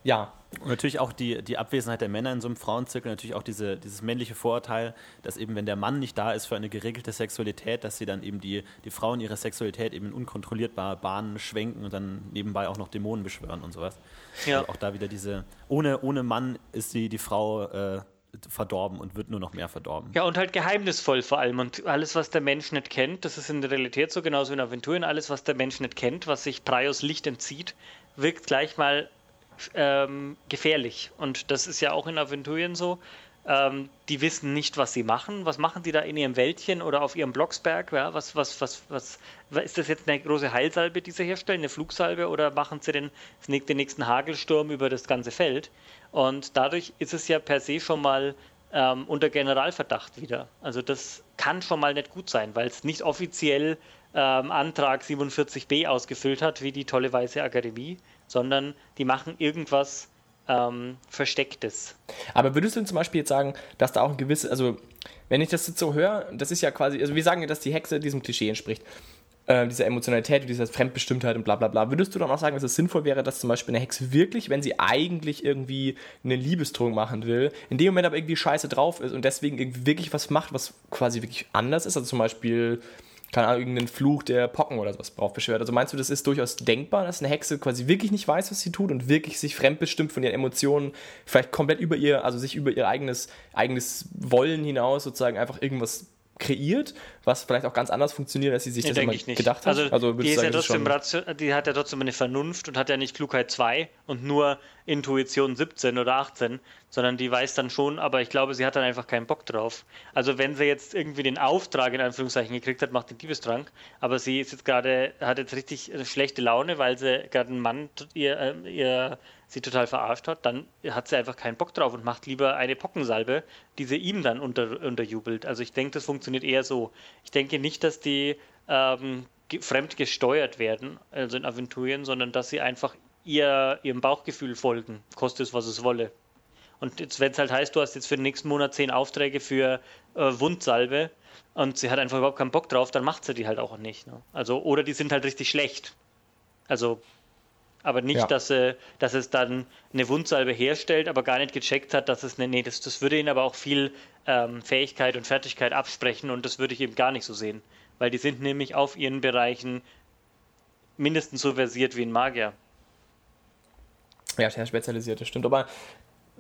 ja. 0.03 0.33
Und 0.59 0.69
natürlich 0.69 0.99
auch 0.99 1.13
die, 1.13 1.43
die 1.45 1.59
Abwesenheit 1.59 2.01
der 2.01 2.09
Männer 2.09 2.33
in 2.33 2.41
so 2.41 2.49
einem 2.49 2.57
Frauenzirkel, 2.57 3.13
natürlich 3.13 3.37
auch 3.37 3.43
diese, 3.45 3.77
dieses 3.77 4.03
männliche 4.03 4.35
Vorurteil, 4.35 4.97
dass 5.23 5.37
eben, 5.37 5.55
wenn 5.55 5.65
der 5.65 5.77
Mann 5.77 6.01
nicht 6.01 6.19
da 6.19 6.33
ist 6.33 6.47
für 6.47 6.57
eine 6.57 6.69
geregelte 6.69 7.13
Sexualität, 7.13 7.85
dass 7.85 7.99
sie 7.99 8.07
dann 8.07 8.25
eben 8.25 8.41
die, 8.41 8.65
die 8.85 8.91
Frauen 8.91 9.21
ihre 9.21 9.37
Sexualität 9.37 9.95
eben 9.95 10.07
in 10.07 10.13
unkontrollierbare 10.13 10.97
Bahnen 10.97 11.39
schwenken 11.39 11.85
und 11.85 11.93
dann 11.93 12.23
nebenbei 12.33 12.67
auch 12.67 12.79
noch 12.79 12.89
Dämonen 12.89 13.23
beschwören 13.23 13.63
und 13.63 13.73
sowas. 13.73 13.97
Ja. 14.45 14.59
Also 14.59 14.73
auch 14.73 14.77
da 14.77 14.93
wieder 14.93 15.07
diese, 15.07 15.45
ohne, 15.69 16.01
ohne 16.01 16.25
Mann 16.25 16.59
ist 16.73 16.95
die, 16.95 17.09
die 17.09 17.19
Frau 17.19 17.67
äh, 17.67 18.01
verdorben 18.49 18.99
und 18.99 19.15
wird 19.15 19.31
nur 19.31 19.41
noch 19.41 19.53
mehr 19.53 19.69
verdorben. 19.69 20.11
Ja, 20.15 20.25
und 20.25 20.37
halt 20.37 20.53
geheimnisvoll 20.53 21.23
vor 21.23 21.39
allem. 21.39 21.59
Und 21.59 21.87
alles, 21.87 22.15
was 22.15 22.31
der 22.31 22.41
Mensch 22.41 22.73
nicht 22.73 22.91
kennt, 22.91 23.25
das 23.25 23.39
ist 23.39 23.51
in 23.51 23.61
der 23.61 23.71
Realität 23.71 24.13
so 24.13 24.23
genauso 24.23 24.51
wie 24.51 24.55
in 24.55 24.61
Aventuren, 24.61 25.05
alles, 25.05 25.31
was 25.31 25.45
der 25.45 25.55
Mensch 25.55 25.81
nicht 25.81 25.97
kennt, 25.97 26.27
was 26.27 26.45
sich 26.45 26.65
Praios 26.65 27.03
Licht 27.03 27.27
entzieht, 27.27 27.75
wirkt 28.17 28.47
gleich 28.47 28.77
mal 28.77 29.09
ähm, 29.75 30.37
gefährlich. 30.49 31.11
Und 31.19 31.51
das 31.51 31.67
ist 31.67 31.81
ja 31.81 31.93
auch 31.93 32.07
in 32.07 32.19
Aventurien 32.19 32.75
so. 32.75 32.99
Ähm, 33.47 33.89
die 34.09 34.21
wissen 34.21 34.53
nicht, 34.53 34.77
was 34.77 34.93
sie 34.93 35.03
machen. 35.03 35.47
Was 35.47 35.57
machen 35.57 35.83
die 35.83 35.93
da 35.93 36.01
in 36.01 36.17
ihrem 36.17 36.37
Wäldchen 36.37 36.83
oder 36.83 37.01
auf 37.01 37.17
ihrem 37.17 37.33
Blocksberg? 37.33 37.91
Ja, 37.93 38.13
was, 38.13 38.37
was, 38.37 38.61
was, 38.61 38.83
was, 38.89 39.19
ist 39.65 39.79
das 39.79 39.89
jetzt 39.89 40.09
eine 40.09 40.21
große 40.21 40.53
Heilsalbe, 40.53 41.01
die 41.01 41.11
sie 41.11 41.25
herstellen, 41.25 41.61
eine 41.61 41.71
Flugsalbe, 41.71 42.29
oder 42.29 42.53
machen 42.53 42.81
sie 42.83 42.93
den, 42.93 43.11
den 43.49 43.77
nächsten 43.77 44.07
Hagelsturm 44.07 44.71
über 44.71 44.91
das 44.91 45.05
ganze 45.05 45.31
Feld? 45.31 45.71
Und 46.13 46.57
dadurch 46.57 46.93
ist 46.99 47.15
es 47.15 47.29
ja 47.29 47.39
per 47.39 47.61
se 47.61 47.81
schon 47.81 48.03
mal 48.03 48.35
ähm, 48.73 49.05
unter 49.07 49.31
Generalverdacht 49.31 50.21
wieder. 50.21 50.49
Also 50.61 50.83
das 50.83 51.25
kann 51.37 51.63
schon 51.63 51.81
mal 51.81 51.95
nicht 51.95 52.11
gut 52.11 52.29
sein, 52.29 52.55
weil 52.55 52.67
es 52.67 52.85
nicht 52.85 53.03
offiziell 53.03 53.79
ähm, 54.15 54.51
Antrag 54.51 55.03
47b 55.03 55.87
ausgefüllt 55.87 56.43
hat, 56.43 56.63
wie 56.63 56.73
die 56.73 56.85
tolle 56.85 57.13
Weiße 57.13 57.43
Akademie, 57.43 57.99
sondern 58.31 58.75
die 58.97 59.05
machen 59.05 59.35
irgendwas 59.39 60.09
ähm, 60.47 60.99
Verstecktes. 61.09 61.97
Aber 62.33 62.55
würdest 62.55 62.77
du 62.77 62.85
zum 62.85 62.95
Beispiel 62.95 63.21
jetzt 63.21 63.29
sagen, 63.29 63.55
dass 63.77 63.91
da 63.91 64.03
auch 64.03 64.11
ein 64.11 64.17
gewisses, 64.17 64.49
also 64.51 64.77
wenn 65.29 65.41
ich 65.41 65.49
das 65.49 65.67
jetzt 65.67 65.81
so 65.81 65.95
höre, 65.95 66.29
das 66.33 66.53
ist 66.53 66.61
ja 66.61 66.71
quasi, 66.71 67.01
also 67.01 67.17
wir 67.17 67.25
sagen 67.25 67.41
ja, 67.41 67.49
dass 67.49 67.59
die 67.59 67.73
Hexe 67.73 67.99
diesem 67.99 68.23
Klischee 68.23 68.49
entspricht, 68.49 68.85
äh, 69.47 69.67
dieser 69.67 69.85
Emotionalität, 69.87 70.49
dieser 70.49 70.69
Fremdbestimmtheit 70.69 71.35
und 71.35 71.43
bla 71.43 71.57
bla 71.57 71.67
bla. 71.67 71.91
Würdest 71.91 72.15
du 72.15 72.21
dann 72.21 72.31
auch 72.31 72.39
sagen, 72.39 72.55
dass 72.55 72.63
es 72.63 72.77
sinnvoll 72.77 73.05
wäre, 73.05 73.25
dass 73.25 73.41
zum 73.41 73.49
Beispiel 73.49 73.75
eine 73.75 73.83
Hexe 73.83 74.13
wirklich, 74.13 74.49
wenn 74.49 74.63
sie 74.63 74.79
eigentlich 74.79 75.45
irgendwie 75.45 75.97
einen 76.23 76.41
Liebesdruck 76.41 76.95
machen 76.95 77.27
will, 77.27 77.51
in 77.69 77.79
dem 77.79 77.89
Moment 77.89 78.07
aber 78.07 78.17
irgendwie 78.17 78.37
scheiße 78.37 78.69
drauf 78.69 79.01
ist 79.01 79.13
und 79.13 79.25
deswegen 79.25 79.59
irgendwie 79.59 79.87
wirklich 79.87 80.13
was 80.13 80.31
macht, 80.31 80.53
was 80.53 80.75
quasi 80.91 81.21
wirklich 81.21 81.47
anders 81.53 81.85
ist, 81.85 81.97
also 81.97 82.07
zum 82.09 82.21
Beispiel 82.21 82.81
keine 83.33 83.47
Ahnung, 83.47 83.61
irgendeinen 83.61 83.89
Fluch 83.89 84.23
der 84.23 84.49
Pocken 84.49 84.79
oder 84.79 84.93
sowas 84.93 85.15
drauf 85.15 85.33
beschwört. 85.33 85.61
Also 85.61 85.73
meinst 85.73 85.93
du, 85.93 85.97
das 85.97 86.11
ist 86.11 86.27
durchaus 86.27 86.57
denkbar, 86.57 87.05
dass 87.05 87.21
eine 87.21 87.29
Hexe 87.29 87.59
quasi 87.59 87.87
wirklich 87.87 88.11
nicht 88.11 88.27
weiß, 88.27 88.51
was 88.51 88.61
sie 88.61 88.73
tut 88.73 88.91
und 88.91 89.09
wirklich 89.09 89.39
sich 89.39 89.55
fremdbestimmt 89.55 90.13
von 90.13 90.23
ihren 90.23 90.35
Emotionen, 90.35 90.93
vielleicht 91.27 91.53
komplett 91.53 91.81
über 91.81 91.97
ihr, 91.97 92.25
also 92.25 92.39
sich 92.39 92.57
über 92.57 92.73
ihr 92.73 92.89
eigenes, 92.89 93.29
eigenes 93.53 94.09
Wollen 94.15 94.65
hinaus 94.65 95.05
sozusagen 95.05 95.39
einfach 95.39 95.63
irgendwas 95.63 96.07
kreiert, 96.41 96.95
was 97.25 97.45
vielleicht 97.45 97.67
auch 97.67 97.73
ganz 97.73 97.91
anders 97.91 98.13
funktioniert, 98.13 98.53
als 98.53 98.65
sie 98.65 98.71
sich 98.71 98.85
nee, 98.85 98.93
das 98.93 98.99
immer 99.03 99.35
gedacht 99.35 99.67
hat. 99.67 99.77
Also, 99.77 99.91
also 99.91 100.13
die, 100.15 100.35
sagen, 100.35 100.53
ja 100.53 100.61
trotzdem 100.61 101.37
die 101.37 101.55
hat 101.55 101.67
ja 101.67 101.73
trotzdem 101.73 102.01
eine 102.01 102.13
Vernunft 102.13 102.69
und 102.69 102.77
hat 102.77 102.89
ja 102.89 102.97
nicht 102.97 103.15
Klugheit 103.15 103.51
2 103.51 103.89
und 104.07 104.25
nur 104.25 104.59
Intuition 104.87 105.55
17 105.55 105.99
oder 105.99 106.17
18, 106.17 106.61
sondern 106.89 107.17
die 107.17 107.31
weiß 107.31 107.55
dann 107.55 107.71
schon, 107.71 107.99
aber 107.99 108.23
ich 108.23 108.29
glaube, 108.29 108.55
sie 108.55 108.67
hat 108.67 108.75
dann 108.75 108.83
einfach 108.83 109.07
keinen 109.07 109.27
Bock 109.27 109.47
drauf. 109.47 109.85
Also 110.15 110.39
wenn 110.39 110.57
sie 110.57 110.65
jetzt 110.65 110.95
irgendwie 110.95 111.23
den 111.23 111.39
Auftrag 111.39 111.93
in 111.93 112.01
Anführungszeichen 112.01 112.53
gekriegt 112.53 112.83
hat, 112.83 112.91
macht 112.91 113.11
den 113.11 113.19
Liebestrank, 113.19 113.71
aber 114.01 114.19
sie 114.19 114.41
ist 114.41 114.53
jetzt 114.53 114.65
gerade, 114.65 115.13
hat 115.21 115.39
jetzt 115.39 115.55
richtig 115.55 115.93
schlechte 116.05 116.43
Laune, 116.43 116.79
weil 116.79 116.99
sie 116.99 117.25
gerade 117.31 117.51
einen 117.51 117.61
Mann 117.61 117.89
ihr, 118.15 118.39
äh, 118.39 118.71
ihr 118.71 119.19
sie 119.51 119.61
total 119.61 119.87
verarscht 119.89 120.29
hat, 120.29 120.47
dann 120.47 120.67
hat 120.89 121.09
sie 121.09 121.17
einfach 121.17 121.37
keinen 121.37 121.57
Bock 121.57 121.75
drauf 121.75 121.93
und 121.93 122.05
macht 122.05 122.27
lieber 122.27 122.57
eine 122.57 122.77
Pockensalbe, 122.77 123.43
die 123.79 123.85
sie 123.85 123.97
ihm 123.97 124.23
dann 124.23 124.39
unter, 124.39 124.81
unterjubelt. 124.81 125.45
Also 125.45 125.63
ich 125.63 125.73
denke, 125.73 125.93
das 125.93 126.05
funktioniert 126.05 126.45
eher 126.45 126.63
so. 126.63 126.93
Ich 127.25 127.31
denke 127.31 127.59
nicht, 127.59 127.85
dass 127.85 128.01
die 128.01 128.37
ähm, 128.69 129.27
fremd 129.61 129.97
gesteuert 129.97 130.59
werden, 130.59 130.99
also 131.11 131.37
in 131.37 131.45
Aventurien, 131.45 132.05
sondern 132.05 132.33
dass 132.33 132.51
sie 132.51 132.61
einfach 132.61 132.95
ihr, 133.25 133.79
ihrem 133.83 134.01
Bauchgefühl 134.01 134.55
folgen, 134.55 135.03
kostet 135.17 135.49
es, 135.49 135.55
was 135.55 135.67
es 135.67 135.83
wolle. 135.83 136.13
Und 136.79 136.99
jetzt, 137.01 137.21
wenn 137.21 137.33
es 137.33 137.39
halt 137.39 137.51
heißt, 137.51 137.77
du 137.77 137.81
hast 137.81 137.95
jetzt 137.95 138.07
für 138.07 138.17
den 138.17 138.23
nächsten 138.23 138.49
Monat 138.49 138.75
zehn 138.75 138.91
Aufträge 138.91 139.41
für 139.41 139.81
äh, 140.15 140.21
Wundsalbe 140.21 141.11
und 141.55 141.77
sie 141.77 141.91
hat 141.91 141.99
einfach 141.99 142.19
überhaupt 142.19 142.39
keinen 142.39 142.51
Bock 142.51 142.69
drauf, 142.69 142.91
dann 142.91 143.05
macht 143.05 143.25
sie 143.25 143.35
die 143.35 143.47
halt 143.47 143.59
auch 143.59 143.77
nicht. 143.77 144.07
Ne? 144.07 144.23
Also, 144.33 144.63
oder 144.63 144.83
die 144.83 144.95
sind 144.95 145.13
halt 145.13 145.25
richtig 145.25 145.51
schlecht. 145.51 145.95
Also 146.69 147.03
aber 147.83 148.03
nicht, 148.03 148.21
ja. 148.21 148.27
dass, 148.27 148.51
äh, 148.51 148.75
dass 148.99 149.15
es 149.15 149.31
dann 149.31 149.67
eine 149.93 150.09
Wundsalbe 150.09 150.53
herstellt, 150.53 151.09
aber 151.09 151.23
gar 151.23 151.39
nicht 151.39 151.53
gecheckt 151.53 151.95
hat, 151.95 152.09
dass 152.09 152.23
es 152.23 152.39
eine. 152.39 152.49
Nee, 152.49 152.63
das, 152.63 152.81
das 152.81 153.01
würde 153.01 153.19
ihnen 153.19 153.29
aber 153.29 153.43
auch 153.43 153.55
viel 153.55 153.93
ähm, 154.27 154.63
Fähigkeit 154.63 155.17
und 155.17 155.27
Fertigkeit 155.27 155.73
absprechen 155.73 156.31
und 156.31 156.45
das 156.45 156.59
würde 156.59 156.75
ich 156.75 156.81
eben 156.81 156.95
gar 156.95 157.13
nicht 157.13 157.25
so 157.25 157.35
sehen. 157.35 157.63
Weil 157.99 158.11
die 158.11 158.19
sind 158.19 158.41
nämlich 158.41 158.75
auf 158.75 158.97
ihren 158.97 159.21
Bereichen 159.21 159.83
mindestens 160.97 161.43
so 161.43 161.55
versiert 161.55 161.97
wie 161.97 162.03
ein 162.03 162.13
Magier. 162.13 162.53
Ja, 164.39 164.49
sehr 164.51 164.67
spezialisiert, 164.67 165.21
das 165.21 165.29
stimmt. 165.29 165.45
Aber 165.45 165.67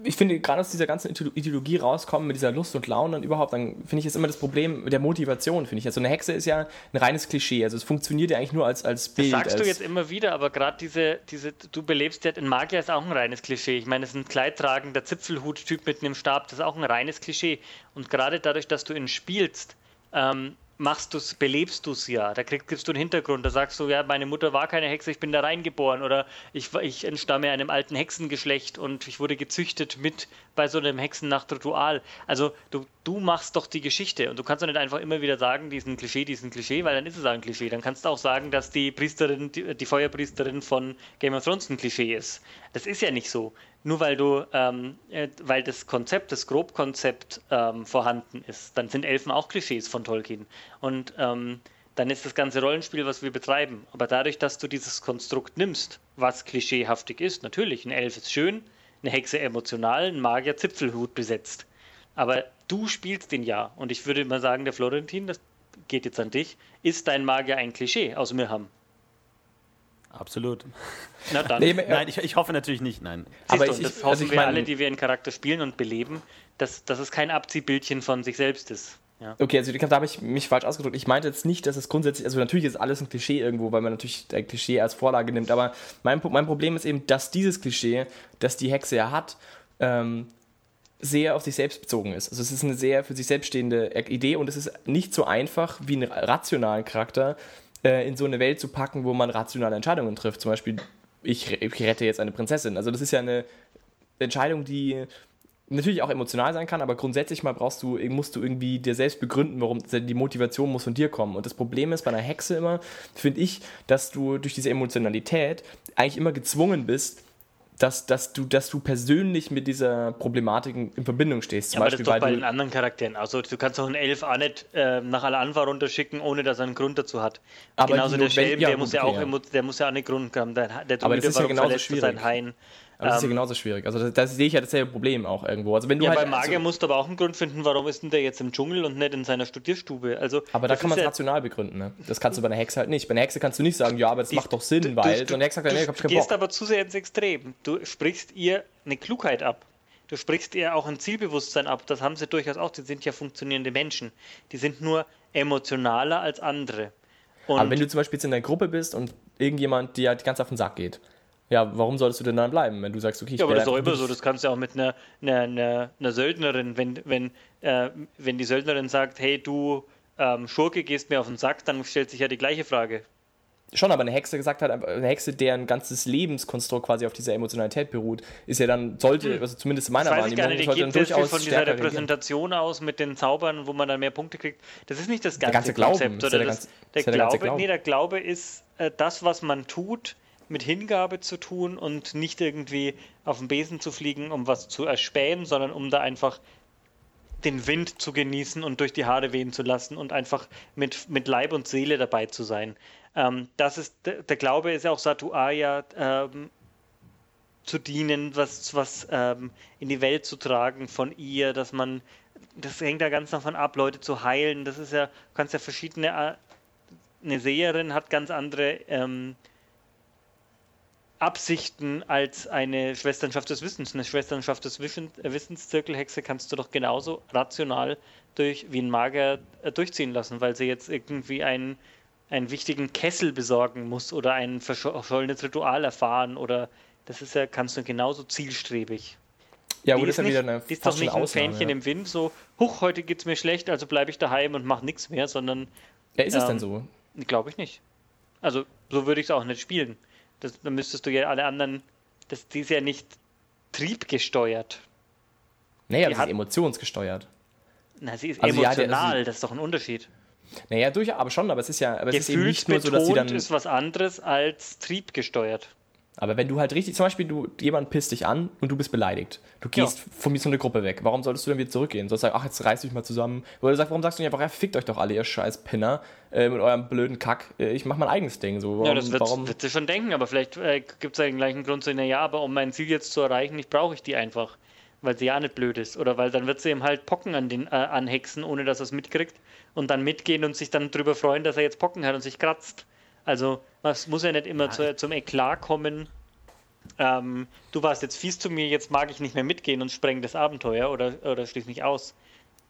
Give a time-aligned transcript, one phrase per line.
[0.02, 3.52] ich finde, gerade aus dieser ganzen Ideologie rauskommen, mit dieser Lust und Laune und überhaupt,
[3.52, 5.86] dann finde ich, ist immer das Problem mit der Motivation, finde ich.
[5.86, 7.64] Also eine Hexe ist ja ein reines Klischee.
[7.64, 9.32] Also es funktioniert ja eigentlich nur als, als Bild.
[9.32, 12.78] Das sagst du jetzt immer wieder, aber gerade diese, diese, du belebst ja, ein Magier
[12.78, 13.78] ist auch ein reines Klischee.
[13.78, 17.20] Ich meine, es ist ein kleidtragender Zipfelhut-Typ mit einem Stab, das ist auch ein reines
[17.20, 17.58] Klischee.
[17.94, 19.76] Und gerade dadurch, dass du ihn spielst,
[20.12, 22.34] ähm, machst du's, belebst du es ja.
[22.34, 23.44] Da kriegst, kriegst du einen Hintergrund.
[23.44, 26.02] Da sagst du, ja, meine Mutter war keine Hexe, ich bin da reingeboren.
[26.02, 30.26] Oder ich, ich entstamme einem alten Hexengeschlecht und ich wurde gezüchtet mit
[30.56, 32.02] bei so einem Hexennacht-Ritual.
[32.26, 35.38] Also du, du machst doch die Geschichte und du kannst doch nicht einfach immer wieder
[35.38, 37.68] sagen, diesen Klischee, diesen Klischee, weil dann ist es ein Klischee.
[37.68, 41.68] Dann kannst du auch sagen, dass die Priesterin, die, die Feuerpriesterin von Game of Thrones
[41.68, 42.42] ein Klischee ist.
[42.72, 43.52] Das ist ja nicht so
[43.82, 49.04] nur weil du, ähm, äh, weil das Konzept, das Grobkonzept ähm, vorhanden ist, dann sind
[49.04, 50.46] Elfen auch Klischees von Tolkien.
[50.80, 51.60] Und ähm,
[51.94, 53.86] dann ist das ganze Rollenspiel, was wir betreiben.
[53.92, 58.62] Aber dadurch, dass du dieses Konstrukt nimmst, was klischeehaftig ist, natürlich, ein Elf ist schön,
[59.02, 61.66] eine Hexe emotional, ein Magier Zipfelhut besetzt.
[62.14, 63.72] Aber du spielst den ja.
[63.76, 65.40] Und ich würde mal sagen, der Florentin, das
[65.88, 68.68] geht jetzt an dich, ist dein Magier ein Klischee aus Mirham?
[70.10, 70.64] Absolut.
[71.32, 71.60] Na dann.
[71.60, 73.26] Nee, nein, ich, ich, hoffe natürlich nicht, nein.
[73.48, 75.76] Aber du, ich, das hoffen also wir mein, alle, die wir in Charakter spielen und
[75.76, 76.20] beleben,
[76.58, 78.98] dass, dass es kein Abziehbildchen von sich selbst ist.
[79.20, 79.36] Ja.
[79.38, 80.96] Okay, also da habe ich mich falsch ausgedrückt.
[80.96, 83.82] Ich meinte jetzt nicht, dass es grundsätzlich, also natürlich ist alles ein Klischee irgendwo, weil
[83.82, 87.60] man natürlich ein Klischee als Vorlage nimmt, aber mein, mein Problem ist eben, dass dieses
[87.60, 88.06] Klischee,
[88.38, 89.36] das die Hexe ja hat,
[89.78, 90.28] ähm,
[91.00, 92.30] sehr auf sich selbst bezogen ist.
[92.30, 95.24] Also es ist eine sehr für sich selbst stehende Idee und es ist nicht so
[95.24, 97.36] einfach wie einen rationalen Charakter
[97.84, 100.40] äh, in so eine Welt zu packen, wo man rationale Entscheidungen trifft.
[100.40, 100.76] Zum Beispiel,
[101.22, 102.76] ich, ich rette jetzt eine Prinzessin.
[102.76, 103.44] Also das ist ja eine
[104.18, 105.06] Entscheidung, die
[105.70, 109.20] natürlich auch emotional sein kann, aber grundsätzlich mal brauchst du, musst du irgendwie dir selbst
[109.20, 111.36] begründen, warum die Motivation muss von dir kommen.
[111.36, 112.80] Und das Problem ist bei einer Hexe immer,
[113.14, 115.62] finde ich, dass du durch diese Emotionalität
[115.94, 117.22] eigentlich immer gezwungen bist,
[117.80, 121.70] dass, dass, du, dass du persönlich mit dieser Problematik in Verbindung stehst.
[121.70, 123.16] Zum ja, Beispiel, aber das ist doch bei den anderen Charakteren.
[123.16, 126.64] Also du kannst doch einen Elf auch nicht äh, nach Al-Anwar runterschicken, ohne dass er
[126.64, 127.40] einen Grund dazu hat.
[127.76, 129.16] Aber Genauso der Schelm, ja, der, muss ja auch,
[129.52, 130.54] der muss ja auch einen Grund haben.
[130.54, 132.02] Der, der aber das ist ja genauso schwierig.
[132.02, 132.54] Sein Hain.
[133.00, 133.86] Aber das ist ja ähm, genauso schwierig.
[133.86, 135.74] Also da, da sehe ich ja dasselbe Problem auch irgendwo.
[135.74, 137.64] Also wenn du ja, halt, bei Magier also, musst du aber auch einen Grund finden,
[137.64, 140.18] warum ist denn der jetzt im Dschungel und nicht in seiner Studierstube.
[140.18, 141.78] Also, aber da kann man es ja rational begründen.
[141.78, 141.92] Ne?
[142.06, 143.08] Das kannst du bei einer Hexe halt nicht.
[143.08, 144.96] Bei einer Hexe kannst du nicht sagen, ja, aber das die, macht doch Sinn, du,
[144.96, 145.20] weil...
[145.20, 145.96] Du, so eine Hexe sagt, nee, ich hab.
[145.96, 147.54] Du gehst aber zu sehr ins Extrem.
[147.62, 149.64] Du sprichst ihr eine Klugheit ab.
[150.08, 151.86] du sprichst ihr auch ein Zielbewusstsein ab.
[151.86, 152.70] Das haben sie durchaus auch.
[152.70, 154.12] Die sind ja funktionierende Menschen.
[154.52, 156.92] Die sind nur emotionaler als andere.
[157.46, 160.22] Und Aber wenn du zum Beispiel jetzt in der Gruppe bist und irgendjemand dir halt
[160.22, 161.00] ganz auf den Sack geht,
[161.50, 163.64] ja, warum solltest du denn dann bleiben, wenn du sagst, okay, ich Ja, aber das
[163.64, 167.00] ist doch immer so, das kannst du auch mit einer, einer, einer, einer Söldnerin, wenn,
[167.04, 169.84] wenn, äh, wenn die Söldnerin sagt, hey, du
[170.16, 173.02] ähm, Schurke gehst mir auf den Sack, dann stellt sich ja die gleiche Frage.
[173.72, 177.90] Schon, aber eine Hexe gesagt hat, eine Hexe, deren ganzes Lebenskonstrukt quasi auf dieser Emotionalität
[177.90, 179.42] beruht, ist ja dann, sollte, hm.
[179.42, 182.68] also zumindest in meiner Wahrnehmung, sollte dann durchaus von dieser Repräsentation reagieren.
[182.68, 184.60] aus mit den Zaubern, wo man dann mehr Punkte kriegt.
[184.86, 186.18] Das ist nicht das ganze, der ganze Konzept.
[186.18, 187.60] Glauben, oder der, das, der, der, Glaube, Glaube.
[187.60, 190.16] Nee, der Glaube ist äh, das, was man tut,
[190.50, 192.94] mit Hingabe zu tun und nicht irgendwie
[193.24, 196.40] auf den Besen zu fliegen, um was zu erspähen, sondern um da einfach
[197.44, 201.28] den Wind zu genießen und durch die Haare wehen zu lassen und einfach mit, mit
[201.28, 202.76] Leib und Seele dabei zu sein.
[203.14, 206.50] Ähm, das ist der, der, Glaube ist ja auch Satuaya ähm,
[207.64, 212.02] zu dienen, was, was ähm, in die Welt zu tragen von ihr, dass man,
[212.56, 214.64] das hängt ja ganz davon ab, Leute zu heilen.
[214.64, 219.36] Das ist ja, du kannst ja verschiedene, äh, eine Seherin hat ganz andere ähm,
[221.20, 223.94] Absichten als eine Schwesternschaft des Wissens.
[223.94, 227.98] Eine Schwesternschaft des äh, Wissenszirkelhexe kannst du doch genauso rational
[228.34, 231.78] durch, wie ein Magier äh, durchziehen lassen, weil sie jetzt irgendwie einen,
[232.30, 236.70] einen wichtigen Kessel besorgen muss oder ein verschollenes Ritual erfahren oder
[237.04, 239.18] das ist ja, kannst du genauso zielstrebig.
[239.84, 241.74] Ja, gut, ist ja wieder eine Die ist doch nicht ein Ausnahme, Fähnchen ja.
[241.74, 245.10] im Wind, so, huch, heute geht's mir schlecht, also bleibe ich daheim und mach nichts
[245.10, 245.68] mehr, sondern.
[246.16, 246.84] Ja, ist ähm, es denn so?
[247.26, 247.80] Glaube ich nicht.
[248.40, 249.98] Also, so würde ich es auch nicht spielen.
[250.40, 251.82] Das, dann müsstest du ja alle anderen,
[252.28, 253.06] das, die ist ja nicht
[253.72, 254.80] triebgesteuert.
[255.88, 257.26] Naja, die sie hat, ist emotionsgesteuert.
[258.00, 260.08] Na, sie ist also emotional, ja, also, das ist doch ein Unterschied.
[260.68, 262.90] Naja, durchaus, aber schon, aber es ist ja, aber es ist eben nicht nur so,
[262.90, 263.28] dass sie dann.
[263.28, 265.68] ist was anderes als triebgesteuert.
[266.20, 268.92] Aber wenn du halt richtig, zum Beispiel, du, jemand pisst dich an und du bist
[268.92, 269.40] beleidigt.
[269.60, 270.04] Du gehst ja.
[270.18, 271.00] von mir so eine Gruppe weg.
[271.02, 272.10] Warum solltest du dann wieder zurückgehen?
[272.10, 273.42] Sollst du sagen, ach, jetzt reiß dich mal zusammen.
[273.62, 276.02] Oder sagst, warum sagst du nicht einfach, ja, fickt euch doch alle, ihr scheiß Pinner,
[276.30, 277.46] äh, mit eurem blöden Kack.
[277.58, 278.60] Äh, ich mach mein eigenes Ding.
[278.60, 279.48] So, warum, ja, das wird, warum?
[279.48, 282.20] wird sie schon denken, aber vielleicht äh, gibt es ja den gleichen Grund zu, ja,
[282.20, 284.58] aber um mein Ziel jetzt zu erreichen, ich brauche ich die einfach.
[285.00, 285.96] Weil sie ja nicht blöd ist.
[285.96, 288.84] Oder weil dann wird sie ihm halt Pocken an den, äh, anhexen, ohne dass er
[288.84, 289.34] es mitkriegt.
[289.72, 292.38] Und dann mitgehen und sich dann drüber freuen, dass er jetzt Pocken hat und sich
[292.38, 292.84] kratzt.
[293.24, 296.08] Also, es muss ja nicht immer ja, zu, zum Eklat kommen
[296.98, 300.22] ähm, du warst jetzt fies zu mir, jetzt mag ich nicht mehr mitgehen und spreng
[300.22, 302.14] das Abenteuer oder, oder schließ mich aus.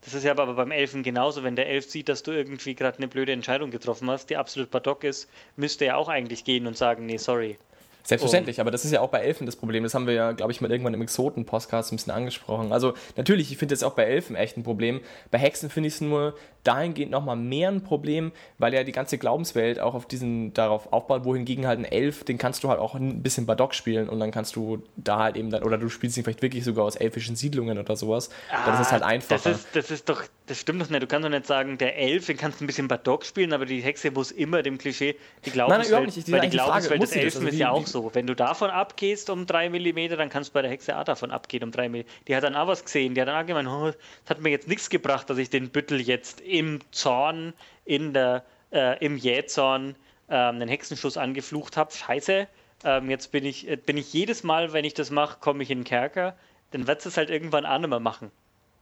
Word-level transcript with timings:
Das 0.02 0.14
ist 0.14 0.24
ja 0.24 0.32
aber 0.32 0.54
beim 0.54 0.70
Elfen 0.70 1.02
genauso. 1.02 1.42
Wenn 1.42 1.56
der 1.56 1.68
Elf 1.68 1.90
sieht, 1.90 2.08
dass 2.08 2.22
du 2.22 2.30
irgendwie 2.30 2.74
gerade 2.74 2.98
eine 2.98 3.08
blöde 3.08 3.32
Entscheidung 3.32 3.70
getroffen 3.70 4.10
hast, 4.10 4.30
die 4.30 4.36
absolut 4.36 4.70
badock 4.70 5.04
ist, 5.04 5.28
müsste 5.56 5.84
er 5.84 5.98
auch 5.98 6.08
eigentlich 6.08 6.44
gehen 6.44 6.66
und 6.66 6.76
sagen, 6.76 7.06
nee, 7.06 7.18
sorry. 7.18 7.58
Selbstverständlich, 8.02 8.58
um, 8.58 8.62
aber 8.62 8.70
das 8.70 8.84
ist 8.84 8.92
ja 8.92 9.00
auch 9.00 9.08
bei 9.08 9.20
Elfen 9.20 9.46
das 9.46 9.56
Problem. 9.56 9.82
Das 9.82 9.94
haben 9.94 10.06
wir 10.06 10.14
ja, 10.14 10.32
glaube 10.32 10.52
ich, 10.52 10.60
mal 10.60 10.70
irgendwann 10.70 10.94
im 10.94 11.02
Exoten-Podcast 11.02 11.92
ein 11.92 11.96
bisschen 11.96 12.12
angesprochen. 12.12 12.72
Also 12.72 12.94
natürlich, 13.16 13.52
ich 13.52 13.58
finde 13.58 13.74
das 13.74 13.82
auch 13.82 13.92
bei 13.92 14.04
Elfen 14.04 14.36
echt 14.36 14.56
ein 14.56 14.62
Problem. 14.62 15.00
Bei 15.30 15.38
Hexen 15.38 15.70
finde 15.70 15.88
ich 15.88 15.94
es 15.94 16.00
nur 16.00 16.34
dahingehend 16.64 17.10
nochmal 17.10 17.36
mehr 17.36 17.70
ein 17.70 17.82
Problem, 17.82 18.32
weil 18.58 18.74
ja 18.74 18.84
die 18.84 18.92
ganze 18.92 19.18
Glaubenswelt 19.18 19.80
auch 19.80 19.94
auf 19.94 20.06
diesen, 20.06 20.52
darauf 20.52 20.92
aufbaut, 20.92 21.24
wohingegen 21.24 21.66
halt 21.66 21.78
ein 21.78 21.84
Elf, 21.84 22.24
den 22.24 22.38
kannst 22.38 22.64
du 22.64 22.68
halt 22.68 22.80
auch 22.80 22.94
ein 22.94 23.22
bisschen 23.22 23.46
Badock 23.46 23.74
spielen 23.74 24.08
und 24.08 24.20
dann 24.20 24.30
kannst 24.30 24.56
du 24.56 24.82
da 24.96 25.18
halt 25.18 25.36
eben 25.36 25.50
dann, 25.50 25.62
oder 25.62 25.78
du 25.78 25.88
spielst 25.88 26.16
ihn 26.16 26.24
vielleicht 26.24 26.42
wirklich 26.42 26.64
sogar 26.64 26.84
aus 26.84 26.96
elfischen 26.96 27.36
Siedlungen 27.36 27.78
oder 27.78 27.96
sowas. 27.96 28.30
Ah, 28.50 28.70
das 28.70 28.80
ist 28.80 28.92
halt 28.92 29.02
einfacher. 29.02 29.50
Das 29.50 29.58
ist, 29.58 29.68
das 29.74 29.90
ist 29.90 30.08
doch, 30.08 30.22
das 30.50 30.58
stimmt 30.58 30.82
doch 30.82 30.90
nicht. 30.90 31.00
Du 31.00 31.06
kannst 31.06 31.24
doch 31.24 31.30
nicht 31.30 31.46
sagen, 31.46 31.78
der 31.78 31.96
Elf, 31.96 32.26
den 32.26 32.36
kannst 32.36 32.60
du 32.60 32.64
ein 32.64 32.66
bisschen 32.66 32.88
Badock 32.88 33.24
spielen, 33.24 33.52
aber 33.52 33.66
die 33.66 33.80
Hexe 33.82 34.10
muss 34.10 34.32
immer 34.32 34.62
dem 34.62 34.78
Klischee 34.78 35.14
die 35.44 35.52
Glaubenswelt, 35.52 35.92
Nein, 35.92 36.12
nicht. 36.16 36.32
weil 36.32 36.40
die 36.40 36.50
Glaubenswelt 36.50 37.02
des 37.02 37.12
Elfen 37.12 37.38
also 37.38 37.48
ist 37.48 37.58
ja 37.58 37.70
auch 37.70 37.86
so. 37.86 38.12
Wenn 38.12 38.26
du 38.26 38.34
davon 38.34 38.68
abgehst 38.68 39.30
um 39.30 39.46
drei 39.46 39.70
Millimeter, 39.70 40.16
dann 40.16 40.28
kannst 40.28 40.50
du 40.50 40.54
bei 40.54 40.62
der 40.62 40.72
Hexe 40.72 40.98
auch 40.98 41.04
davon 41.04 41.30
abgehen 41.30 41.62
um 41.62 41.70
drei 41.70 41.88
Millimeter. 41.88 42.12
Die 42.26 42.34
hat 42.34 42.42
dann 42.42 42.56
auch 42.56 42.66
was 42.66 42.84
gesehen, 42.84 43.14
die 43.14 43.20
hat 43.20 43.28
dann 43.28 43.40
auch 43.40 43.46
gemeint, 43.46 43.68
oh, 43.68 43.92
das 43.92 44.30
hat 44.30 44.40
mir 44.40 44.50
jetzt 44.50 44.66
nichts 44.66 44.90
gebracht, 44.90 45.30
dass 45.30 45.38
ich 45.38 45.50
den 45.50 45.70
Büttel 45.70 46.00
jetzt 46.00 46.40
im 46.40 46.80
Zorn, 46.90 47.52
in 47.84 48.12
der, 48.12 48.44
äh, 48.72 48.98
im 49.04 49.16
Jähzorn 49.16 49.94
äh, 50.28 50.34
einen 50.34 50.68
Hexenschuss 50.68 51.16
angeflucht 51.16 51.76
habe. 51.76 51.92
Scheiße, 51.92 52.48
ähm, 52.82 53.08
jetzt 53.08 53.30
bin 53.30 53.44
ich, 53.44 53.68
äh, 53.68 53.76
bin 53.76 53.96
ich 53.96 54.12
jedes 54.12 54.42
Mal, 54.42 54.72
wenn 54.72 54.84
ich 54.84 54.94
das 54.94 55.12
mache, 55.12 55.38
komme 55.38 55.62
ich 55.62 55.70
in 55.70 55.78
den 55.78 55.84
Kerker. 55.84 56.36
Dann 56.72 56.88
wird 56.88 57.06
es 57.06 57.16
halt 57.16 57.30
irgendwann 57.30 57.64
auch 57.66 57.78
nicht 57.78 57.90
mehr 57.90 58.00
machen. 58.00 58.32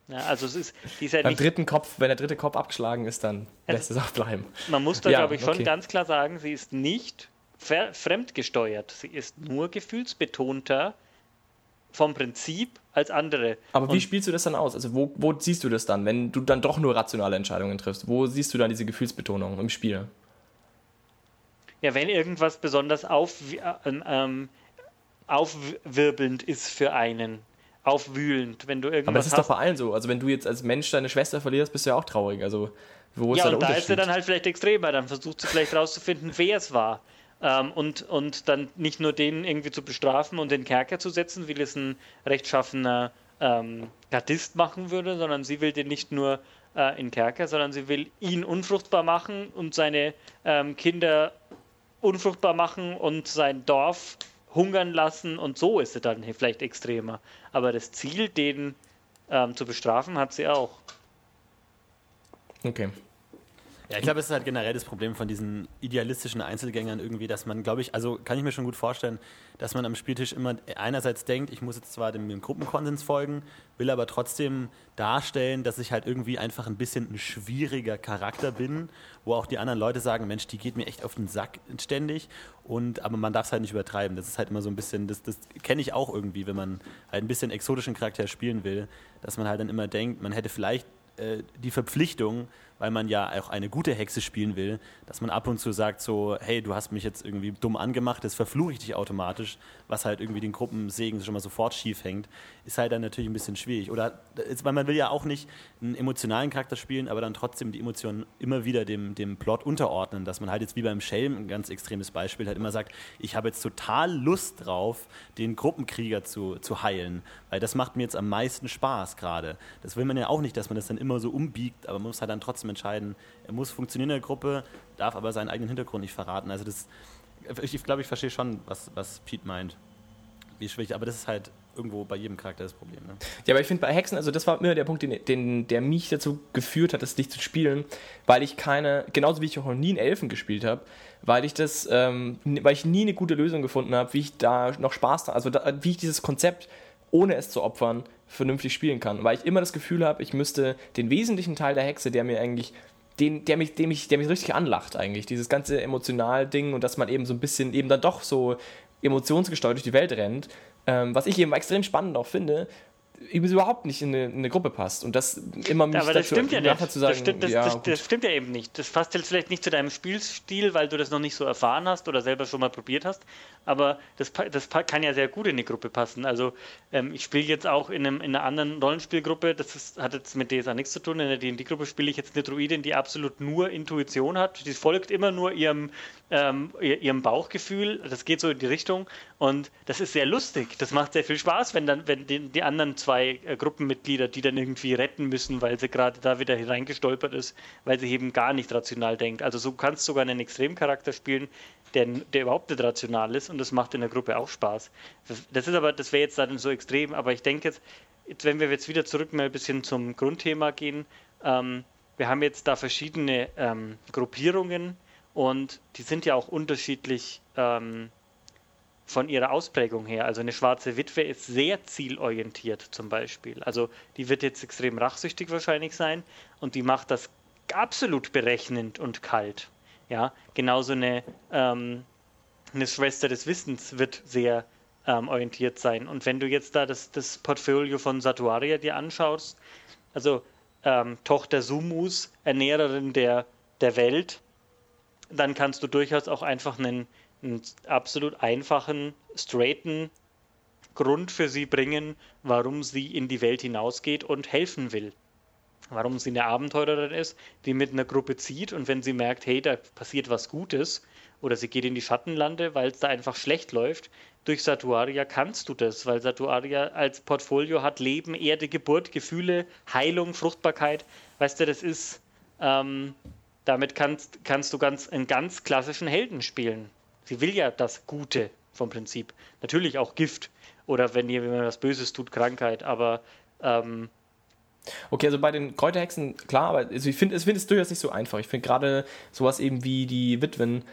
Ja, 0.09 0.19
also 0.21 0.47
es 0.47 0.55
ist, 0.55 0.75
die 1.01 1.07
ist 1.07 1.13
ja 1.13 1.23
Beim 1.23 1.33
nicht, 1.33 1.41
dritten 1.41 1.67
Kopf, 1.67 1.95
wenn 1.99 2.09
der 2.09 2.17
dritte 2.17 2.37
Kopf 2.37 2.57
abgeschlagen 2.57 3.05
ist, 3.05 3.25
dann 3.25 3.47
lässt 3.67 3.91
es 3.91 3.97
auch 3.99 4.11
bleiben. 4.11 4.47
Man 4.69 4.83
muss 4.83 5.03
da, 5.03 5.11
ja, 5.11 5.19
glaube 5.19 5.35
ich, 5.35 5.43
schon 5.43 5.55
okay. 5.55 5.65
ganz 5.65 5.87
klar 5.87 6.07
sagen, 6.07 6.39
sie 6.39 6.53
ist 6.53 6.73
nicht 6.73 7.29
fremdgesteuert. 7.59 8.91
Sie 8.91 9.09
ist 9.09 9.39
nur 9.39 9.71
gefühlsbetonter 9.71 10.95
vom 11.93 12.15
Prinzip 12.15 12.71
als 12.93 13.11
andere. 13.11 13.59
Aber 13.73 13.93
wie 13.93 14.01
spielst 14.01 14.29
du 14.29 14.33
das 14.33 14.45
dann 14.45 14.55
aus? 14.55 14.75
Also 14.75 14.95
wo, 14.95 15.13
wo 15.17 15.39
siehst 15.39 15.65
du 15.65 15.69
das 15.69 15.85
dann, 15.85 16.05
wenn 16.05 16.33
du 16.33 16.41
dann 16.41 16.63
doch 16.63 16.79
nur 16.79 16.95
rationale 16.95 17.37
Entscheidungen 17.37 17.77
triffst? 17.77 18.09
Wo 18.09 18.27
siehst 18.27 18.55
du 18.55 18.59
dann 18.59 18.71
diese 18.71 18.85
Gefühlsbetonung 18.85 19.59
im 19.59 19.69
Spiel? 19.69 20.07
Ja, 21.81 21.95
wenn 21.95 22.09
irgendwas 22.09 22.57
besonders 22.59 23.05
auf, 23.05 23.53
äh, 23.53 23.61
ähm, 23.85 24.49
aufwirbelnd 25.27 26.43
ist 26.43 26.69
für 26.69 26.93
einen. 26.93 27.41
Aufwühlend, 27.89 28.67
wenn 28.67 28.83
du 28.83 28.89
irgendwas. 28.89 29.09
Aber 29.09 29.19
das 29.19 29.27
ist 29.27 29.33
hast. 29.33 29.49
doch 29.49 29.57
bei 29.57 29.61
allen 29.61 29.77
so. 29.77 29.95
Also 29.95 30.09
wenn 30.09 30.21
du 30.21 30.29
jetzt 30.29 30.47
als 30.47 30.63
Mensch 30.63 30.91
deine 30.91 31.09
Schwester 31.09 31.41
verlierst, 31.41 31.73
bist 31.73 31.87
du 31.87 31.91
ja 31.91 31.97
auch 31.97 32.05
traurig. 32.05 32.43
Also 32.43 32.71
wo 33.15 33.35
ist 33.35 33.39
ja, 33.39 33.51
da 33.51 33.55
und 33.55 33.63
da 33.63 33.75
ist 33.75 33.91
er 33.91 33.97
dann 33.97 34.11
halt 34.11 34.25
vielleicht 34.25 34.47
extremer. 34.47 34.93
Dann 34.93 35.09
versucht 35.09 35.41
sie 35.41 35.47
vielleicht 35.47 35.75
rauszufinden, 35.75 36.33
wer 36.37 36.57
es 36.57 36.73
war. 36.73 37.01
Ähm, 37.41 37.73
und, 37.73 38.03
und 38.03 38.49
dann 38.49 38.69
nicht 38.77 39.01
nur 39.01 39.13
den 39.13 39.45
irgendwie 39.45 39.71
zu 39.71 39.83
bestrafen 39.83 40.39
und 40.39 40.51
den 40.51 40.65
Kerker 40.65 40.99
zu 40.99 41.11
setzen, 41.11 41.49
wie 41.49 41.61
es 41.61 41.77
ein 41.77 41.97
rechtschaffener 42.27 43.13
ähm, 43.41 43.89
Gardist 44.11 44.57
machen 44.57 44.91
würde, 44.91 45.17
sondern 45.19 45.45
sie 45.45 45.61
will 45.61 45.73
den 45.73 45.89
nicht 45.89 46.11
nur 46.11 46.41
äh, 46.75 46.99
in 47.01 47.11
Kerker, 47.11 47.47
sondern 47.47 47.73
sie 47.73 47.89
will 47.89 48.11
ihn 48.21 48.45
unfruchtbar 48.45 49.03
machen 49.03 49.49
und 49.55 49.75
seine 49.75 50.15
ähm, 50.45 50.77
Kinder 50.77 51.33
unfruchtbar 52.01 52.55
machen 52.55 52.97
und 52.97 53.29
sein 53.29 53.65
Dorf 53.67 54.19
hungern 54.59 54.93
lassen 54.93 55.39
und 55.39 55.57
so 55.57 55.79
ist 55.79 55.93
sie 55.93 56.01
dann 56.01 56.23
vielleicht 56.35 56.63
extremer. 56.63 57.21
Aber 57.53 57.73
das 57.73 57.93
Ziel, 57.93 58.29
den 58.29 58.75
ähm, 59.31 59.57
zu 59.57 59.65
bestrafen, 59.65 60.19
hat 60.19 60.33
sie 60.33 60.49
auch. 60.49 60.81
Okay. 62.65 62.91
Ja, 63.91 63.97
ich 63.97 64.03
glaube, 64.03 64.21
es 64.21 64.27
ist 64.27 64.33
halt 64.33 64.45
generell 64.45 64.75
das 64.75 64.85
Problem 64.85 65.15
von 65.15 65.29
diesen 65.29 65.67
idealistischen 65.81 66.43
Einzelgängern 66.43 67.01
irgendwie, 67.01 67.27
dass 67.27 67.47
man, 67.47 67.63
glaube 67.63 67.81
ich, 67.81 67.95
also 67.95 68.19
kann 68.23 68.37
ich 68.37 68.45
mir 68.45 68.53
schon 68.53 68.67
gut 68.67 68.77
vorstellen, 68.77 69.19
dass 69.57 69.73
man 69.73 69.87
am 69.87 69.95
Spieltisch 69.95 70.35
immer 70.35 70.57
einerseits 70.77 71.25
denkt, 71.25 71.51
ich 71.51 71.63
muss 71.63 71.77
jetzt 71.77 71.95
zwar 71.95 72.13
dem, 72.13 72.29
dem 72.29 72.43
Gruppenkonsens 72.43 73.03
folgen, 73.03 73.43
will 73.79 73.89
aber 73.89 74.07
trotzdem 74.07 74.69
darstellen, 74.95 75.65
dass 75.65 75.79
ich 75.79 75.91
halt 75.91 76.07
irgendwie 76.07 76.39
einfach 76.39 76.67
ein 76.67 76.77
bisschen 76.77 77.11
ein 77.11 77.19
schwieriger 77.19 77.97
Charakter 77.97 78.53
bin, 78.53 78.91
wo 79.25 79.33
auch 79.33 79.47
die 79.47 79.57
anderen 79.57 79.79
Leute 79.79 80.01
sagen, 80.01 80.27
Mensch, 80.27 80.47
die 80.47 80.59
geht 80.59 80.77
mir 80.77 80.87
echt 80.87 81.03
auf 81.03 81.15
den 81.15 81.27
Sack 81.27 81.59
ständig 81.81 82.29
und 82.65 83.03
aber 83.07 83.17
man 83.17 83.33
darf 83.33 83.47
es 83.47 83.53
halt 83.53 83.63
nicht 83.63 83.73
übertreiben. 83.73 84.19
Das 84.19 84.29
ist 84.29 84.37
halt 84.37 84.51
immer 84.51 84.61
so 84.61 84.69
ein 84.69 84.77
bisschen, 84.77 85.07
das, 85.07 85.23
das 85.23 85.39
kenne 85.63 85.81
ich 85.81 85.95
auch 85.95 86.13
irgendwie, 86.13 86.47
wenn 86.47 86.57
man 86.57 86.81
halt 87.11 87.25
ein 87.25 87.29
bisschen 87.29 87.51
exotischen 87.51 87.95
Charakter 87.95 88.27
spielen 88.27 88.65
will, 88.65 88.87
dass 89.23 89.39
man 89.39 89.49
halt 89.49 89.61
dann 89.61 89.71
immer 89.71 89.89
denkt, 89.89 90.21
man 90.21 90.33
hätte 90.33 90.51
vielleicht 90.51 90.87
äh, 91.19 91.43
die 91.63 91.71
Verpflichtung, 91.71 92.49
weil 92.79 92.91
man 92.91 93.09
ja 93.09 93.31
auch 93.41 93.49
eine 93.49 93.69
gute 93.69 93.95
Hexe 93.95 94.21
spielen 94.21 94.57
will, 94.57 94.79
dass 95.07 95.21
man 95.21 95.31
ab 95.31 95.47
und 95.47 95.59
zu 95.59 95.73
sagt 95.73 96.01
so, 96.01 96.37
hey, 96.41 96.63
du 96.63 96.75
hast 96.75 96.93
mich 96.93 97.05
jetzt 97.05 97.25
irgendwie 97.25 97.53
dumm 97.53 97.77
angemacht, 97.77 98.25
das 98.25 98.35
verfluche 98.35 98.73
ich 98.73 98.79
dich 98.79 98.95
automatisch, 98.95 99.59
was 99.89 100.05
halt 100.05 100.21
irgendwie 100.21 100.41
den 100.41 100.53
Gruppensegen 100.53 101.23
schon 101.23 101.35
mal 101.35 101.41
sofort 101.41 101.75
schief 101.75 102.05
hängt, 102.05 102.29
ist 102.65 102.79
halt 102.79 102.93
dann 102.93 103.03
natürlich 103.03 103.29
ein 103.29 103.33
bisschen 103.33 103.57
schwierig. 103.57 103.91
Oder 103.91 104.21
weil 104.63 104.73
man 104.73 104.87
will 104.87 104.97
ja 104.97 105.09
auch 105.09 105.25
nicht 105.25 105.49
einen 105.81 105.97
emotionalen 105.97 106.51
Charakter 106.51 106.77
spielen, 106.77 107.09
aber 107.09 107.21
dann 107.21 107.35
trotzdem 107.35 107.73
die 107.73 107.81
Emotionen 107.81 108.27
immer 108.39 108.65
wieder 108.65 108.85
dem, 108.85 109.15
dem 109.15 109.37
Plot 109.37 109.65
unterordnen, 109.65 110.25
dass 110.25 110.41
man 110.41 110.51
halt 110.51 110.63
jetzt 110.63 110.77
wie 110.77 110.83
beim 110.83 111.01
Schelm, 111.01 111.37
ein 111.37 111.49
ganz 111.49 111.71
extremes 111.71 112.11
Beispiel, 112.11 112.47
halt 112.47 112.57
immer 112.57 112.71
sagt, 112.71 112.93
ich 113.19 113.35
habe 113.35 113.49
jetzt 113.49 113.63
total 113.63 114.13
Lust 114.13 114.67
drauf, 114.67 115.07
den 115.39 115.57
Gruppenkrieger 115.57 116.25
zu, 116.25 116.57
zu 116.57 116.83
heilen, 116.83 117.23
weil 117.51 117.61
das 117.61 117.75
macht 117.75 117.97
mir 117.97 118.03
jetzt 118.03 118.17
am 118.17 118.29
meisten 118.29 118.69
Spaß 118.69 119.17
gerade. 119.17 119.57
Das 119.83 119.97
will 119.97 120.05
man 120.05 120.17
ja 120.17 120.29
auch 120.29 120.41
nicht, 120.41 120.57
dass 120.57 120.71
man 120.71 120.77
das 120.77 120.87
dann 120.87 120.99
immer 120.99 121.19
so 121.19 121.31
umbiegt, 121.31 121.89
aber 121.89 121.99
man 121.99 122.09
muss 122.09 122.21
halt 122.21 122.31
dann 122.31 122.41
trotzdem 122.41 122.68
entscheiden, 122.69 123.17
er 123.47 123.53
muss 123.53 123.71
funktionieren 123.71 124.11
in 124.11 124.21
der 124.21 124.27
Gruppe, 124.27 124.65
darf 124.97 125.17
aber 125.17 125.33
seinen 125.33 125.49
eigenen 125.49 125.69
Hintergrund 125.69 126.03
nicht 126.03 126.15
verraten. 126.15 126.51
Also 126.51 126.65
das, 126.65 126.87
ich 127.63 127.83
glaube, 127.83 128.03
ich 128.03 128.09
verstehe 128.09 128.31
schon, 128.31 128.61
was, 128.67 128.91
was 128.95 129.21
Pete 129.21 129.47
meint. 129.47 129.77
Wie 130.59 130.69
schwierig, 130.69 130.95
aber 130.95 131.07
das 131.07 131.15
ist 131.15 131.29
halt 131.29 131.51
irgendwo 131.79 132.05
bei 132.05 132.17
jedem 132.17 132.37
Charakter 132.37 132.65
das 132.65 132.73
Problem. 132.73 133.01
Ne? 133.07 133.15
Ja, 133.47 133.55
aber 133.55 133.61
ich 133.61 133.67
finde 133.67 133.81
bei 133.81 133.95
Hexen, 133.95 134.17
also 134.17 134.31
das 134.31 134.47
war 134.47 134.61
immer 134.61 134.75
der 134.75 134.85
Punkt, 134.85 135.03
den, 135.03 135.25
den, 135.25 135.69
der 135.69 135.81
mich 135.81 136.09
dazu 136.09 136.41
geführt 136.53 136.93
hat, 136.93 137.01
das 137.01 137.17
nicht 137.17 137.31
zu 137.31 137.41
spielen, 137.41 137.85
weil 138.27 138.43
ich 138.43 138.57
keine, 138.57 139.07
genauso 139.13 139.41
wie 139.41 139.47
ich 139.47 139.59
auch 139.59 139.65
noch 139.65 139.75
nie 139.75 139.91
einen 139.91 139.99
Elfen 139.99 140.29
gespielt 140.29 140.65
habe, 140.65 140.83
weil 141.23 141.45
ich 141.45 141.55
das, 141.55 141.89
ähm, 141.91 142.39
weil 142.45 142.73
ich 142.73 142.85
nie 142.85 143.03
eine 143.03 143.15
gute 143.15 143.35
Lösung 143.35 143.63
gefunden 143.63 143.95
habe, 143.95 144.13
wie 144.13 144.21
ich 144.21 144.37
da 144.37 144.73
noch 144.79 144.93
Spaß, 144.93 145.29
also 145.29 145.49
da, 145.51 145.73
wie 145.81 145.91
ich 145.91 145.97
dieses 145.97 146.21
Konzept 146.21 146.69
ohne 147.11 147.37
es 147.37 147.49
zu 147.51 147.63
opfern, 147.63 148.05
vernünftig 148.29 148.73
spielen 148.73 149.01
kann. 149.01 149.25
Weil 149.25 149.37
ich 149.37 149.45
immer 149.45 149.61
das 149.61 149.73
Gefühl 149.73 150.05
habe, 150.05 150.23
ich 150.23 150.33
müsste 150.33 150.77
den 150.97 151.11
wesentlichen 151.11 151.57
Teil 151.57 151.75
der 151.75 151.85
Hexe, 151.85 152.11
der 152.11 152.25
mir 152.25 152.41
eigentlich, 152.41 152.73
den, 153.19 153.45
der, 153.45 153.57
mich, 153.57 153.75
der, 153.75 153.89
mich, 153.89 154.09
der 154.09 154.19
mich 154.19 154.29
richtig 154.29 154.55
anlacht 154.55 154.97
eigentlich, 154.97 155.27
dieses 155.27 155.49
ganze 155.49 155.83
emotional 155.83 156.47
Ding 156.47 156.75
und 156.75 156.85
dass 156.85 156.97
man 156.97 157.09
eben 157.09 157.27
so 157.27 157.35
ein 157.35 157.41
bisschen 157.41 157.75
eben 157.75 157.89
dann 157.89 158.01
doch 158.01 158.23
so 158.23 158.57
emotionsgesteuert 159.03 159.77
durch 159.77 159.83
die 159.83 159.93
Welt 159.93 160.13
rennt, 160.13 160.49
ähm, 160.87 161.15
was 161.15 161.27
ich 161.27 161.39
eben 161.39 161.53
extrem 161.53 161.83
spannend 161.83 162.17
auch 162.17 162.27
finde, 162.27 162.69
überhaupt 163.33 163.85
nicht 163.85 164.03
in 164.03 164.09
eine, 164.09 164.27
in 164.27 164.39
eine, 164.39 164.49
Gruppe 164.49 164.71
passt. 164.71 165.05
Und 165.05 165.15
das 165.17 165.41
immer 165.67 165.87
mich 165.87 166.01
Aber 166.01 166.13
das 166.13 166.27
stimmt 166.27 166.53
ja 166.53 166.61
nicht. 166.61 166.91
Zu 166.91 166.99
sagen, 167.01 167.13
das, 167.13 167.19
stimmt, 167.19 167.43
das, 167.43 167.51
ja, 167.51 167.65
das, 167.65 167.83
das, 167.83 168.05
stimmt 168.05 168.25
ja 168.25 168.31
eben 168.31 168.51
nicht. 168.53 168.79
Das 168.79 168.89
passt 168.91 169.15
jetzt 169.15 169.29
vielleicht 169.29 169.51
nicht 169.51 169.65
zu 169.65 169.71
deinem 169.71 169.91
Spielstil, 169.91 170.75
weil 170.75 170.89
du 170.89 170.97
das 170.97 171.11
noch 171.11 171.19
nicht 171.19 171.35
so 171.35 171.45
erfahren 171.45 171.89
hast 171.89 172.09
oder 172.09 172.23
selber 172.23 172.47
schon 172.47 172.61
mal 172.61 172.71
probiert 172.71 173.05
hast. 173.05 173.23
Aber 173.65 173.99
das, 174.17 174.33
das 174.33 174.69
kann 174.71 175.03
ja 175.03 175.13
sehr 175.13 175.29
gut 175.29 175.47
in 175.47 175.53
eine 175.53 175.65
Gruppe 175.65 175.91
passen. 175.91 176.25
Also 176.25 176.55
ähm, 176.93 177.13
ich 177.13 177.25
spiele 177.25 177.45
jetzt 177.45 177.67
auch 177.67 177.91
in, 177.91 178.07
einem, 178.07 178.21
in, 178.21 178.35
einer 178.35 178.45
anderen 178.45 178.83
Rollenspielgruppe, 178.83 179.55
das 179.55 179.77
ist, 179.77 179.99
hat 179.99 180.15
jetzt 180.15 180.37
mit 180.37 180.51
DSA 180.51 180.75
nichts 180.75 180.93
zu 180.93 181.01
tun. 181.01 181.21
In 181.21 181.29
der 181.29 181.37
D&D-Gruppe 181.37 181.85
spiele 181.85 182.11
ich 182.11 182.17
jetzt 182.17 182.35
eine 182.35 182.45
Druidin, 182.45 182.83
die 182.83 182.95
absolut 182.95 183.41
nur 183.41 183.69
Intuition 183.71 184.39
hat. 184.39 184.65
Die 184.65 184.73
folgt 184.73 185.11
immer 185.11 185.33
nur 185.33 185.53
ihrem, 185.53 185.91
ähm, 186.31 186.73
ihrem 186.81 187.21
Bauchgefühl. 187.21 188.01
Das 188.09 188.25
geht 188.25 188.41
so 188.41 188.49
in 188.49 188.59
die 188.59 188.67
Richtung. 188.67 189.07
Und 189.39 189.71
das 189.87 190.01
ist 190.01 190.15
sehr 190.15 190.27
lustig. 190.27 190.79
Das 190.79 190.93
macht 190.93 191.13
sehr 191.13 191.25
viel 191.25 191.39
Spaß, 191.39 191.75
wenn 191.75 191.87
dann, 191.87 192.07
wenn 192.07 192.27
die, 192.27 192.49
die 192.49 192.63
anderen 192.63 192.97
zwei 192.97 193.08
äh, 193.17 193.57
Gruppenmitglieder, 193.57 194.29
die 194.29 194.41
dann 194.41 194.57
irgendwie 194.57 194.95
retten 194.95 195.27
müssen, 195.27 195.63
weil 195.63 195.79
sie 195.79 195.89
gerade 195.89 196.21
da 196.21 196.39
wieder 196.39 196.57
hineingestolpert 196.57 197.35
ist, 197.35 197.57
weil 197.85 197.99
sie 197.99 198.11
eben 198.11 198.33
gar 198.33 198.53
nicht 198.53 198.73
rational 198.73 199.17
denkt. 199.17 199.43
Also 199.43 199.59
so 199.59 199.73
kannst 199.73 200.05
sogar 200.05 200.23
einen 200.23 200.41
Extremcharakter 200.41 201.13
spielen, 201.13 201.49
der, 201.95 202.07
der 202.07 202.43
überhaupt 202.43 202.71
nicht 202.71 202.83
rational 202.83 203.35
ist 203.35 203.51
und 203.51 203.59
das 203.59 203.73
macht 203.73 203.95
in 203.95 204.01
der 204.01 204.11
Gruppe 204.11 204.37
auch 204.37 204.49
Spaß. 204.49 204.91
Das 205.53 205.69
ist 205.69 205.75
aber, 205.75 205.93
das 205.93 206.13
wäre 206.13 206.23
jetzt 206.23 206.39
dann 206.39 206.59
so 206.59 206.71
extrem, 206.71 207.15
aber 207.15 207.33
ich 207.33 207.43
denke 207.43 207.69
jetzt, 207.69 207.81
jetzt, 208.27 208.45
wenn 208.45 208.61
wir 208.61 208.69
jetzt 208.71 208.89
wieder 208.89 209.05
zurück 209.05 209.33
mal 209.33 209.47
ein 209.47 209.53
bisschen 209.53 209.83
zum 209.83 210.15
Grundthema 210.17 210.71
gehen, 210.71 211.07
ähm, 211.43 211.85
wir 212.17 212.29
haben 212.29 212.43
jetzt 212.43 212.67
da 212.67 212.77
verschiedene 212.77 213.49
ähm, 213.57 213.97
Gruppierungen 214.13 214.97
und 215.35 215.81
die 215.97 216.03
sind 216.03 216.27
ja 216.27 216.35
auch 216.35 216.49
unterschiedlich 216.49 217.41
ähm, 217.57 218.11
von 219.09 219.29
ihrer 219.29 219.51
Ausprägung 219.51 220.07
her. 220.07 220.27
Also 220.27 220.41
eine 220.41 220.53
schwarze 220.53 220.97
Witwe 220.97 221.23
ist 221.23 221.47
sehr 221.47 221.83
zielorientiert 221.85 222.83
zum 222.83 223.09
Beispiel. 223.09 223.63
Also 223.63 223.89
die 224.17 224.29
wird 224.29 224.43
jetzt 224.43 224.63
extrem 224.63 224.99
rachsüchtig 224.99 225.51
wahrscheinlich 225.51 225.97
sein 225.97 226.23
und 226.61 226.75
die 226.75 226.83
macht 226.83 227.11
das 227.11 227.31
absolut 227.73 228.33
berechnend 228.33 228.99
und 228.99 229.23
kalt. 229.23 229.71
Ja, 230.09 230.33
genauso 230.55 230.93
eine, 230.93 231.23
ähm, 231.53 232.05
eine 232.75 232.87
Schwester 232.87 233.29
des 233.29 233.47
Wissens 233.47 233.99
wird 233.99 234.23
sehr 234.25 234.65
ähm, 235.07 235.29
orientiert 235.29 235.79
sein. 235.79 236.07
Und 236.07 236.27
wenn 236.27 236.39
du 236.39 236.47
jetzt 236.47 236.75
da 236.75 236.87
das, 236.87 237.11
das 237.11 237.39
Portfolio 237.39 237.99
von 237.99 238.21
Satuaria 238.21 238.79
dir 238.79 238.97
anschaust, 238.97 239.59
also 240.15 240.43
ähm, 240.85 241.19
Tochter 241.25 241.63
Sumus, 241.63 242.33
Ernährerin 242.45 243.13
der, 243.13 243.47
der 243.81 243.97
Welt, 243.97 244.41
dann 245.31 245.55
kannst 245.55 245.83
du 245.83 245.87
durchaus 245.87 246.29
auch 246.29 246.43
einfach 246.43 246.79
einen, 246.79 247.07
einen 247.43 247.63
absolut 247.87 248.43
einfachen, 248.43 249.15
straighten 249.35 250.11
Grund 250.95 251.31
für 251.31 251.49
sie 251.49 251.67
bringen, 251.67 252.17
warum 252.43 252.83
sie 252.83 253.15
in 253.15 253.29
die 253.29 253.41
Welt 253.41 253.63
hinausgeht 253.63 254.25
und 254.25 254.53
helfen 254.53 254.93
will 254.93 255.13
warum 255.91 256.19
sie 256.19 256.31
eine 256.31 256.45
Abenteurerin 256.45 257.13
ist, 257.13 257.37
die 257.65 257.75
mit 257.75 257.93
einer 257.93 258.05
Gruppe 258.05 258.37
zieht 258.37 258.73
und 258.73 258.89
wenn 258.89 259.03
sie 259.03 259.13
merkt, 259.13 259.47
hey, 259.47 259.61
da 259.61 259.77
passiert 259.95 260.29
was 260.29 260.49
Gutes 260.49 261.03
oder 261.41 261.57
sie 261.57 261.69
geht 261.69 261.85
in 261.85 261.95
die 261.95 262.03
Schattenlande, 262.03 262.75
weil 262.75 262.91
es 262.91 262.99
da 262.99 263.09
einfach 263.09 263.37
schlecht 263.37 263.73
läuft, 263.73 264.11
durch 264.45 264.63
Satuaria 264.63 265.25
kannst 265.25 265.69
du 265.69 265.75
das, 265.75 266.07
weil 266.07 266.21
Satuaria 266.21 266.89
als 266.89 267.21
Portfolio 267.21 267.83
hat 267.83 268.01
Leben, 268.01 268.35
Erde, 268.35 268.69
Geburt, 268.69 269.13
Gefühle, 269.13 269.67
Heilung, 269.93 270.35
Fruchtbarkeit. 270.35 271.05
Weißt 271.39 271.61
du, 271.61 271.67
das 271.67 271.83
ist, 271.83 272.21
ähm, 272.61 273.15
damit 273.65 273.95
kannst, 273.95 274.45
kannst 274.45 274.73
du 274.73 274.79
ganz, 274.79 275.09
einen 275.09 275.27
ganz 275.27 275.65
klassischen 275.65 276.09
Helden 276.09 276.41
spielen. 276.41 276.89
Sie 277.29 277.43
will 277.43 277.55
ja 277.55 277.71
das 277.71 278.07
Gute 278.07 278.49
vom 278.73 278.89
Prinzip. 278.89 279.35
Natürlich 279.61 279.99
auch 279.99 280.15
Gift 280.15 280.49
oder 280.87 281.15
wenn 281.15 281.29
jemand 281.29 281.63
was 281.63 281.79
Böses 281.79 282.15
tut, 282.15 282.33
Krankheit, 282.33 282.83
aber 282.83 283.21
ähm, 283.63 284.09
Okay, 285.11 285.27
also 285.27 285.39
bei 285.39 285.51
den 285.51 285.77
Kräuterhexen, 285.77 286.39
klar, 286.39 286.71
aber 286.71 286.79
also 286.91 287.11
ich 287.11 287.17
finde 287.17 287.37
ich 287.37 287.45
find 287.45 287.59
es 287.59 287.67
durchaus 287.67 287.91
nicht 287.91 287.99
so 287.99 288.09
einfach. 288.09 288.39
Ich 288.39 288.49
finde 288.49 288.67
gerade 288.67 289.05
sowas 289.31 289.61
eben 289.61 289.85
wie 289.85 290.07
die 290.07 290.41
Witwen, 290.41 290.85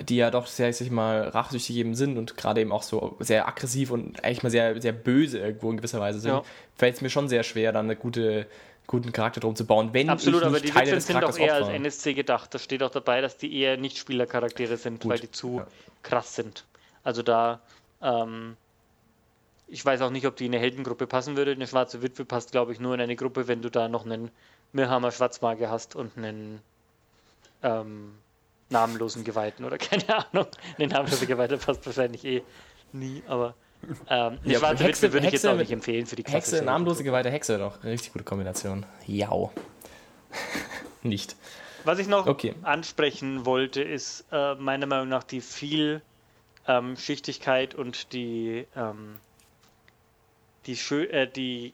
die 0.00 0.16
ja 0.16 0.32
doch 0.32 0.48
sehr, 0.48 0.72
sag 0.72 0.86
ich 0.86 0.90
mal, 0.90 1.28
rachsüchtig 1.28 1.76
eben 1.76 1.94
sind 1.94 2.18
und 2.18 2.36
gerade 2.36 2.62
eben 2.62 2.72
auch 2.72 2.82
so 2.82 3.14
sehr 3.20 3.46
aggressiv 3.46 3.92
und 3.92 4.24
eigentlich 4.24 4.42
mal 4.42 4.50
sehr, 4.50 4.80
sehr 4.82 4.92
böse 4.92 5.38
irgendwo 5.38 5.70
in 5.70 5.76
gewisser 5.76 6.00
Weise 6.00 6.18
sind, 6.18 6.32
ja. 6.32 6.42
fällt 6.74 6.96
es 6.96 7.00
mir 7.00 7.10
schon 7.10 7.28
sehr 7.28 7.44
schwer, 7.44 7.70
dann 7.70 7.88
einen 7.88 7.98
gute, 8.00 8.48
guten 8.86 9.12
Charakter 9.12 9.40
drum 9.40 9.56
zu 9.56 9.66
bauen, 9.66 9.90
wenn 9.92 10.10
Absolut, 10.10 10.42
aber 10.42 10.60
die 10.60 10.70
Teile 10.70 10.86
Witwen 10.88 11.00
sind 11.00 11.22
doch 11.22 11.38
eher 11.38 11.54
als 11.54 11.68
NSC 11.68 12.14
gedacht. 12.14 12.54
Da 12.54 12.58
steht 12.58 12.82
auch 12.82 12.90
dabei, 12.90 13.20
dass 13.20 13.36
die 13.36 13.54
eher 13.58 13.76
nicht 13.76 13.98
Spielercharaktere 13.98 14.76
sind, 14.76 15.02
Gut. 15.02 15.12
weil 15.12 15.18
die 15.18 15.30
zu 15.30 15.58
ja. 15.58 15.66
krass 16.02 16.34
sind. 16.36 16.64
Also 17.02 17.22
da 17.22 17.60
ähm, 18.02 18.56
ich 19.68 19.84
weiß 19.84 20.00
auch 20.02 20.10
nicht, 20.10 20.26
ob 20.26 20.36
die 20.36 20.46
in 20.46 20.54
eine 20.54 20.60
Heldengruppe 20.60 21.06
passen 21.06 21.36
würde. 21.36 21.52
Eine 21.52 21.66
schwarze 21.66 22.02
Witwe 22.02 22.24
passt, 22.24 22.52
glaube 22.52 22.72
ich, 22.72 22.80
nur 22.80 22.94
in 22.94 23.00
eine 23.00 23.16
Gruppe, 23.16 23.48
wenn 23.48 23.62
du 23.62 23.70
da 23.70 23.88
noch 23.88 24.04
einen 24.04 24.30
Mirhammer 24.72 25.10
Schwarzmagier 25.10 25.70
hast 25.70 25.96
und 25.96 26.16
einen 26.16 26.60
ähm, 27.62 28.14
namenlosen 28.70 29.24
Geweihten 29.24 29.64
oder 29.64 29.78
keine 29.78 30.08
Ahnung. 30.08 30.46
Eine 30.78 30.88
namenlose 30.88 31.26
Geweihte 31.26 31.58
passt 31.58 31.84
wahrscheinlich 31.86 32.24
eh 32.24 32.42
nie, 32.92 33.22
aber 33.26 33.54
ähm, 34.08 34.38
ja, 34.44 34.58
schwarze 34.58 34.84
Hexe, 34.84 35.02
Witwe 35.02 35.12
würde 35.14 35.26
ich 35.26 35.32
jetzt 35.32 35.46
auch 35.46 35.56
nicht 35.56 35.70
empfehlen 35.70 36.06
für 36.06 36.16
die 36.16 36.24
Hexe, 36.24 36.62
namenlose 36.62 37.04
Geweihte 37.04 37.30
Hexe 37.30 37.58
doch. 37.58 37.84
Richtig 37.84 38.12
gute 38.12 38.24
Kombination. 38.24 38.84
Jau. 39.06 39.52
nicht. 41.02 41.36
Was 41.84 41.98
ich 41.98 42.08
noch 42.08 42.26
okay. 42.26 42.54
ansprechen 42.62 43.46
wollte, 43.46 43.82
ist 43.82 44.24
äh, 44.32 44.54
meiner 44.56 44.86
Meinung 44.86 45.08
nach 45.08 45.22
die 45.22 45.40
Vielschichtigkeit 45.40 47.74
ähm, 47.74 47.80
und 47.80 48.12
die 48.12 48.66
ähm, 48.74 49.18
die, 50.66 50.76
äh, 50.92 51.28
die 51.28 51.72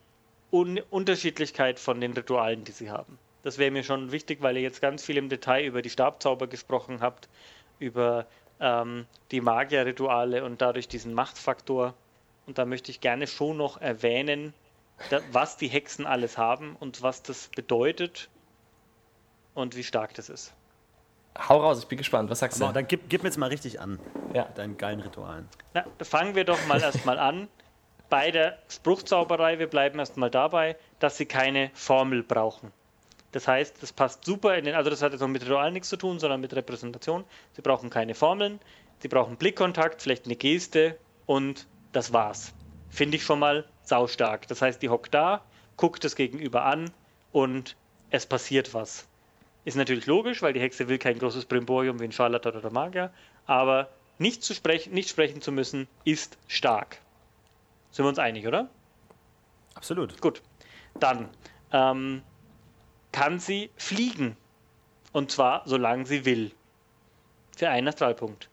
Un 0.51 0.81
Unterschiedlichkeit 0.91 1.79
von 1.79 2.01
den 2.01 2.13
Ritualen, 2.13 2.65
die 2.65 2.73
sie 2.73 2.91
haben. 2.91 3.19
Das 3.43 3.57
wäre 3.57 3.71
mir 3.71 3.83
schon 3.83 4.13
wichtig, 4.13 4.43
weil 4.43 4.57
ihr 4.57 4.63
jetzt 4.63 4.83
ganz 4.83 5.03
viel 5.03 5.17
im 5.17 5.31
Detail 5.31 5.65
über 5.65 5.81
die 5.81 5.91
Stabzauber 5.91 6.47
gesprochen 6.47 7.01
habt, 7.01 7.29
über 7.79 8.27
ähm, 8.63 9.07
die 9.33 9.43
Magierrituale 9.43 10.45
und 10.45 10.63
dadurch 10.63 10.89
diesen 10.89 11.13
Machtfaktor. 11.13 11.95
Und 12.47 12.59
da 12.59 12.65
möchte 12.65 12.91
ich 12.91 13.01
gerne 13.01 13.27
schon 13.27 13.57
noch 13.57 13.81
erwähnen, 13.81 14.55
da, 15.11 15.21
was 15.33 15.57
die 15.57 15.69
Hexen 15.69 16.07
alles 16.07 16.39
haben 16.39 16.77
und 16.79 17.03
was 17.03 17.23
das 17.23 17.49
bedeutet 17.49 18.31
und 19.55 19.77
wie 19.77 19.85
stark 19.85 20.15
das 20.15 20.29
ist. 20.29 20.55
Hau 21.49 21.61
raus, 21.61 21.81
ich 21.81 21.87
bin 21.87 21.99
gespannt. 21.99 22.31
Was 22.31 22.41
sagst 22.41 22.61
Aber 22.63 22.73
du? 22.73 22.75
dann 22.75 22.87
gib, 22.87 23.09
gib 23.09 23.23
mir 23.23 23.29
jetzt 23.29 23.39
mal 23.39 23.49
richtig 23.49 23.81
an. 23.81 23.99
Ja. 24.33 24.45
Mit 24.45 24.59
deinen 24.59 24.77
geilen 24.77 25.01
Ritualen. 25.01 25.49
Na, 25.75 25.85
fangen 26.03 26.35
wir 26.35 26.45
doch 26.45 26.65
mal 26.67 26.81
erstmal 26.81 27.19
an. 27.19 27.49
Bei 28.11 28.31
der 28.31 28.59
Spruchzauberei, 28.69 29.59
wir 29.59 29.69
bleiben 29.69 29.99
erstmal 29.99 30.31
dabei, 30.31 30.77
dass 30.99 31.17
sie 31.17 31.25
keine 31.25 31.71
Formel 31.73 32.23
brauchen. 32.23 32.71
Das 33.33 33.49
heißt, 33.49 33.83
das 33.83 33.93
passt 33.93 34.25
super 34.25 34.57
in 34.57 34.67
den, 34.67 34.75
also 34.75 34.91
das 34.91 35.03
hat 35.03 35.13
jetzt 35.13 35.21
noch 35.21 35.29
mit 35.29 35.43
Ritual 35.43 35.73
nichts 35.73 35.89
zu 35.89 35.97
tun, 35.97 36.19
sondern 36.19 36.41
mit 36.41 36.55
Repräsentation. 36.55 37.25
Sie 37.55 37.63
brauchen 37.63 37.91
keine 37.91 38.15
Formeln, 38.15 38.61
sie 38.99 39.09
brauchen 39.09 39.37
Blickkontakt, 39.37 40.03
vielleicht 40.03 40.27
eine 40.27 40.37
Geste 40.37 40.99
und 41.27 41.67
das 41.93 42.13
war's. 42.13 42.53
Finde 42.91 43.17
ich 43.17 43.25
schon 43.25 43.39
mal 43.39 43.65
saustark. 43.83 44.47
Das 44.49 44.61
heißt, 44.61 44.83
die 44.83 44.91
hockt 44.91 45.15
da, 45.15 45.43
guckt 45.79 46.05
das 46.05 46.15
Gegenüber 46.15 46.65
an 46.65 46.91
und 47.33 47.77
es 48.11 48.27
passiert 48.27 48.75
was. 48.75 49.09
Ist 49.65 49.77
natürlich 49.77 50.07
logisch, 50.07 50.43
weil 50.43 50.53
die 50.53 50.61
Hexe 50.61 50.89
will 50.89 50.99
kein 50.99 51.19
großes 51.19 51.47
Brimborium 51.47 52.01
wie 52.01 52.05
ein 52.05 52.13
Scharlatan 52.13 52.57
oder 52.57 52.71
Magier, 52.71 53.13
aber 53.47 53.89
nicht, 54.19 54.45
zu 54.45 54.55
sprechen, 54.55 54.93
nicht 54.93 55.09
sprechen 55.09 55.41
zu 55.41 55.53
müssen, 55.53 55.89
ist 56.05 56.37
stark. 56.49 56.99
Sind 57.91 58.05
wir 58.05 58.09
uns 58.11 58.19
einig, 58.19 58.47
oder? 58.47 58.69
Absolut. 59.75 60.21
Gut. 60.21 60.43
Dann 60.99 61.29
ähm, 61.73 62.23
kann 63.13 63.39
sie 63.39 63.71
fliegen. 63.77 64.37
Und 65.13 65.31
zwar, 65.31 65.63
solange 65.67 66.07
sie 66.07 66.25
will. 66.25 66.51
Für 67.57 67.69
einen 67.69 67.89
Astralpunkt. 67.89 68.49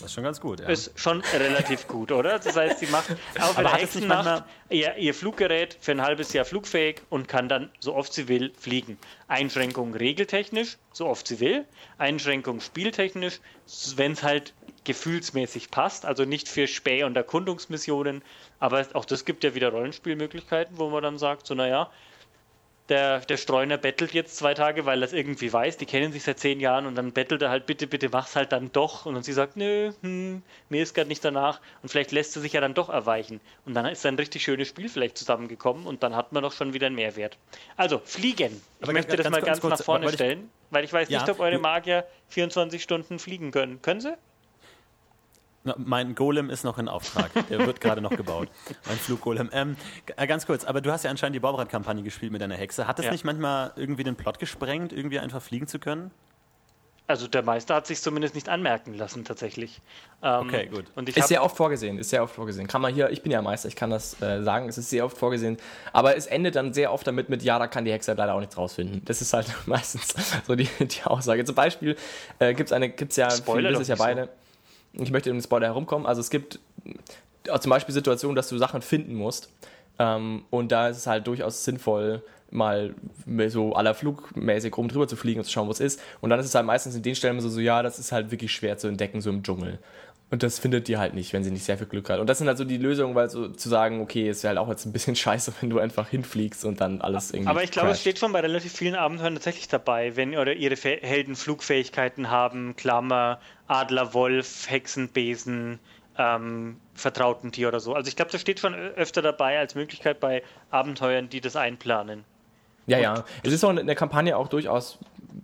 Das 0.00 0.06
ist 0.06 0.14
schon 0.14 0.24
ganz 0.24 0.40
gut. 0.40 0.60
Ja. 0.60 0.68
Ist 0.68 0.98
schon 0.98 1.20
relativ 1.20 1.86
gut, 1.86 2.10
oder? 2.10 2.38
Das 2.38 2.56
heißt, 2.56 2.78
sie 2.78 2.86
macht 2.86 3.10
auf 3.40 3.56
der 3.56 3.74
Hexennacht 3.74 4.44
ihr, 4.70 4.96
ihr 4.96 5.12
Fluggerät 5.12 5.76
für 5.78 5.92
ein 5.92 6.00
halbes 6.00 6.32
Jahr 6.32 6.46
flugfähig 6.46 7.02
und 7.10 7.28
kann 7.28 7.50
dann, 7.50 7.70
so 7.80 7.94
oft 7.94 8.12
sie 8.14 8.26
will, 8.26 8.50
fliegen. 8.58 8.98
Einschränkung 9.28 9.92
regeltechnisch, 9.92 10.78
so 10.92 11.06
oft 11.06 11.26
sie 11.26 11.40
will. 11.40 11.66
Einschränkung 11.98 12.60
spieltechnisch, 12.60 13.40
wenn 13.96 14.12
es 14.12 14.22
halt 14.22 14.54
gefühlsmäßig 14.84 15.70
passt, 15.70 16.06
also 16.06 16.24
nicht 16.24 16.48
für 16.48 16.66
Späh- 16.66 17.04
und 17.04 17.16
Erkundungsmissionen. 17.16 18.22
Aber 18.58 18.86
auch 18.94 19.04
das 19.04 19.24
gibt 19.24 19.44
ja 19.44 19.54
wieder 19.54 19.70
Rollenspielmöglichkeiten, 19.70 20.78
wo 20.78 20.88
man 20.90 21.02
dann 21.02 21.18
sagt, 21.18 21.46
so 21.46 21.54
naja, 21.54 21.90
der, 22.88 23.20
der 23.20 23.36
Streuner 23.36 23.76
bettelt 23.78 24.12
jetzt 24.14 24.36
zwei 24.36 24.52
Tage, 24.52 24.84
weil 24.84 25.00
er 25.00 25.04
es 25.06 25.12
irgendwie 25.12 25.52
weiß, 25.52 25.76
die 25.76 25.86
kennen 25.86 26.10
sich 26.10 26.24
seit 26.24 26.40
zehn 26.40 26.58
Jahren 26.58 26.86
und 26.86 26.96
dann 26.96 27.12
bettelt 27.12 27.40
er 27.40 27.48
halt, 27.48 27.64
bitte, 27.66 27.86
bitte 27.86 28.08
mach's 28.08 28.34
halt 28.34 28.50
dann 28.50 28.72
doch. 28.72 29.06
Und 29.06 29.14
dann 29.14 29.22
sie 29.22 29.32
sagt, 29.32 29.56
nö, 29.56 29.92
hm, 30.02 30.42
mir 30.70 30.82
ist 30.82 30.94
gerade 30.94 31.06
nicht 31.06 31.24
danach. 31.24 31.60
Und 31.82 31.88
vielleicht 31.90 32.10
lässt 32.10 32.32
sie 32.32 32.40
sich 32.40 32.52
ja 32.52 32.60
dann 32.60 32.74
doch 32.74 32.88
erweichen. 32.88 33.40
Und 33.64 33.74
dann 33.74 33.86
ist 33.86 34.04
ein 34.06 34.16
richtig 34.16 34.42
schönes 34.42 34.66
Spiel 34.66 34.88
vielleicht 34.88 35.16
zusammengekommen 35.18 35.86
und 35.86 36.02
dann 36.02 36.16
hat 36.16 36.32
man 36.32 36.42
doch 36.42 36.52
schon 36.52 36.72
wieder 36.72 36.86
einen 36.88 36.96
Mehrwert. 36.96 37.38
Also, 37.76 38.00
fliegen. 38.04 38.60
Ich 38.78 38.82
Aber 38.82 38.92
möchte 38.92 39.10
ganz- 39.16 39.22
das 39.22 39.30
mal 39.30 39.36
ganz 39.36 39.46
ganz 39.46 39.60
kurz, 39.60 39.78
nach 39.78 39.84
vorne 39.84 40.04
wollte 40.06 40.14
ich- 40.24 40.28
stellen, 40.32 40.50
weil 40.70 40.82
ich 40.84 40.92
weiß 40.92 41.10
Ja, 41.10 41.20
nicht, 41.20 41.30
ob 41.30 41.38
eure 41.38 41.58
Magier 41.60 42.04
24 42.30 42.82
Stunden 42.82 43.20
fliegen 43.20 43.52
können. 43.52 43.80
Können 43.82 44.00
sie? 44.00 44.14
Mein 45.76 46.14
Golem 46.14 46.48
ist 46.48 46.64
noch 46.64 46.78
in 46.78 46.88
Auftrag. 46.88 47.30
Der 47.48 47.66
wird 47.66 47.80
gerade 47.82 48.00
noch 48.00 48.16
gebaut. 48.16 48.48
Mein 48.86 48.96
Fluggolem. 48.96 49.50
Ähm, 49.52 49.76
äh, 50.16 50.26
ganz 50.26 50.46
kurz, 50.46 50.64
aber 50.64 50.80
du 50.80 50.90
hast 50.90 51.04
ja 51.04 51.10
anscheinend 51.10 51.36
die 51.36 51.40
Baubrad-Kampagne 51.40 52.02
gespielt 52.02 52.32
mit 52.32 52.40
deiner 52.40 52.54
Hexe. 52.56 52.86
Hat 52.86 52.98
das 52.98 53.06
Ja. 53.06 53.12
nicht 53.12 53.24
manchmal 53.24 53.72
irgendwie 53.76 54.04
den 54.04 54.16
Plot 54.16 54.38
gesprengt, 54.38 54.92
irgendwie 54.92 55.18
einfach 55.18 55.42
fliegen 55.42 55.66
zu 55.66 55.78
können? 55.78 56.10
Also 57.06 57.26
der 57.26 57.42
Meister 57.42 57.74
hat 57.74 57.88
sich 57.88 58.00
zumindest 58.00 58.36
nicht 58.36 58.48
anmerken 58.48 58.94
lassen, 58.94 59.24
tatsächlich. 59.24 59.82
Ähm, 60.22 60.46
Okay, 60.46 60.66
gut. 60.66 60.84
Und 60.94 61.08
ich 61.08 61.16
Ist 61.16 61.26
sehr 61.26 61.42
oft 61.42 61.56
vorgesehen, 61.56 61.98
ist 61.98 62.10
sehr 62.10 62.22
oft 62.22 62.36
vorgesehen. 62.36 62.68
Kann 62.68 62.80
man 62.80 62.94
hier, 62.94 63.10
ich 63.10 63.20
bin 63.22 63.32
ja 63.32 63.42
Meister, 63.42 63.66
ich 63.66 63.74
kann 63.74 63.90
das 63.90 64.22
äh, 64.22 64.44
sagen, 64.44 64.68
es 64.68 64.78
ist 64.78 64.90
sehr 64.90 65.04
oft 65.04 65.18
vorgesehen. 65.18 65.56
Aber 65.92 66.16
es 66.16 66.26
endet 66.26 66.54
dann 66.54 66.72
sehr 66.72 66.92
oft 66.92 67.04
damit 67.06 67.28
mit, 67.28 67.42
ja, 67.42 67.58
da 67.58 67.66
kann 67.66 67.84
die 67.84 67.90
Hexe 67.92 68.12
leider 68.12 68.32
auch 68.32 68.38
nichts 68.38 68.56
rausfinden. 68.56 69.02
Das 69.04 69.20
ist 69.20 69.32
halt 69.32 69.52
meistens 69.66 70.14
so 70.46 70.54
die, 70.54 70.68
die 70.80 71.02
Aussage. 71.02 71.44
Zum 71.44 71.56
Beispiel 71.56 71.96
äh, 72.38 72.54
gibt 72.54 72.68
es 72.68 72.72
eine, 72.72 72.88
gibt's 72.88 73.16
ja, 73.16 73.28
Spoiler 73.28 73.70
wissen 73.70 73.82
es 73.82 73.88
ja 73.88 73.94
nicht 74.14 74.28
so. 74.28 74.28
Ich 74.92 75.10
möchte 75.10 75.30
um 75.30 75.36
den 75.36 75.42
Spoiler 75.42 75.66
herumkommen. 75.66 76.06
Also 76.06 76.20
es 76.20 76.30
gibt 76.30 76.58
äh, 77.44 77.58
zum 77.58 77.70
Beispiel 77.70 77.94
Situationen, 77.94 78.36
dass 78.36 78.48
du 78.48 78.58
Sachen 78.58 78.82
finden 78.82 79.14
musst. 79.14 79.50
Ähm, 79.98 80.44
und 80.50 80.72
da 80.72 80.88
ist 80.88 80.96
es 80.96 81.06
halt 81.06 81.26
durchaus 81.26 81.64
sinnvoll, 81.64 82.22
mal 82.50 82.94
so 83.48 83.74
aller 83.74 83.94
flugmäßig 83.94 84.76
rum 84.76 84.88
drüber 84.88 85.06
zu 85.06 85.16
fliegen 85.16 85.40
und 85.40 85.44
zu 85.44 85.52
schauen, 85.52 85.68
wo 85.68 85.72
es 85.72 85.80
ist. 85.80 86.00
Und 86.20 86.30
dann 86.30 86.40
ist 86.40 86.46
es 86.46 86.54
halt 86.54 86.66
meistens 86.66 86.94
in 86.94 87.02
den 87.02 87.14
Stellen 87.14 87.40
so, 87.40 87.48
so, 87.48 87.60
ja, 87.60 87.82
das 87.82 87.98
ist 87.98 88.10
halt 88.10 88.30
wirklich 88.30 88.52
schwer 88.52 88.76
zu 88.76 88.88
entdecken, 88.88 89.20
so 89.20 89.30
im 89.30 89.42
Dschungel. 89.42 89.78
Und 90.30 90.44
das 90.44 90.60
findet 90.60 90.86
die 90.86 90.96
halt 90.96 91.14
nicht, 91.14 91.32
wenn 91.32 91.42
sie 91.42 91.50
nicht 91.50 91.64
sehr 91.64 91.76
viel 91.76 91.88
Glück 91.88 92.08
hat. 92.08 92.20
Und 92.20 92.28
das 92.28 92.38
sind 92.38 92.46
halt 92.46 92.56
so 92.56 92.64
die 92.64 92.76
Lösungen, 92.76 93.16
weil 93.16 93.28
so 93.28 93.48
zu 93.48 93.68
sagen, 93.68 94.00
okay, 94.00 94.28
es 94.28 94.44
wäre 94.44 94.50
halt 94.50 94.58
auch 94.58 94.68
jetzt 94.68 94.86
ein 94.86 94.92
bisschen 94.92 95.16
scheiße, 95.16 95.54
wenn 95.60 95.70
du 95.70 95.80
einfach 95.80 96.08
hinfliegst 96.08 96.64
und 96.64 96.80
dann 96.80 97.00
alles 97.00 97.32
irgendwie. 97.32 97.50
Aber 97.50 97.64
ich 97.64 97.72
glaube, 97.72 97.90
es 97.90 98.00
steht 98.00 98.18
schon 98.18 98.32
bei 98.32 98.40
relativ 98.40 98.72
vielen 98.72 98.94
Abenteuern 98.94 99.34
tatsächlich 99.34 99.66
dabei, 99.66 100.14
wenn 100.16 100.36
oder 100.36 100.54
ihre 100.54 100.76
Helden 100.76 101.34
Flugfähigkeiten 101.34 102.30
haben, 102.30 102.76
Klammer, 102.76 103.40
Adler, 103.66 104.14
Wolf, 104.14 104.70
Hexenbesen, 104.70 105.80
ähm, 106.16 106.76
vertrauten 106.94 107.50
Tier 107.50 107.68
oder 107.68 107.80
so. 107.80 107.94
Also 107.94 108.08
ich 108.08 108.14
glaube, 108.14 108.30
das 108.30 108.40
steht 108.40 108.60
schon 108.60 108.74
öfter 108.74 109.22
dabei 109.22 109.58
als 109.58 109.74
Möglichkeit 109.74 110.20
bei 110.20 110.42
Abenteuern, 110.70 111.28
die 111.28 111.40
das 111.40 111.56
einplanen. 111.56 112.24
Ja, 112.90 112.98
ja. 112.98 113.24
Es 113.42 113.52
ist 113.52 113.64
auch 113.64 113.70
in 113.70 113.86
der 113.86 113.96
Kampagne 113.96 114.36
auch 114.36 114.48
durchaus 114.48 114.98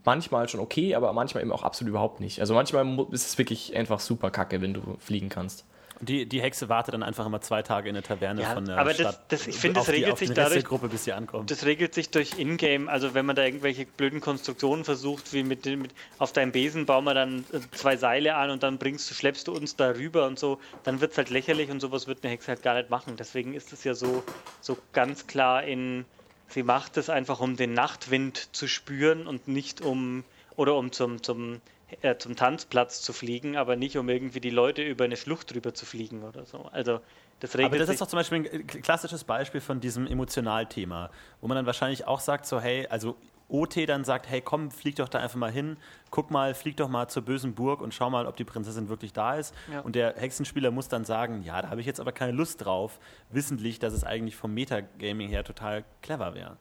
manchmal 0.05 0.49
schon 0.49 0.61
okay, 0.61 0.95
aber 0.95 1.13
manchmal 1.13 1.43
eben 1.43 1.53
auch 1.53 1.63
absolut 1.63 1.91
überhaupt 1.91 2.21
nicht. 2.21 2.41
Also 2.41 2.55
manchmal 2.55 2.87
ist 3.13 3.27
es 3.27 3.39
wirklich 3.39 3.75
einfach 3.77 4.01
super 4.01 4.31
kacke, 4.31 4.61
wenn 4.61 4.75
du 4.75 4.97
fliegen 4.99 5.29
kannst. 5.29 5.65
Und 5.99 6.11
die, 6.11 6.27
die 6.27 6.43
Hexe 6.43 6.69
wartet 6.69 6.93
dann 6.93 7.03
einfach 7.03 7.25
immer 7.25 7.41
zwei 7.41 7.63
Tage 7.63 7.89
in 7.89 7.95
der 7.95 8.05
Taverne 8.05 8.43
Ja, 8.43 8.53
von 8.53 8.67
der 8.67 8.77
aber 8.77 8.93
Stadt. 8.93 9.19
das- 9.29 9.47
ich 9.47 9.57
finde, 9.57 9.77
das 9.81 9.87
die- 9.87 9.93
regelt 9.93 10.13
auf 10.13 10.19
sich 10.19 10.31
dadurch- 10.31 10.63
Gruppe, 10.65 10.89
bis 10.89 11.05
sie 11.05 11.15
ankommt. 11.15 11.51
Das 11.51 11.65
regelt 11.65 11.95
sich 11.95 12.11
durch 12.11 12.39
Ingame, 12.39 12.91
also 12.91 13.15
wenn 13.15 13.25
man 13.25 13.35
da 13.35 13.45
irgendwelche 13.45 13.87
blöden 13.87 14.21
Konstruktionen 14.21 14.85
versucht, 14.85 15.33
wie 15.33 15.43
mit, 15.43 15.65
mit 15.65 15.93
auf 16.19 16.33
deinem 16.35 16.53
Besen 16.53 16.85
bauen 16.85 17.05
wir 17.05 17.15
dann 17.15 17.47
äh, 17.51 17.61
zwei 17.73 17.97
Seile 17.97 18.35
an 18.35 18.51
und 18.51 18.63
dann 18.63 18.77
bringst 18.77 19.11
du, 19.11 19.15
schleppst 19.15 19.49
du 19.49 19.55
uns 19.55 19.75
da 19.77 19.89
rüber 19.93 20.27
und 20.27 20.39
so, 20.39 20.59
dann 20.85 21.01
wird 21.01 21.13
es 21.13 21.19
halt 21.19 21.31
lächerlich 21.31 21.71
und 21.71 21.81
sowas 21.81 22.07
wird 22.07 22.19
eine 22.23 22.33
Hexe 22.33 22.49
halt 22.49 22.63
gar 22.63 22.75
nicht 22.75 22.91
machen. 22.91 23.15
Deswegen 23.19 23.55
ist 23.55 23.73
es 23.73 23.83
ja 23.85 23.95
so, 23.95 24.23
so 24.61 24.77
ganz 24.93 25.27
klar 25.27 25.63
in, 25.65 26.05
sie 26.49 26.63
macht 26.63 26.97
es 26.97 27.11
einfach, 27.11 27.41
um 27.41 27.57
den 27.57 27.73
Nachtwind 27.73 28.55
zu 28.55 28.69
spüren 28.69 29.27
und 29.27 29.49
nicht 29.49 29.81
um, 29.81 30.25
oder 30.57 30.75
um 30.77 30.93
zum, 30.93 31.23
zum, 31.23 31.61
äh, 32.03 32.17
zum 32.17 32.37
Tanzplatz 32.37 33.03
zu 33.03 33.13
fliegen, 33.13 33.57
aber 33.57 33.77
nicht 33.77 33.97
um 33.97 34.09
irgendwie 34.09 34.41
die 34.41 34.51
Leute 34.51 34.83
über 34.83 35.05
eine 35.05 35.17
Schlucht 35.17 35.53
drüber 35.53 35.75
zu 35.75 35.87
fliegen 35.87 36.23
oder 36.23 36.45
so. 36.45 36.69
Also 36.73 37.01
das 37.41 37.55
regelt 37.55 37.73
Aber 37.73 37.79
das 37.79 37.89
ist 37.91 38.01
doch 38.01 38.07
zum 38.07 38.19
Beispiel 38.19 38.49
ein 38.51 38.67
klassisches 38.67 39.25
Beispiel 39.25 39.61
von 39.61 39.81
diesem 39.81 40.07
Emotionalthema, 40.07 41.11
wo 41.41 41.49
man 41.49 41.57
dann 41.57 41.67
wahrscheinlich 41.67 42.07
auch 42.07 42.21
sagt, 42.21 42.47
so, 42.47 42.61
hey, 42.61 42.87
also 42.89 43.17
OT 43.49 43.89
dann 43.89 44.05
sagt, 44.05 44.29
hey, 44.29 44.41
komm, 44.41 44.71
flieg 44.71 44.97
doch 44.97 45.09
da 45.09 45.19
einfach 45.21 45.37
mal 45.37 45.51
hin, 45.51 45.77
guck 46.11 46.31
mal, 46.31 46.55
flieg 46.55 46.77
doch 46.77 46.89
mal 46.89 47.09
zur 47.09 47.23
bösen 47.23 47.55
Burg 47.55 47.81
und 47.81 47.95
schau 47.95 48.11
mal, 48.11 48.27
ob 48.27 48.37
die 48.37 48.45
Prinzessin 48.45 48.89
wirklich 48.89 49.13
da 49.13 49.35
ist. 49.35 49.55
Ja. 49.73 49.81
Und 49.81 49.95
der 49.95 50.15
Hexenspieler 50.17 50.71
muss 50.71 50.89
dann 50.89 51.05
sagen, 51.05 51.43
ja, 51.43 51.63
da 51.63 51.71
habe 51.71 51.81
ich 51.81 51.87
jetzt 51.87 52.01
aber 52.01 52.13
keine 52.13 52.33
Lust 52.33 52.65
drauf, 52.65 52.99
wissentlich, 53.31 53.79
dass 53.79 53.93
es 53.93 54.05
eigentlich 54.05 54.37
vom 54.37 54.53
Metagaming 54.55 55.29
her 55.29 55.45
total 55.45 55.85
clever 56.03 56.35
wäre. 56.35 56.57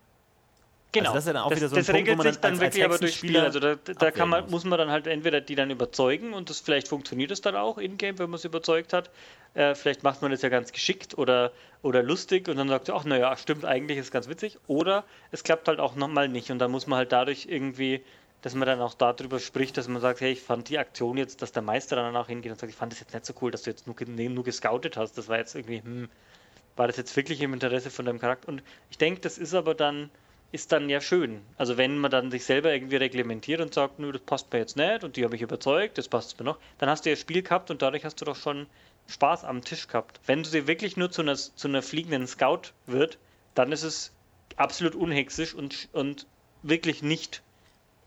Genau. 0.95 1.11
Also 1.11 1.17
das 1.17 1.25
ist 1.25 1.33
dann 1.33 1.37
auch 1.37 1.49
das, 1.49 1.57
wieder 1.59 1.69
so 1.69 1.75
ein 1.75 1.79
das 1.79 1.87
Punkt, 1.87 2.09
regelt 2.09 2.21
sich 2.23 2.41
dann 2.41 2.51
als- 2.53 2.61
als 2.61 2.61
wirklich 2.61 2.85
aber 2.85 2.97
durch 2.97 3.15
Spiel. 3.15 3.29
Hexenspieler 3.41 3.67
Also 3.69 3.93
da, 3.93 3.93
da 3.93 4.11
kann 4.11 4.29
man, 4.29 4.41
muss. 4.43 4.51
muss 4.51 4.63
man 4.65 4.79
dann 4.79 4.89
halt 4.91 5.07
entweder 5.07 5.41
die 5.41 5.55
dann 5.55 5.69
überzeugen 5.71 6.33
und 6.33 6.49
das 6.49 6.59
vielleicht 6.59 6.87
funktioniert 6.87 7.31
es 7.31 7.41
dann 7.41 7.55
auch 7.55 7.77
in-game, 7.77 8.17
wenn 8.19 8.29
man 8.29 8.37
es 8.37 8.45
überzeugt 8.45 8.93
hat. 8.93 9.09
Äh, 9.53 9.75
vielleicht 9.75 10.03
macht 10.03 10.21
man 10.21 10.31
das 10.31 10.41
ja 10.41 10.49
ganz 10.49 10.71
geschickt 10.71 11.17
oder, 11.17 11.51
oder 11.81 12.01
lustig 12.03 12.47
und 12.49 12.57
dann 12.57 12.67
sagt 12.67 12.89
ach 12.89 13.03
naja, 13.03 13.35
stimmt, 13.37 13.65
eigentlich 13.65 13.97
ist 13.97 14.05
es 14.05 14.11
ganz 14.11 14.27
witzig. 14.27 14.57
Oder 14.67 15.03
es 15.31 15.43
klappt 15.43 15.67
halt 15.67 15.79
auch 15.79 15.95
nochmal 15.95 16.27
nicht 16.27 16.49
und 16.51 16.59
dann 16.59 16.71
muss 16.71 16.87
man 16.87 16.97
halt 16.97 17.11
dadurch 17.11 17.45
irgendwie, 17.49 18.03
dass 18.41 18.53
man 18.53 18.67
dann 18.67 18.79
auch 18.81 18.93
darüber 18.93 19.39
spricht, 19.39 19.75
dass 19.77 19.87
man 19.87 20.01
sagt, 20.01 20.21
hey, 20.21 20.31
ich 20.33 20.41
fand 20.41 20.69
die 20.69 20.77
Aktion 20.77 21.17
jetzt, 21.17 21.41
dass 21.41 21.51
der 21.51 21.61
Meister 21.63 21.95
dann 21.95 22.13
danach 22.13 22.27
hingeht 22.27 22.51
und 22.51 22.59
sagt, 22.59 22.71
ich 22.71 22.77
fand 22.77 22.91
das 22.91 22.99
jetzt 22.99 23.13
nicht 23.13 23.25
so 23.25 23.33
cool, 23.41 23.49
dass 23.51 23.63
du 23.63 23.71
jetzt 23.71 23.87
nur, 23.87 23.95
nur 24.29 24.43
gescoutet 24.43 24.97
hast. 24.97 25.17
Das 25.17 25.27
war 25.29 25.37
jetzt 25.37 25.55
irgendwie, 25.55 25.81
hm, 25.81 26.09
war 26.75 26.85
das 26.87 26.97
jetzt 26.97 27.15
wirklich 27.15 27.41
im 27.41 27.53
Interesse 27.53 27.89
von 27.89 28.05
deinem 28.05 28.19
Charakter? 28.19 28.49
Und 28.49 28.61
ich 28.91 28.97
denke, 28.97 29.21
das 29.21 29.37
ist 29.37 29.53
aber 29.55 29.73
dann, 29.73 30.11
ist 30.55 30.71
dann 30.71 30.89
ja 30.89 31.01
schön. 31.01 31.41
Also 31.57 31.77
wenn 31.77 31.97
man 31.97 32.09
dann 32.09 32.31
sich 32.31 32.45
selber 32.45 32.73
irgendwie 32.73 32.95
reglementiert 32.95 33.61
und 33.61 33.73
sagt, 33.73 33.99
nö, 33.99 34.11
das 34.11 34.21
passt 34.21 34.51
mir 34.51 34.59
jetzt 34.59 34.77
nicht 34.77 35.03
und 35.03 35.17
die 35.17 35.23
habe 35.23 35.35
ich 35.35 35.41
überzeugt, 35.41 35.97
das 35.97 36.07
passt 36.07 36.39
mir 36.39 36.45
noch, 36.45 36.57
dann 36.77 36.89
hast 36.89 37.05
du 37.05 37.09
ja 37.09 37.15
Spiel 37.15 37.43
gehabt 37.43 37.69
und 37.69 37.81
dadurch 37.81 38.05
hast 38.05 38.19
du 38.21 38.25
doch 38.25 38.35
schon 38.35 38.65
Spaß 39.07 39.43
am 39.43 39.63
Tisch 39.63 39.87
gehabt. 39.87 40.19
Wenn 40.25 40.43
du 40.43 40.49
sie 40.49 40.65
wirklich 40.65 40.97
nur 40.97 41.11
zu 41.11 41.21
einer, 41.21 41.35
zu 41.35 41.67
einer 41.67 41.81
fliegenden 41.81 42.25
Scout 42.25 42.71
wird, 42.87 43.19
dann 43.53 43.71
ist 43.71 43.83
es 43.83 44.13
absolut 44.55 44.95
unhexisch 44.95 45.53
und, 45.53 45.89
und 45.91 46.25
wirklich 46.63 47.03
nicht 47.03 47.43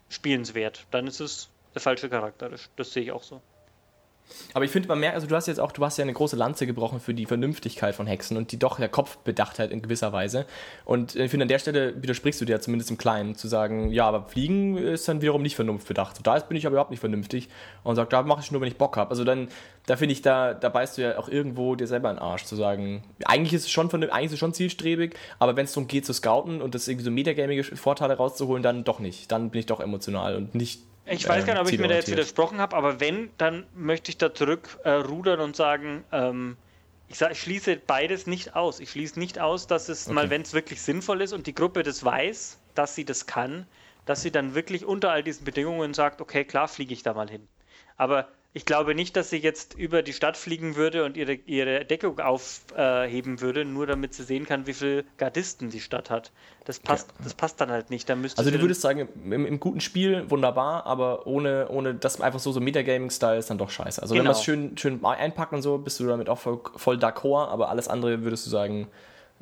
spielenswert. 0.09 0.87
Dann 0.91 1.07
ist 1.07 1.21
es 1.21 1.51
der 1.75 1.83
falsche 1.83 2.09
Charakter. 2.09 2.49
Das, 2.49 2.71
das 2.77 2.93
sehe 2.93 3.03
ich 3.03 3.13
auch 3.13 3.23
so. 3.23 3.41
Aber 4.55 4.65
ich 4.65 4.71
finde, 4.71 4.89
man 4.89 5.01
merkt, 5.01 5.15
also 5.15 5.27
du 5.27 5.35
hast 5.35 5.47
jetzt 5.47 5.61
auch, 5.61 5.73
du 5.73 5.85
hast 5.85 5.99
ja 5.99 6.03
eine 6.03 6.13
große 6.13 6.37
Lanze 6.37 6.67
gebrochen 6.67 7.01
für 7.01 7.15
die 7.15 7.27
Vernünftigkeit 7.27 7.95
von 7.95 8.07
Hexen 8.07 8.37
und 8.37 8.53
die 8.53 8.59
doch 8.59 8.79
der 8.79 8.89
Kopfbedachtheit 8.89 9.71
in 9.71 9.83
gewisser 9.83 10.13
Weise. 10.13 10.47
Und 10.85 11.17
ich 11.17 11.31
finde, 11.31 11.45
an 11.45 11.49
der 11.49 11.59
Stelle 11.59 12.03
widersprichst 12.03 12.41
du 12.41 12.45
dir 12.45 12.61
zumindest 12.61 12.91
im 12.91 12.99
Kleinen, 12.99 13.35
zu 13.35 13.49
sagen, 13.49 13.91
ja, 13.91 14.07
aber 14.07 14.29
Fliegen 14.29 14.77
ist 14.77 15.09
dann 15.09 15.21
wiederum 15.23 15.43
nicht 15.43 15.57
vernunftbedacht. 15.57 16.27
Da 16.27 16.39
bin 16.41 16.57
ich 16.57 16.67
aber 16.67 16.75
überhaupt 16.75 16.91
nicht 16.91 17.01
vernünftig 17.01 17.49
und 17.85 17.97
sage, 17.97 18.09
da 18.09 18.23
mache 18.23 18.41
ich 18.41 18.51
nur, 18.51 18.61
wenn 18.61 18.69
ich 18.69 18.77
Bock 18.77 18.97
habe. 18.97 19.11
Also 19.11 19.25
dann, 19.25 19.49
da 19.87 19.97
finde 19.97 20.13
ich, 20.13 20.23
da, 20.23 20.55
da 20.55 20.69
beißt 20.69 20.99
du 20.99 21.03
ja 21.03 21.19
auch 21.19 21.29
irgendwo 21.29 21.75
dir 21.75 21.87
selber 21.87 22.11
in 22.11 22.17
den 22.17 22.23
Arsch, 22.23 22.45
zu 22.45 22.57
sagen, 22.57 23.05
eigentlich 23.25 23.53
ist 23.53 23.65
es 23.65 23.71
schon, 23.71 23.93
eigentlich 23.93 24.27
ist 24.27 24.33
es 24.33 24.39
schon 24.39 24.55
zielstrebig, 24.55 25.15
aber 25.39 25.57
wenn 25.57 25.65
es 25.65 25.73
darum 25.73 25.89
geht 25.89 26.07
zu 26.07 26.13
scouten 26.13 26.61
und 26.63 26.75
das 26.75 26.89
irgendwie 26.89 27.05
so 27.05 27.11
metagamige 27.11 27.65
Vorteile 27.65 28.15
rauszuholen, 28.15 28.63
dann 28.63 28.85
doch 28.85 28.99
nicht. 28.99 29.31
Dann 29.31 29.51
bin 29.51 29.61
ich 29.61 29.67
doch 29.67 29.81
emotional 29.81 30.37
und 30.37 30.55
nicht 30.55 30.88
ich 31.11 31.29
weiß 31.29 31.47
gar 31.47 31.55
nicht, 31.55 31.63
ob 31.63 31.73
ich 31.73 31.79
mir 31.79 31.89
da 31.89 31.95
jetzt 31.95 32.11
widersprochen 32.11 32.59
habe, 32.59 32.77
aber 32.77 33.01
wenn, 33.01 33.31
dann 33.39 33.67
möchte 33.75 34.11
ich 34.11 34.19
da 34.19 34.33
zurückrudern 34.35 35.41
äh, 35.41 35.43
und 35.43 35.57
sagen, 35.57 36.05
ähm, 36.13 36.57
ich, 37.09 37.19
sag, 37.19 37.33
ich, 37.33 37.41
schließe 37.41 37.77
beides 37.77 38.27
nicht 38.27 38.55
aus. 38.55 38.81
Ich 38.81 38.91
schließe 38.91 39.19
nicht 39.19 39.39
aus, 39.39 39.67
dass 39.67 39.89
es 39.89 40.07
okay. 40.07 40.15
mal, 40.15 40.31
wenn 40.31 40.43
es 40.43 40.53
wirklich 40.53 40.83
sinnvoll 40.83 41.23
ist 41.23 41.33
und 41.33 41.47
die 41.47 41.55
Gruppe 41.55 41.83
das 41.83 42.05
weiß, 42.05 42.59
dass 42.75 42.95
sie 42.95 43.05
das 43.05 43.27
kann, 43.27 43.67
dass 44.05 44.23
sie 44.23 44.31
dann 44.31 44.55
wirklich 44.55 44.85
unter 44.85 45.11
all 45.11 45.23
diesen 45.23 45.45
Bedingungen 45.45 45.95
sagt, 45.95 46.21
okay, 46.21 46.45
klar 46.45 46.69
fliege 46.69 46.93
ich 46.93 47.03
da 47.03 47.15
mal 47.15 47.29
hin. 47.29 47.47
Aber 47.97 48.29
ich 48.55 48.65
glaube 48.65 48.95
nicht, 48.95 49.15
dass 49.15 49.31
sie 49.31 49.37
jetzt 49.37 49.75
über 49.75 50.03
die 50.03 50.13
Stadt 50.13 50.37
fliegen 50.37 50.75
würde 50.75 51.05
und 51.05 51.17
ihre, 51.17 51.35
ihre 51.35 51.85
Deckung 51.85 52.19
aufheben 52.19 53.41
würde, 53.41 53.65
nur 53.65 53.87
damit 53.87 54.15
sie 54.15 54.25
sehen 54.25 54.47
kann, 54.47 54.67
wie 54.67 54.73
viele 54.73 55.05
Gardisten 55.19 55.71
die 55.71 55.81
Stadt 55.81 56.09
hat. 56.09 56.33
Das 56.65 56.81
passt, 56.81 57.09
ja. 57.11 57.25
das 57.25 57.35
passt 57.35 57.61
dann 57.61 57.71
halt 57.71 57.91
nicht. 57.91 58.09
Dann 58.09 58.25
also 58.25 58.51
du 58.51 58.61
würdest 58.61 58.81
sagen, 58.81 59.09
im, 59.25 59.47
im, 59.47 59.61
guten 59.61 59.81
Spiel 59.81 60.29
wunderbar, 60.31 60.87
aber 60.87 61.27
ohne, 61.27 61.69
ohne 61.69 61.95
dass 61.95 62.21
einfach 62.21 62.41
so 62.41 62.51
so 62.51 62.61
Metagaming-Style 62.61 63.39
ist 63.39 63.51
dann 63.51 63.59
doch 63.59 63.71
scheiße. 63.71 64.01
Also 64.01 64.15
genau. 64.15 64.23
wenn 64.23 64.27
man 64.29 64.37
es 64.37 64.45
schön, 64.45 64.79
schön 64.79 65.05
einpackt 65.05 65.53
und 65.53 65.63
so, 65.63 65.77
bist 65.79 66.01
du 66.01 66.07
damit 66.07 66.31
auch 66.31 66.39
voll, 66.39 66.61
voll 66.77 66.97
d'accord, 66.97 67.49
aber 67.49 67.69
alles 67.69 67.87
andere 67.87 68.23
würdest 68.23 68.47
du 68.47 68.51
sagen, 68.51 68.89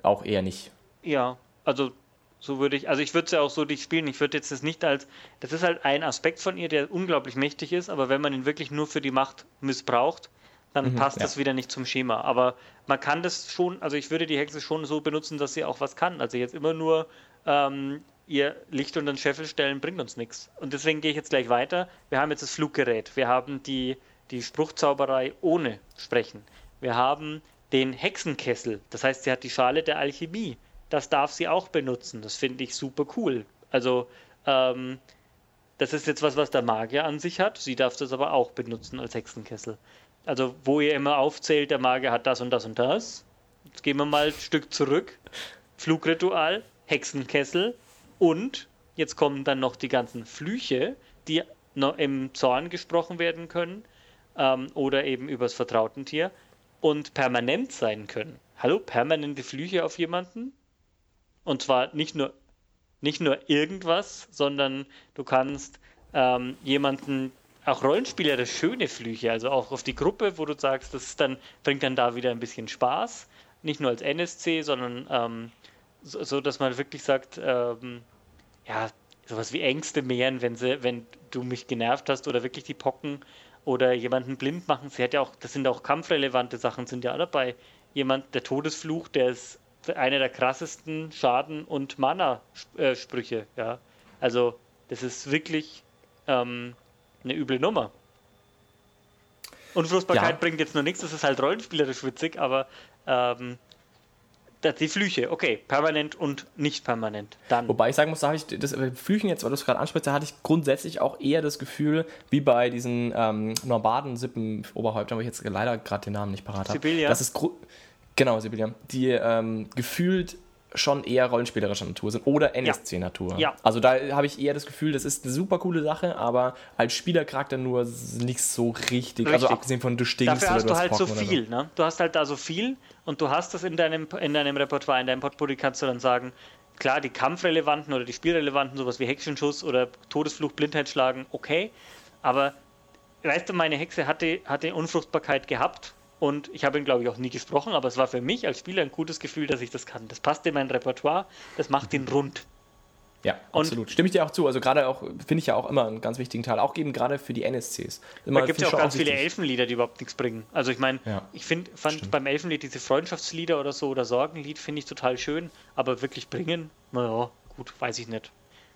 auch 0.02 0.24
eher 0.24 0.42
nicht. 0.42 0.72
Ja, 1.02 1.38
also 1.64 1.92
so 2.39 2.59
würde 2.59 2.76
ich, 2.76 2.89
also 2.89 3.03
ich 3.03 3.14
würde 3.14 3.26
es 3.26 3.32
ja 3.32 3.41
auch 3.41 3.51
so 3.51 3.64
nicht 3.64 3.82
spielen. 3.82 4.07
Ich 4.07 4.20
würde 4.20 4.37
jetzt 4.37 4.53
das 4.53 4.62
nicht 4.62 4.84
als, 4.84 5.07
das 5.41 5.53
ist 5.53 5.62
halt 5.62 5.84
ein 5.84 6.03
Aspekt 6.03 6.41
von 6.41 6.57
ihr, 6.57 6.68
der 6.68 6.91
unglaublich 6.91 7.37
mächtig 7.37 7.72
ist, 7.72 7.89
aber 7.89 8.09
wenn 8.09 8.20
man 8.20 8.32
ihn 8.32 8.47
wirklich 8.47 8.70
nur 8.70 8.87
für 8.87 9.01
die 9.01 9.11
Macht 9.11 9.47
missbraucht, 9.61 10.30
dann 10.74 10.93
mhm, 10.93 10.97
passt 10.97 11.16
ja. 11.16 11.22
das 11.22 11.39
wieder 11.39 11.55
nicht 11.55 11.70
zum 11.72 11.87
Schema. 11.87 12.20
Aber 12.20 12.55
man 12.87 13.01
kann 13.01 13.22
das 13.22 13.51
schon, 13.51 13.80
also 13.80 13.97
ich 13.97 14.11
würde 14.11 14.26
die 14.26 14.37
Hexe 14.37 14.61
schon 14.61 14.84
so 14.84 15.01
benutzen, 15.01 15.39
dass 15.39 15.55
sie 15.55 15.64
auch 15.64 15.80
was 15.80 15.97
kann. 15.97 16.20
Also 16.20 16.37
jetzt 16.37 16.55
immer 16.55 16.74
nur 16.74 17.07
ähm, 17.47 18.03
ihr 18.26 18.57
Licht 18.70 18.97
unter 18.97 19.12
den 19.12 19.18
Scheffel 19.18 19.47
stellen, 19.47 19.80
bringt 19.80 20.01
uns 20.01 20.16
nichts. 20.16 20.51
Und 20.57 20.72
deswegen 20.72 21.01
gehe 21.01 21.11
ich 21.11 21.16
jetzt 21.16 21.30
gleich 21.30 21.49
weiter. 21.49 21.89
Wir 22.11 22.20
haben 22.20 22.30
jetzt 22.30 22.43
das 22.43 22.51
Fluggerät, 22.51 23.16
wir 23.16 23.28
haben 23.28 23.62
die, 23.62 23.97
die 24.30 24.43
Spruchzauberei 24.43 25.32
ohne 25.41 25.78
Sprechen. 25.97 26.43
Wir 26.80 26.95
haben 26.95 27.41
den 27.72 27.93
Hexenkessel, 27.93 28.80
das 28.91 29.03
heißt, 29.03 29.24
sie 29.24 29.32
hat 29.32 29.43
die 29.43 29.51
Schale 29.51 29.82
der 29.82 29.99
Alchemie 29.99 30.57
das 30.89 31.09
darf 31.09 31.32
sie 31.32 31.49
auch 31.49 31.68
benutzen. 31.68 32.22
Das 32.22 32.37
finde 32.37 32.64
ich 32.64 32.74
super 32.74 33.07
cool. 33.16 33.45
Also, 33.70 34.09
ähm, 34.47 34.99
das 35.78 35.93
ist 35.93 36.07
jetzt 36.07 36.22
was, 36.22 36.37
was 36.37 36.51
der 36.51 36.62
Magier 36.62 37.05
an 37.05 37.18
sich 37.18 37.41
hat. 37.41 37.59
Sie 37.59 37.76
darf 37.76 37.97
das 37.97 38.12
aber 38.12 38.32
auch 38.32 38.53
benutzen 38.53 39.01
als 39.01 39.14
Hexenkessel. 39.14 39.76
Also, 40.24 40.55
wo 40.64 40.80
ihr 40.80 40.95
immer 40.95 41.18
aufzählt, 41.18 41.70
der 41.70 41.78
Magier 41.78 42.12
hat 42.12 42.26
das 42.26 42.41
und 42.41 42.51
das 42.51 42.64
und 42.64 42.78
das. 42.78 43.24
Jetzt 43.64 43.82
gehen 43.82 43.97
wir 43.99 44.07
mal 44.07 44.28
ein 44.28 44.32
Stück 44.32 44.72
zurück. 44.72 45.18
Flugritual, 45.76 46.62
Hexenkessel 46.87 47.76
und 48.18 48.68
jetzt 48.95 49.16
kommen 49.16 49.45
dann 49.45 49.61
noch 49.61 49.76
die 49.76 49.89
ganzen 49.89 50.24
Flüche, 50.24 50.97
die 51.28 51.43
im 51.99 52.32
Zorn 52.32 52.70
gesprochen 52.70 53.18
werden 53.18 53.49
können 53.49 53.84
ähm, 54.37 54.68
oder 54.74 55.05
eben 55.05 55.28
übers 55.28 55.53
Vertrautentier 55.53 56.30
und 56.80 57.12
permanent 57.12 57.72
sein 57.72 58.07
können. 58.07 58.39
Hallo, 58.57 58.78
permanente 58.78 59.43
Flüche 59.43 59.84
auf 59.84 59.99
jemanden? 59.99 60.53
Und 61.47 61.62
zwar 61.62 61.94
nicht 61.94 62.14
nur, 62.16 62.34
nicht 63.01 63.20
nur 63.20 63.38
irgendwas, 63.49 64.28
sondern 64.32 64.84
du 65.14 65.22
kannst 65.22 65.78
ähm, 66.12 66.59
jemanden 66.64 67.30
auch 67.64 67.82
Rollenspieler 67.82 68.44
schöne 68.47 68.88
Flüche, 68.88 69.30
also 69.30 69.51
auch 69.51 69.70
auf 69.70 69.84
die 69.84 69.94
Gruppe, 69.94 70.38
wo 70.38 70.44
du 70.44 70.59
sagst, 70.59 70.92
das 70.92 71.14
dann, 71.14 71.36
bringt 71.62 71.84
dann 71.84 71.94
da 71.94 72.16
wieder 72.16 72.32
ein 72.32 72.40
bisschen 72.40 72.66
Spaß. 72.66 73.28
Nicht 73.62 73.80
nur 73.80 73.90
als 73.90 74.03
NSC, 74.03 74.62
sondern 74.62 75.07
ähm, 75.09 75.53
so, 76.03 76.24
so, 76.24 76.40
dass 76.40 76.59
man 76.59 76.76
wirklich 76.78 77.05
sagt, 77.05 77.40
ähm, 77.42 78.03
ja, 78.66 78.88
sowas 79.26 79.53
wie 79.53 79.61
Ängste 79.61 80.03
mehren, 80.03 80.42
wenn 80.42 80.57
sie, 80.57 80.82
wenn 80.82 81.07
du 81.30 81.44
mich 81.44 81.68
genervt 81.68 82.09
hast 82.09 82.26
oder 82.26 82.42
wirklich 82.42 82.64
die 82.64 82.74
Pocken 82.74 83.20
oder 83.64 83.92
jemanden 83.92 84.36
blind 84.36 84.66
machen. 84.66 84.90
Sie 84.90 85.03
hat 85.03 85.14
ja 85.14 85.20
auch, 85.20 85.36
das 85.36 85.53
sind 85.53 85.66
auch 85.68 85.84
kampfrelevante 85.84 86.59
Sachen, 86.59 86.88
sind 86.88 87.05
ja 87.05 87.16
dabei. 87.16 87.55
Jemand, 87.94 88.34
der 88.34 88.42
Todesfluch, 88.42 89.07
der 89.07 89.28
ist 89.30 89.61
einer 89.91 90.18
der 90.18 90.28
krassesten 90.28 91.12
Schaden- 91.12 91.64
und 91.64 91.99
Mana-Sprüche. 91.99 93.47
Ja? 93.57 93.78
Also, 94.20 94.59
das 94.89 95.03
ist 95.03 95.30
wirklich 95.30 95.82
ähm, 96.26 96.74
eine 97.24 97.34
üble 97.34 97.59
Nummer. 97.59 97.91
Unfruchtbarkeit 99.74 100.30
ja. 100.30 100.37
bringt 100.37 100.59
jetzt 100.59 100.74
nur 100.74 100.82
nichts, 100.82 101.01
das 101.01 101.12
ist 101.12 101.22
halt 101.22 101.41
rollenspielerisch 101.41 102.03
witzig, 102.03 102.39
aber 102.41 102.66
ähm, 103.07 103.59
die 104.72 104.89
Flüche, 104.89 105.30
okay, 105.30 105.61
permanent 105.68 106.14
und 106.14 106.47
nicht 106.57 106.84
permanent. 106.84 107.37
Dann. 107.49 107.68
Wobei 107.68 107.91
ich 107.91 107.95
sagen 107.95 108.11
muss, 108.11 108.20
da 108.20 108.28
habe 108.28 108.37
ich 108.37 108.47
das 108.47 108.72
äh, 108.72 108.91
Flüchen 108.91 109.28
jetzt, 109.28 109.45
weil 109.45 109.51
du 109.51 109.55
es 109.55 109.64
gerade 109.64 109.78
ansprichst, 109.78 110.07
da 110.07 110.12
hatte 110.12 110.24
ich 110.24 110.34
grundsätzlich 110.43 111.01
auch 111.01 111.20
eher 111.20 111.43
das 111.43 111.59
Gefühl, 111.59 112.07
wie 112.30 112.41
bei 112.41 112.70
diesen 112.70 113.12
ähm, 113.14 113.55
Norbaden-Sippen-Oberhäuptern, 113.64 115.18
wo 115.18 115.20
ich 115.20 115.26
jetzt 115.26 115.45
leider 115.45 115.78
gerade 115.78 116.05
den 116.05 116.14
Namen 116.14 116.32
nicht 116.32 116.45
parat 116.45 116.68
habe. 116.68 116.72
Sibilia. 116.72 117.09
Das 117.09 117.20
ist 117.20 117.34
Genau, 118.16 118.40
Sibylla. 118.40 118.74
Die 118.90 119.10
ähm, 119.10 119.68
gefühlt 119.76 120.38
schon 120.74 121.04
eher 121.04 121.26
rollenspielerischer 121.26 121.84
Natur 121.84 122.10
sind 122.10 122.26
oder 122.26 122.54
NSC-Natur. 122.54 123.38
Ja. 123.38 123.54
Also 123.62 123.80
da 123.80 123.94
habe 124.12 124.26
ich 124.26 124.40
eher 124.40 124.54
das 124.54 124.66
Gefühl, 124.66 124.92
das 124.92 125.04
ist 125.04 125.24
eine 125.24 125.32
super 125.32 125.58
coole 125.58 125.82
Sache, 125.82 126.16
aber 126.16 126.54
als 126.76 126.92
Spielercharakter 126.94 127.56
nur 127.56 127.84
nicht 128.18 128.42
so 128.42 128.70
richtig. 128.70 128.90
Also 128.90 128.96
richtig. 129.00 129.26
Also 129.32 129.48
abgesehen 129.48 129.80
von 129.80 129.96
du 129.96 130.04
stinkst 130.04 130.42
Dafür 130.42 130.54
hast 130.54 130.64
du, 130.64 130.68
du 130.68 130.78
halt 130.78 130.94
so 130.94 131.06
viel, 131.06 131.44
so. 131.44 131.50
ne? 131.50 131.70
Du 131.74 131.84
hast 131.84 132.00
halt 132.00 132.14
da 132.14 132.26
so 132.26 132.36
viel 132.36 132.76
und 133.04 133.20
du 133.20 133.30
hast 133.30 133.54
das 133.54 133.64
in 133.64 133.76
deinem, 133.76 134.08
in 134.20 134.34
deinem 134.34 134.56
Repertoire, 134.56 135.00
in 135.00 135.06
deinem 135.06 135.20
Potpourri 135.20 135.56
kannst 135.56 135.82
du 135.82 135.86
dann 135.86 136.00
sagen, 136.00 136.32
klar, 136.78 137.00
die 137.00 137.10
kampfrelevanten 137.10 137.92
oder 137.94 138.04
die 138.04 138.12
spielrelevanten, 138.12 138.76
sowas 138.76 139.00
wie 139.00 139.06
Hexenschuss 139.06 139.64
oder 139.64 139.88
Todesfluch, 140.08 140.52
Blindheit 140.52 140.88
schlagen, 140.88 141.26
okay, 141.30 141.70
aber 142.22 142.54
weißt 143.22 143.48
du, 143.48 143.52
meine 143.52 143.76
Hexe 143.76 144.06
hatte, 144.06 144.40
hatte 144.44 144.74
Unfruchtbarkeit 144.74 145.48
gehabt 145.48 145.94
und 146.18 146.50
ich 146.52 146.64
habe 146.64 146.78
ihn, 146.78 146.84
glaube 146.84 147.02
ich, 147.02 147.08
auch 147.08 147.18
nie 147.18 147.30
gesprochen, 147.30 147.72
aber 147.72 147.88
es 147.88 147.96
war 147.96 148.06
für 148.06 148.20
mich 148.20 148.46
als 148.46 148.58
Spieler 148.58 148.82
ein 148.82 148.90
gutes 148.90 149.20
Gefühl, 149.20 149.46
dass 149.46 149.60
ich 149.60 149.70
das 149.70 149.86
kann. 149.86 150.08
Das 150.08 150.20
passt 150.20 150.46
in 150.46 150.54
mein 150.54 150.70
Repertoire, 150.70 151.26
das 151.56 151.68
macht 151.68 151.92
ihn 151.94 152.08
rund. 152.08 152.46
Ja, 153.22 153.40
absolut. 153.52 153.86
Und 153.86 153.90
Stimme 153.90 154.06
ich 154.06 154.12
dir 154.12 154.24
auch 154.24 154.30
zu. 154.30 154.46
Also 154.46 154.60
gerade 154.60 154.86
auch, 154.86 155.00
finde 155.00 155.38
ich 155.38 155.46
ja 155.46 155.56
auch 155.56 155.68
immer 155.68 155.86
einen 155.86 156.00
ganz 156.00 156.18
wichtigen 156.18 156.44
Teil, 156.44 156.60
auch 156.60 156.76
eben 156.76 156.92
gerade 156.92 157.18
für 157.18 157.32
die 157.32 157.42
NSCs. 157.42 158.00
Immer, 158.24 158.40
da 158.40 158.46
gibt 158.46 158.62
es 158.62 158.70
ja 158.70 158.72
auch 158.72 158.78
ganz 158.78 158.94
viele 158.94 159.10
Elfenlieder, 159.10 159.66
die 159.66 159.74
überhaupt 159.74 160.00
nichts 160.00 160.14
bringen. 160.14 160.46
Also 160.52 160.70
ich 160.70 160.78
meine, 160.78 161.00
ja, 161.04 161.22
ich 161.32 161.44
find, 161.44 161.68
fand 161.74 161.96
stimmt. 161.96 162.12
beim 162.12 162.26
Elfenlied 162.26 162.62
diese 162.62 162.78
Freundschaftslieder 162.78 163.58
oder 163.58 163.72
so 163.72 163.88
oder 163.88 164.04
Sorgenlied 164.04 164.58
finde 164.58 164.78
ich 164.78 164.84
total 164.84 165.18
schön, 165.18 165.50
aber 165.74 166.02
wirklich 166.02 166.28
bringen, 166.28 166.70
naja, 166.92 167.30
gut, 167.56 167.72
weiß 167.80 167.98
ich 167.98 168.06
nicht. 168.06 168.30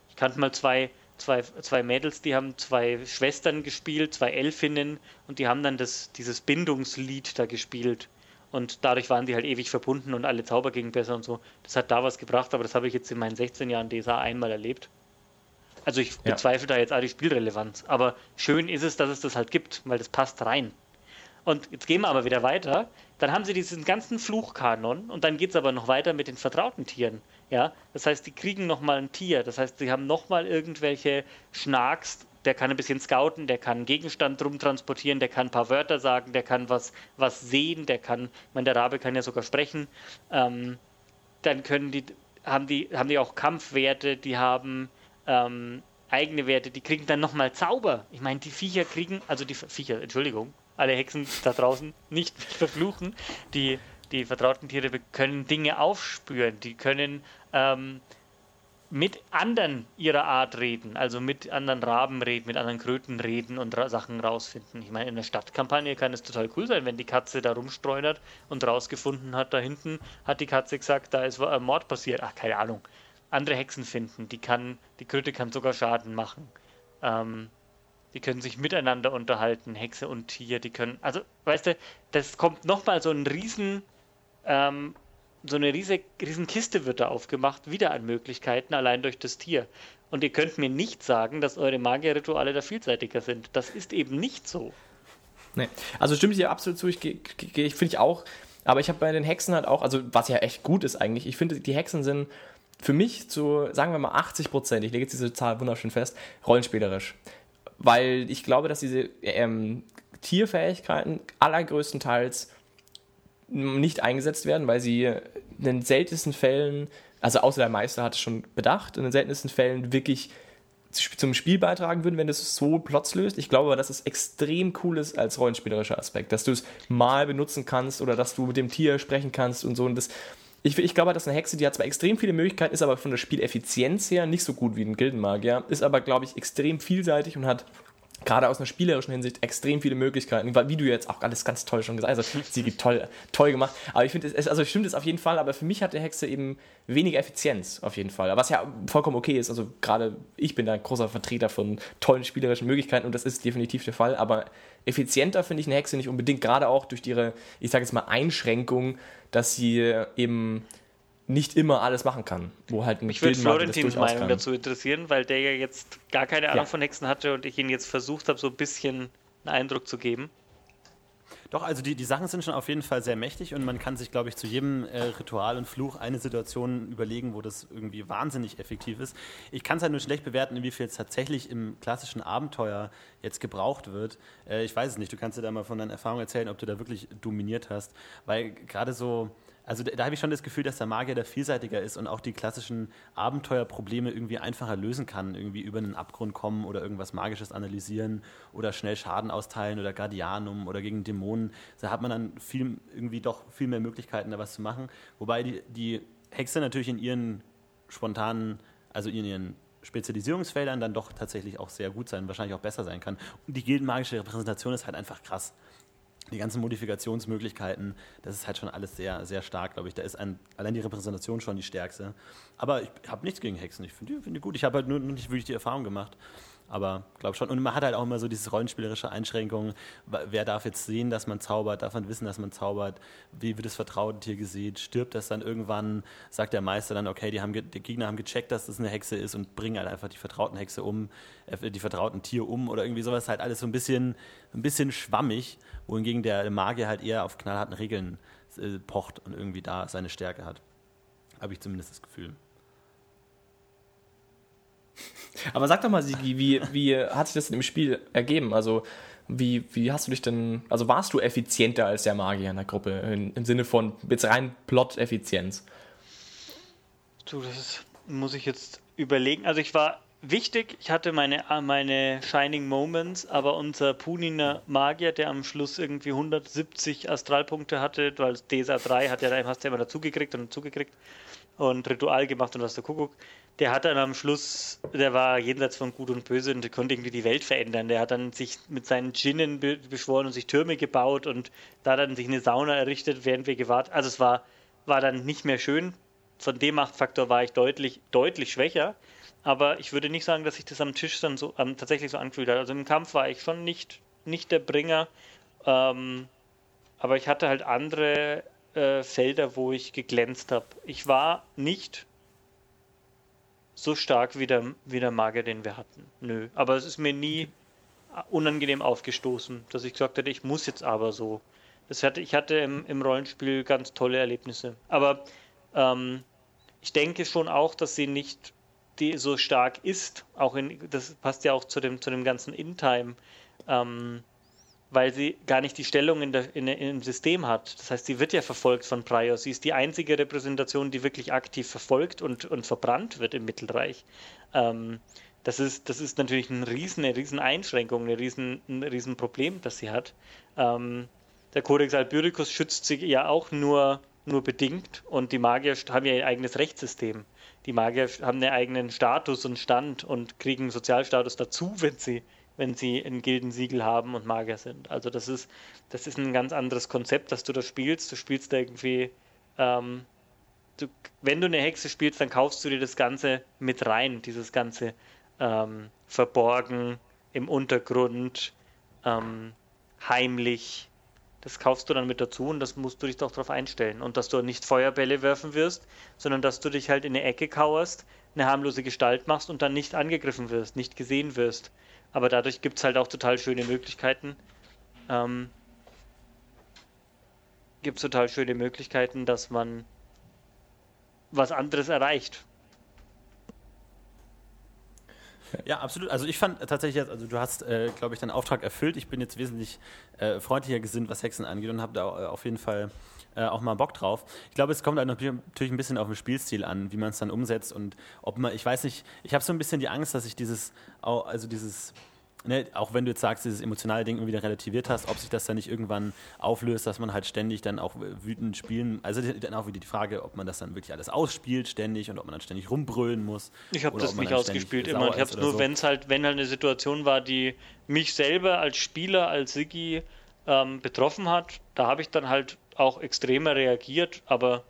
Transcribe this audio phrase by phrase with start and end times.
[0.09, 0.91] Ich kannte mal zwei
[1.21, 4.99] zwei, zwei Mädels, die haben zwei Schwestern gespielt, zwei Elfinnen
[5.29, 8.09] und die haben dann das, dieses Bindungslied da gespielt.
[8.53, 11.39] Und dadurch waren die halt ewig verbunden und alle Zauber gingen besser und so.
[11.63, 14.19] Das hat da was gebracht, aber das habe ich jetzt in meinen 16 Jahren DSA
[14.19, 14.89] einmal erlebt.
[15.85, 16.33] Also ich ja.
[16.33, 17.85] bezweifle da jetzt auch die Spielrelevanz.
[17.87, 20.73] Aber schön ist es, dass es das halt gibt, weil das passt rein.
[21.45, 22.89] Und jetzt gehen wir aber wieder weiter.
[23.19, 26.37] Dann haben sie diesen ganzen Fluchkanon und dann geht es aber noch weiter mit den
[26.37, 27.23] vertrauten Tieren.
[27.51, 29.43] Ja, das heißt, die kriegen nochmal ein Tier.
[29.43, 32.27] Das heißt, sie haben nochmal irgendwelche Schnarks.
[32.45, 35.69] Der kann ein bisschen scouten, der kann einen Gegenstand drum transportieren, der kann ein paar
[35.69, 39.43] Wörter sagen, der kann was, was sehen, der kann, meine, der Rabe kann ja sogar
[39.43, 39.89] sprechen.
[40.31, 40.79] Ähm,
[41.43, 42.07] dann können die,
[42.45, 44.89] haben die, haben die auch Kampfwerte, die haben
[45.27, 48.07] ähm, eigene Werte, die kriegen dann nochmal Zauber.
[48.11, 53.15] Ich meine, die Viecher kriegen, also die Viecher, Entschuldigung, alle Hexen da draußen nicht verfluchen,
[53.53, 53.79] die,
[54.13, 58.01] die vertrauten Tiere können Dinge aufspüren, die können ähm,
[58.91, 63.77] mit anderen ihrer Art reden, also mit anderen Raben reden, mit anderen Kröten reden und
[63.77, 64.83] ra Sachen rausfinden.
[64.83, 68.21] Ich meine, in der Stadtkampagne kann es total cool sein, wenn die Katze da rumstreunert
[68.49, 72.21] und rausgefunden hat, da hinten hat die Katze gesagt, da ist ein Mord passiert.
[72.25, 72.81] Ach, keine Ahnung.
[73.31, 76.49] Andere Hexen finden, die kann, die Kröte kann sogar Schaden machen.
[77.01, 77.49] Ähm,
[78.13, 81.77] die können sich miteinander unterhalten, Hexe und Tier, die können, also, weißt du,
[82.11, 83.85] das kommt nochmal so ein riesen
[84.45, 84.95] ähm,
[85.45, 89.67] so eine riesige, riesen Kiste wird da aufgemacht, wieder an Möglichkeiten, allein durch das Tier.
[90.11, 93.51] Und ihr könnt mir nicht sagen, dass eure Magierrituale da vielseitiger sind.
[93.53, 94.73] Das ist eben nicht so.
[95.55, 95.69] Nee.
[95.99, 98.25] Also stimme ich dir absolut zu, ich, ich finde ich auch.
[98.65, 101.27] Aber ich habe bei den Hexen halt auch, also was ja echt gut ist eigentlich,
[101.27, 102.29] ich finde, die Hexen sind
[102.81, 106.17] für mich zu, sagen wir mal 80 Prozent, ich lege jetzt diese Zahl wunderschön fest,
[106.47, 107.15] rollenspielerisch.
[107.79, 109.85] Weil ich glaube, dass diese ähm,
[110.21, 112.51] Tierfähigkeiten allergrößtenteils
[113.51, 115.21] nicht eingesetzt werden, weil sie in
[115.59, 116.89] den seltensten Fällen,
[117.21, 120.31] also außer der Meister hat es schon bedacht, in den seltensten Fällen wirklich
[120.93, 123.39] zum Spiel beitragen würden, wenn das so Plots löst.
[123.39, 127.27] Ich glaube aber, dass es extrem cool ist als rollenspielerischer Aspekt, dass du es mal
[127.27, 129.85] benutzen kannst oder dass du mit dem Tier sprechen kannst und so.
[129.85, 130.09] Und das,
[130.63, 133.13] ich, ich glaube, dass eine Hexe, die hat zwar extrem viele Möglichkeiten, ist aber von
[133.13, 137.37] der Spieleffizienz her nicht so gut wie ein Gildenmagier, ist aber, glaube ich, extrem vielseitig
[137.37, 137.65] und hat
[138.25, 141.83] gerade aus einer spielerischen Hinsicht extrem viele Möglichkeiten, wie du jetzt auch alles ganz toll
[141.83, 142.35] schon gesagt hast.
[142.35, 143.75] Also, sie toll, toll gemacht.
[143.93, 146.01] Aber ich finde, es, also stimmt es auf jeden Fall, aber für mich hat der
[146.01, 148.37] Hexe eben weniger Effizienz auf jeden Fall.
[148.37, 149.51] Was ja vollkommen okay ist.
[149.51, 153.45] Also gerade ich bin da ein großer Vertreter von tollen spielerischen Möglichkeiten und das ist
[153.45, 154.17] definitiv der Fall.
[154.17, 154.47] Aber
[154.85, 158.01] effizienter finde ich eine Hexe nicht unbedingt, gerade auch durch ihre, ich sage jetzt mal,
[158.01, 158.99] Einschränkung,
[159.31, 160.67] dass sie eben
[161.33, 162.51] nicht immer alles machen kann.
[162.69, 164.29] Wo halt ein Mich würde Florentins Meinung kann.
[164.29, 166.71] dazu interessieren, weil der ja jetzt gar keine Ahnung ja.
[166.71, 169.11] von Hexen hatte und ich ihn jetzt versucht habe, so ein bisschen
[169.45, 170.31] einen Eindruck zu geben.
[171.51, 173.97] Doch, also die, die Sachen sind schon auf jeden Fall sehr mächtig und man kann
[173.97, 178.09] sich, glaube ich, zu jedem äh, Ritual und Fluch eine Situation überlegen, wo das irgendwie
[178.09, 179.17] wahnsinnig effektiv ist.
[179.51, 183.93] Ich kann es halt nur schlecht bewerten, inwiefern es tatsächlich im klassischen Abenteuer jetzt gebraucht
[183.93, 184.17] wird.
[184.49, 185.13] Äh, ich weiß es nicht.
[185.13, 187.95] Du kannst dir da mal von deinen Erfahrungen erzählen, ob du da wirklich dominiert hast.
[188.27, 189.31] Weil gerade so
[189.71, 192.09] also da, da habe ich schon das Gefühl, dass der Magier da vielseitiger ist und
[192.09, 197.13] auch die klassischen Abenteuerprobleme irgendwie einfacher lösen kann, irgendwie über einen Abgrund kommen oder irgendwas
[197.13, 201.53] Magisches analysieren oder schnell Schaden austeilen oder Guardianum oder gegen Dämonen.
[201.81, 204.89] Da hat man dann viel, irgendwie doch viel mehr Möglichkeiten, da was zu machen.
[205.21, 206.01] Wobei die, die
[206.33, 207.45] Hexe natürlich in ihren
[207.87, 208.59] spontanen,
[208.93, 212.99] also in ihren Spezialisierungsfeldern dann doch tatsächlich auch sehr gut sein, wahrscheinlich auch besser sein
[212.99, 213.19] kann.
[213.47, 215.55] Und die gildenmagische Repräsentation ist halt einfach krass
[216.31, 219.95] die ganzen Modifikationsmöglichkeiten, das ist halt schon alles sehr, sehr stark, glaube ich.
[219.95, 222.15] Da ist ein, allein die Repräsentation schon die stärkste.
[222.57, 223.85] Aber ich habe nichts gegen Hexen.
[223.85, 224.57] Ich finde die, find die gut.
[224.57, 226.17] Ich habe halt nur, nur nicht wirklich die Erfahrung gemacht.
[226.71, 227.51] Aber glaube schon.
[227.51, 229.75] Und man hat halt auch immer so diese rollenspielerische Einschränkung.
[230.07, 231.83] Wer darf jetzt sehen, dass man zaubert?
[231.83, 233.01] Darf man wissen, dass man zaubert?
[233.33, 234.77] Wie wird das vertraute Tier gesehen?
[234.77, 236.05] Stirbt das dann irgendwann?
[236.31, 239.17] Sagt der Meister dann, okay, die, haben die Gegner haben gecheckt, dass das eine Hexe
[239.17, 241.11] ist und bringen halt einfach die vertrauten Hexe um,
[241.47, 243.29] äh, die vertrauten Tier um oder irgendwie sowas.
[243.29, 244.15] Halt alles so ein bisschen,
[244.55, 245.59] ein bisschen schwammig,
[245.89, 248.17] wohingegen der Magier halt eher auf knallharten Regeln
[248.59, 250.63] äh, pocht und irgendwie da seine Stärke hat.
[251.41, 252.37] Habe ich zumindest das Gefühl.
[255.53, 258.53] Aber sag doch mal, Sigi, wie, wie hat sich das denn im Spiel ergeben?
[258.53, 258.83] Also,
[259.29, 262.65] wie, wie hast du dich denn, also warst du effizienter als der Magier in der
[262.65, 265.65] Gruppe, in, im Sinne von jetzt rein Plot-Effizienz?
[267.27, 269.47] Du, das muss ich jetzt überlegen.
[269.47, 275.29] Also, ich war wichtig, ich hatte meine, meine Shining Moments, aber unser Puniner Magier, der
[275.29, 279.83] am Schluss irgendwie 170 Astralpunkte hatte, weil DSA 3 hat ja, hast du ja immer
[279.83, 280.93] dazugekriegt und dazugekriegt
[281.61, 283.13] und Ritual gemacht und was der Kuckuck
[283.61, 287.11] der hat dann am Schluss, der war jenseits von Gut und Böse und konnte irgendwie
[287.11, 287.89] die Welt verändern.
[287.89, 291.53] Der hat dann sich mit seinen Djinnen beschworen und sich Türme gebaut und
[291.83, 293.93] da dann sich eine Sauna errichtet, während wir gewartet.
[293.93, 294.45] Also es war,
[294.87, 295.93] war dann nicht mehr schön.
[296.39, 298.95] Von dem Machtfaktor war ich deutlich, deutlich schwächer.
[299.43, 302.19] Aber ich würde nicht sagen, dass sich das am Tisch dann so ähm, tatsächlich so
[302.19, 302.57] angefühlt hat.
[302.57, 305.07] Also im Kampf war ich schon nicht, nicht der Bringer.
[305.67, 306.29] Ähm,
[306.99, 308.43] aber ich hatte halt andere
[308.75, 310.67] äh, Felder, wo ich geglänzt habe.
[310.85, 312.07] Ich war nicht
[313.75, 316.05] so stark wie der, wie der Magier, den wir hatten.
[316.21, 316.49] Nö.
[316.55, 317.49] Aber es ist mir nie
[318.31, 321.41] unangenehm aufgestoßen, dass ich gesagt hätte, ich muss jetzt aber so.
[321.89, 324.77] Das hatte, ich hatte im, im Rollenspiel ganz tolle Erlebnisse.
[324.89, 325.25] Aber
[325.75, 326.23] ähm,
[326.83, 328.53] ich denke schon auch, dass sie nicht
[328.99, 330.25] die so stark ist.
[330.37, 333.17] Auch in, das passt ja auch zu dem, zu dem ganzen In-Time.
[333.67, 334.23] Ähm,
[334.91, 337.79] weil sie gar nicht die Stellung in der, in, im System hat.
[337.79, 339.37] Das heißt, sie wird ja verfolgt von Prior.
[339.37, 344.05] Sie ist die einzige Repräsentation, die wirklich aktiv verfolgt und, und verbrannt wird im Mittelreich.
[344.53, 345.01] Ähm,
[345.45, 349.61] das, ist, das ist natürlich ein riesen, eine riesen Einschränkung, eine riesen, ein riesen Problem,
[349.63, 350.13] das sie hat.
[350.57, 351.09] Ähm,
[351.55, 356.15] der Codex Albyricus schützt sie ja auch nur nur bedingt und die Magier haben ja
[356.15, 357.25] ihr eigenes Rechtssystem.
[357.67, 362.23] Die Magier haben einen eigenen Status und Stand und kriegen Sozialstatus dazu, wenn sie,
[362.61, 364.91] wenn sie ein Gildensiegel haben und Magier sind.
[364.91, 365.51] Also das ist,
[365.89, 368.13] das ist ein ganz anderes Konzept, dass du da spielst.
[368.13, 369.11] Du spielst da irgendwie,
[369.57, 370.05] ähm,
[370.77, 370.87] du,
[371.23, 374.93] wenn du eine Hexe spielst, dann kaufst du dir das Ganze mit rein, dieses ganze
[375.41, 376.99] ähm, verborgen
[377.33, 378.53] im Untergrund,
[379.07, 379.55] ähm,
[380.07, 380.91] heimlich.
[381.41, 384.03] Das kaufst du dann mit dazu und das musst du dich doch darauf einstellen.
[384.03, 385.87] Und dass du nicht Feuerbälle werfen wirst,
[386.19, 388.05] sondern dass du dich halt in eine Ecke kauerst,
[388.35, 391.71] eine harmlose Gestalt machst und dann nicht angegriffen wirst, nicht gesehen wirst.
[392.13, 394.37] Aber dadurch gibt es halt auch total schöne Möglichkeiten.
[395.09, 395.51] Ähm,
[397.83, 399.85] gibt es total schöne Möglichkeiten, dass man
[401.31, 402.45] was anderes erreicht.
[405.65, 406.11] Ja, absolut.
[406.11, 408.97] Also ich fand tatsächlich also du hast, äh, glaube ich, deinen Auftrag erfüllt.
[408.97, 409.79] Ich bin jetzt wesentlich
[410.19, 412.91] äh, freundlicher gesinnt, was Hexen angeht und habe da äh, auf jeden Fall
[413.37, 414.25] äh, auch mal Bock drauf.
[414.49, 417.19] Ich glaube, es kommt halt natürlich ein bisschen auf den Spielstil an, wie man es
[417.19, 420.15] dann umsetzt und ob man, ich weiß nicht, ich habe so ein bisschen die Angst,
[420.15, 420.73] dass ich dieses,
[421.03, 421.95] also dieses
[422.45, 425.31] ne, auch wenn du jetzt sagst, dieses emotionale Ding irgendwie wieder relativiert hast, ob sich
[425.31, 429.55] das dann nicht irgendwann auflöst, dass man halt ständig dann auch wütend spielen, also dann
[429.55, 432.33] auch wieder die Frage, ob man das dann wirklich alles ausspielt ständig und ob man
[432.33, 433.53] dann ständig rumbrüllen muss.
[433.73, 435.09] Ich habe das nicht ausgespielt immer.
[435.09, 435.59] Ich habe es nur, so.
[435.59, 437.55] wenn es halt, wenn halt eine Situation war, die
[437.87, 440.03] mich selber als Spieler, als Siggi
[440.47, 444.65] ähm, betroffen hat, da habe ich dann halt auch extremer reagiert, aber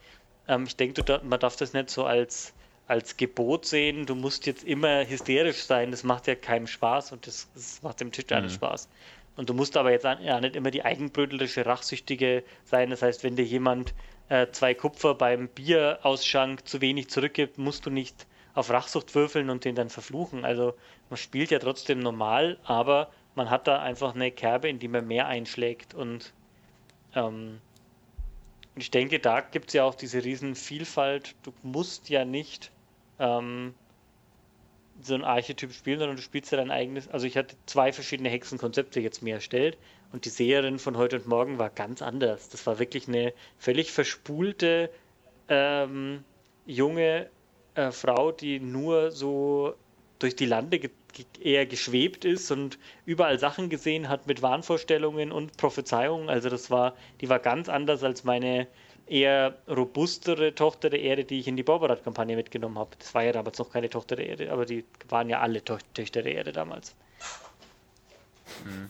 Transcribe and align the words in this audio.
ähm, 0.48 0.64
ich 0.66 0.76
denke, 0.76 1.20
man 1.22 1.40
darf 1.40 1.56
das 1.56 1.72
nicht 1.72 1.90
so 1.90 2.04
als 2.04 2.52
als 2.86 3.16
Gebot 3.16 3.66
sehen, 3.66 4.04
du 4.04 4.16
musst 4.16 4.46
jetzt 4.46 4.64
immer 4.64 5.06
hysterisch 5.06 5.62
sein, 5.62 5.92
das 5.92 6.02
macht 6.02 6.26
ja 6.26 6.34
keinem 6.34 6.66
Spaß 6.66 7.12
und 7.12 7.24
das, 7.24 7.48
das 7.54 7.80
macht 7.84 8.00
dem 8.00 8.10
Tisch 8.10 8.24
mhm. 8.28 8.42
nicht 8.42 8.54
Spaß. 8.54 8.88
Und 9.36 9.48
du 9.48 9.54
musst 9.54 9.76
aber 9.76 9.92
jetzt 9.92 10.02
ja 10.04 10.40
nicht 10.40 10.56
immer 10.56 10.72
die 10.72 10.84
eigenbrötlerische 10.84 11.64
Rachsüchtige 11.64 12.42
sein. 12.64 12.90
Das 12.90 13.02
heißt, 13.02 13.22
wenn 13.22 13.36
dir 13.36 13.44
jemand 13.44 13.94
äh, 14.28 14.48
zwei 14.50 14.74
Kupfer 14.74 15.14
beim 15.14 15.48
Bierausschank 15.48 16.66
zu 16.66 16.80
wenig 16.80 17.08
zurückgibt, 17.10 17.58
musst 17.58 17.86
du 17.86 17.90
nicht 17.90 18.26
auf 18.54 18.70
Rachsucht 18.70 19.14
würfeln 19.14 19.50
und 19.50 19.64
den 19.64 19.76
dann 19.76 19.88
verfluchen. 19.88 20.44
Also 20.44 20.74
man 21.10 21.16
spielt 21.16 21.52
ja 21.52 21.60
trotzdem 21.60 22.00
normal, 22.00 22.58
aber 22.64 23.12
man 23.36 23.50
hat 23.50 23.68
da 23.68 23.80
einfach 23.80 24.16
eine 24.16 24.32
Kerbe, 24.32 24.68
in 24.68 24.80
die 24.80 24.88
man 24.88 25.06
mehr 25.06 25.28
einschlägt. 25.28 25.94
Und 25.94 26.32
ähm, 27.14 27.60
ich 28.76 28.90
denke, 28.90 29.18
da 29.18 29.40
gibt 29.40 29.68
es 29.68 29.74
ja 29.74 29.84
auch 29.84 29.94
diese 29.94 30.24
riesen 30.24 30.54
Vielfalt. 30.54 31.34
Du 31.42 31.52
musst 31.62 32.08
ja 32.08 32.24
nicht 32.24 32.70
ähm, 33.18 33.74
so 35.02 35.14
ein 35.14 35.24
Archetyp 35.24 35.72
spielen, 35.72 35.98
sondern 35.98 36.16
du 36.16 36.22
spielst 36.22 36.52
ja 36.52 36.58
dein 36.58 36.70
eigenes. 36.70 37.08
Also 37.08 37.26
ich 37.26 37.36
hatte 37.36 37.56
zwei 37.66 37.92
verschiedene 37.92 38.28
Hexenkonzepte 38.28 39.00
jetzt 39.00 39.22
mir 39.22 39.34
erstellt 39.34 39.76
und 40.12 40.24
die 40.24 40.30
Seherin 40.30 40.78
von 40.78 40.96
heute 40.96 41.16
und 41.16 41.26
morgen 41.26 41.58
war 41.58 41.70
ganz 41.70 42.02
anders. 42.02 42.48
Das 42.48 42.66
war 42.66 42.78
wirklich 42.78 43.08
eine 43.08 43.32
völlig 43.58 43.92
verspulte 43.92 44.90
ähm, 45.48 46.24
junge 46.66 47.28
äh, 47.74 47.90
Frau, 47.90 48.32
die 48.32 48.60
nur 48.60 49.10
so 49.10 49.74
durch 50.18 50.36
die 50.36 50.46
Lande 50.46 50.78
ge 50.78 50.90
eher 51.42 51.66
geschwebt 51.66 52.24
ist 52.24 52.50
und 52.50 52.78
überall 53.04 53.38
Sachen 53.38 53.68
gesehen 53.68 54.08
hat 54.08 54.26
mit 54.26 54.42
Wahnvorstellungen 54.42 55.32
und 55.32 55.56
Prophezeiungen. 55.56 56.28
Also 56.28 56.48
das 56.48 56.70
war, 56.70 56.94
die 57.20 57.28
war 57.28 57.38
ganz 57.38 57.68
anders 57.68 58.02
als 58.02 58.24
meine 58.24 58.66
eher 59.06 59.54
robustere 59.68 60.54
Tochter 60.54 60.88
der 60.88 61.00
Erde, 61.00 61.24
die 61.24 61.40
ich 61.40 61.48
in 61.48 61.56
die 61.56 61.64
Borberat-Kampagne 61.64 62.36
mitgenommen 62.36 62.78
habe. 62.78 62.90
Das 62.98 63.12
war 63.14 63.24
ja 63.24 63.32
damals 63.32 63.58
noch 63.58 63.70
keine 63.70 63.90
Tochter 63.90 64.16
der 64.16 64.26
Erde, 64.26 64.52
aber 64.52 64.64
die 64.66 64.84
waren 65.08 65.28
ja 65.28 65.40
alle 65.40 65.64
to 65.64 65.78
Töchter 65.94 66.22
der 66.22 66.34
Erde 66.34 66.52
damals. 66.52 66.94
Mhm. 68.64 68.88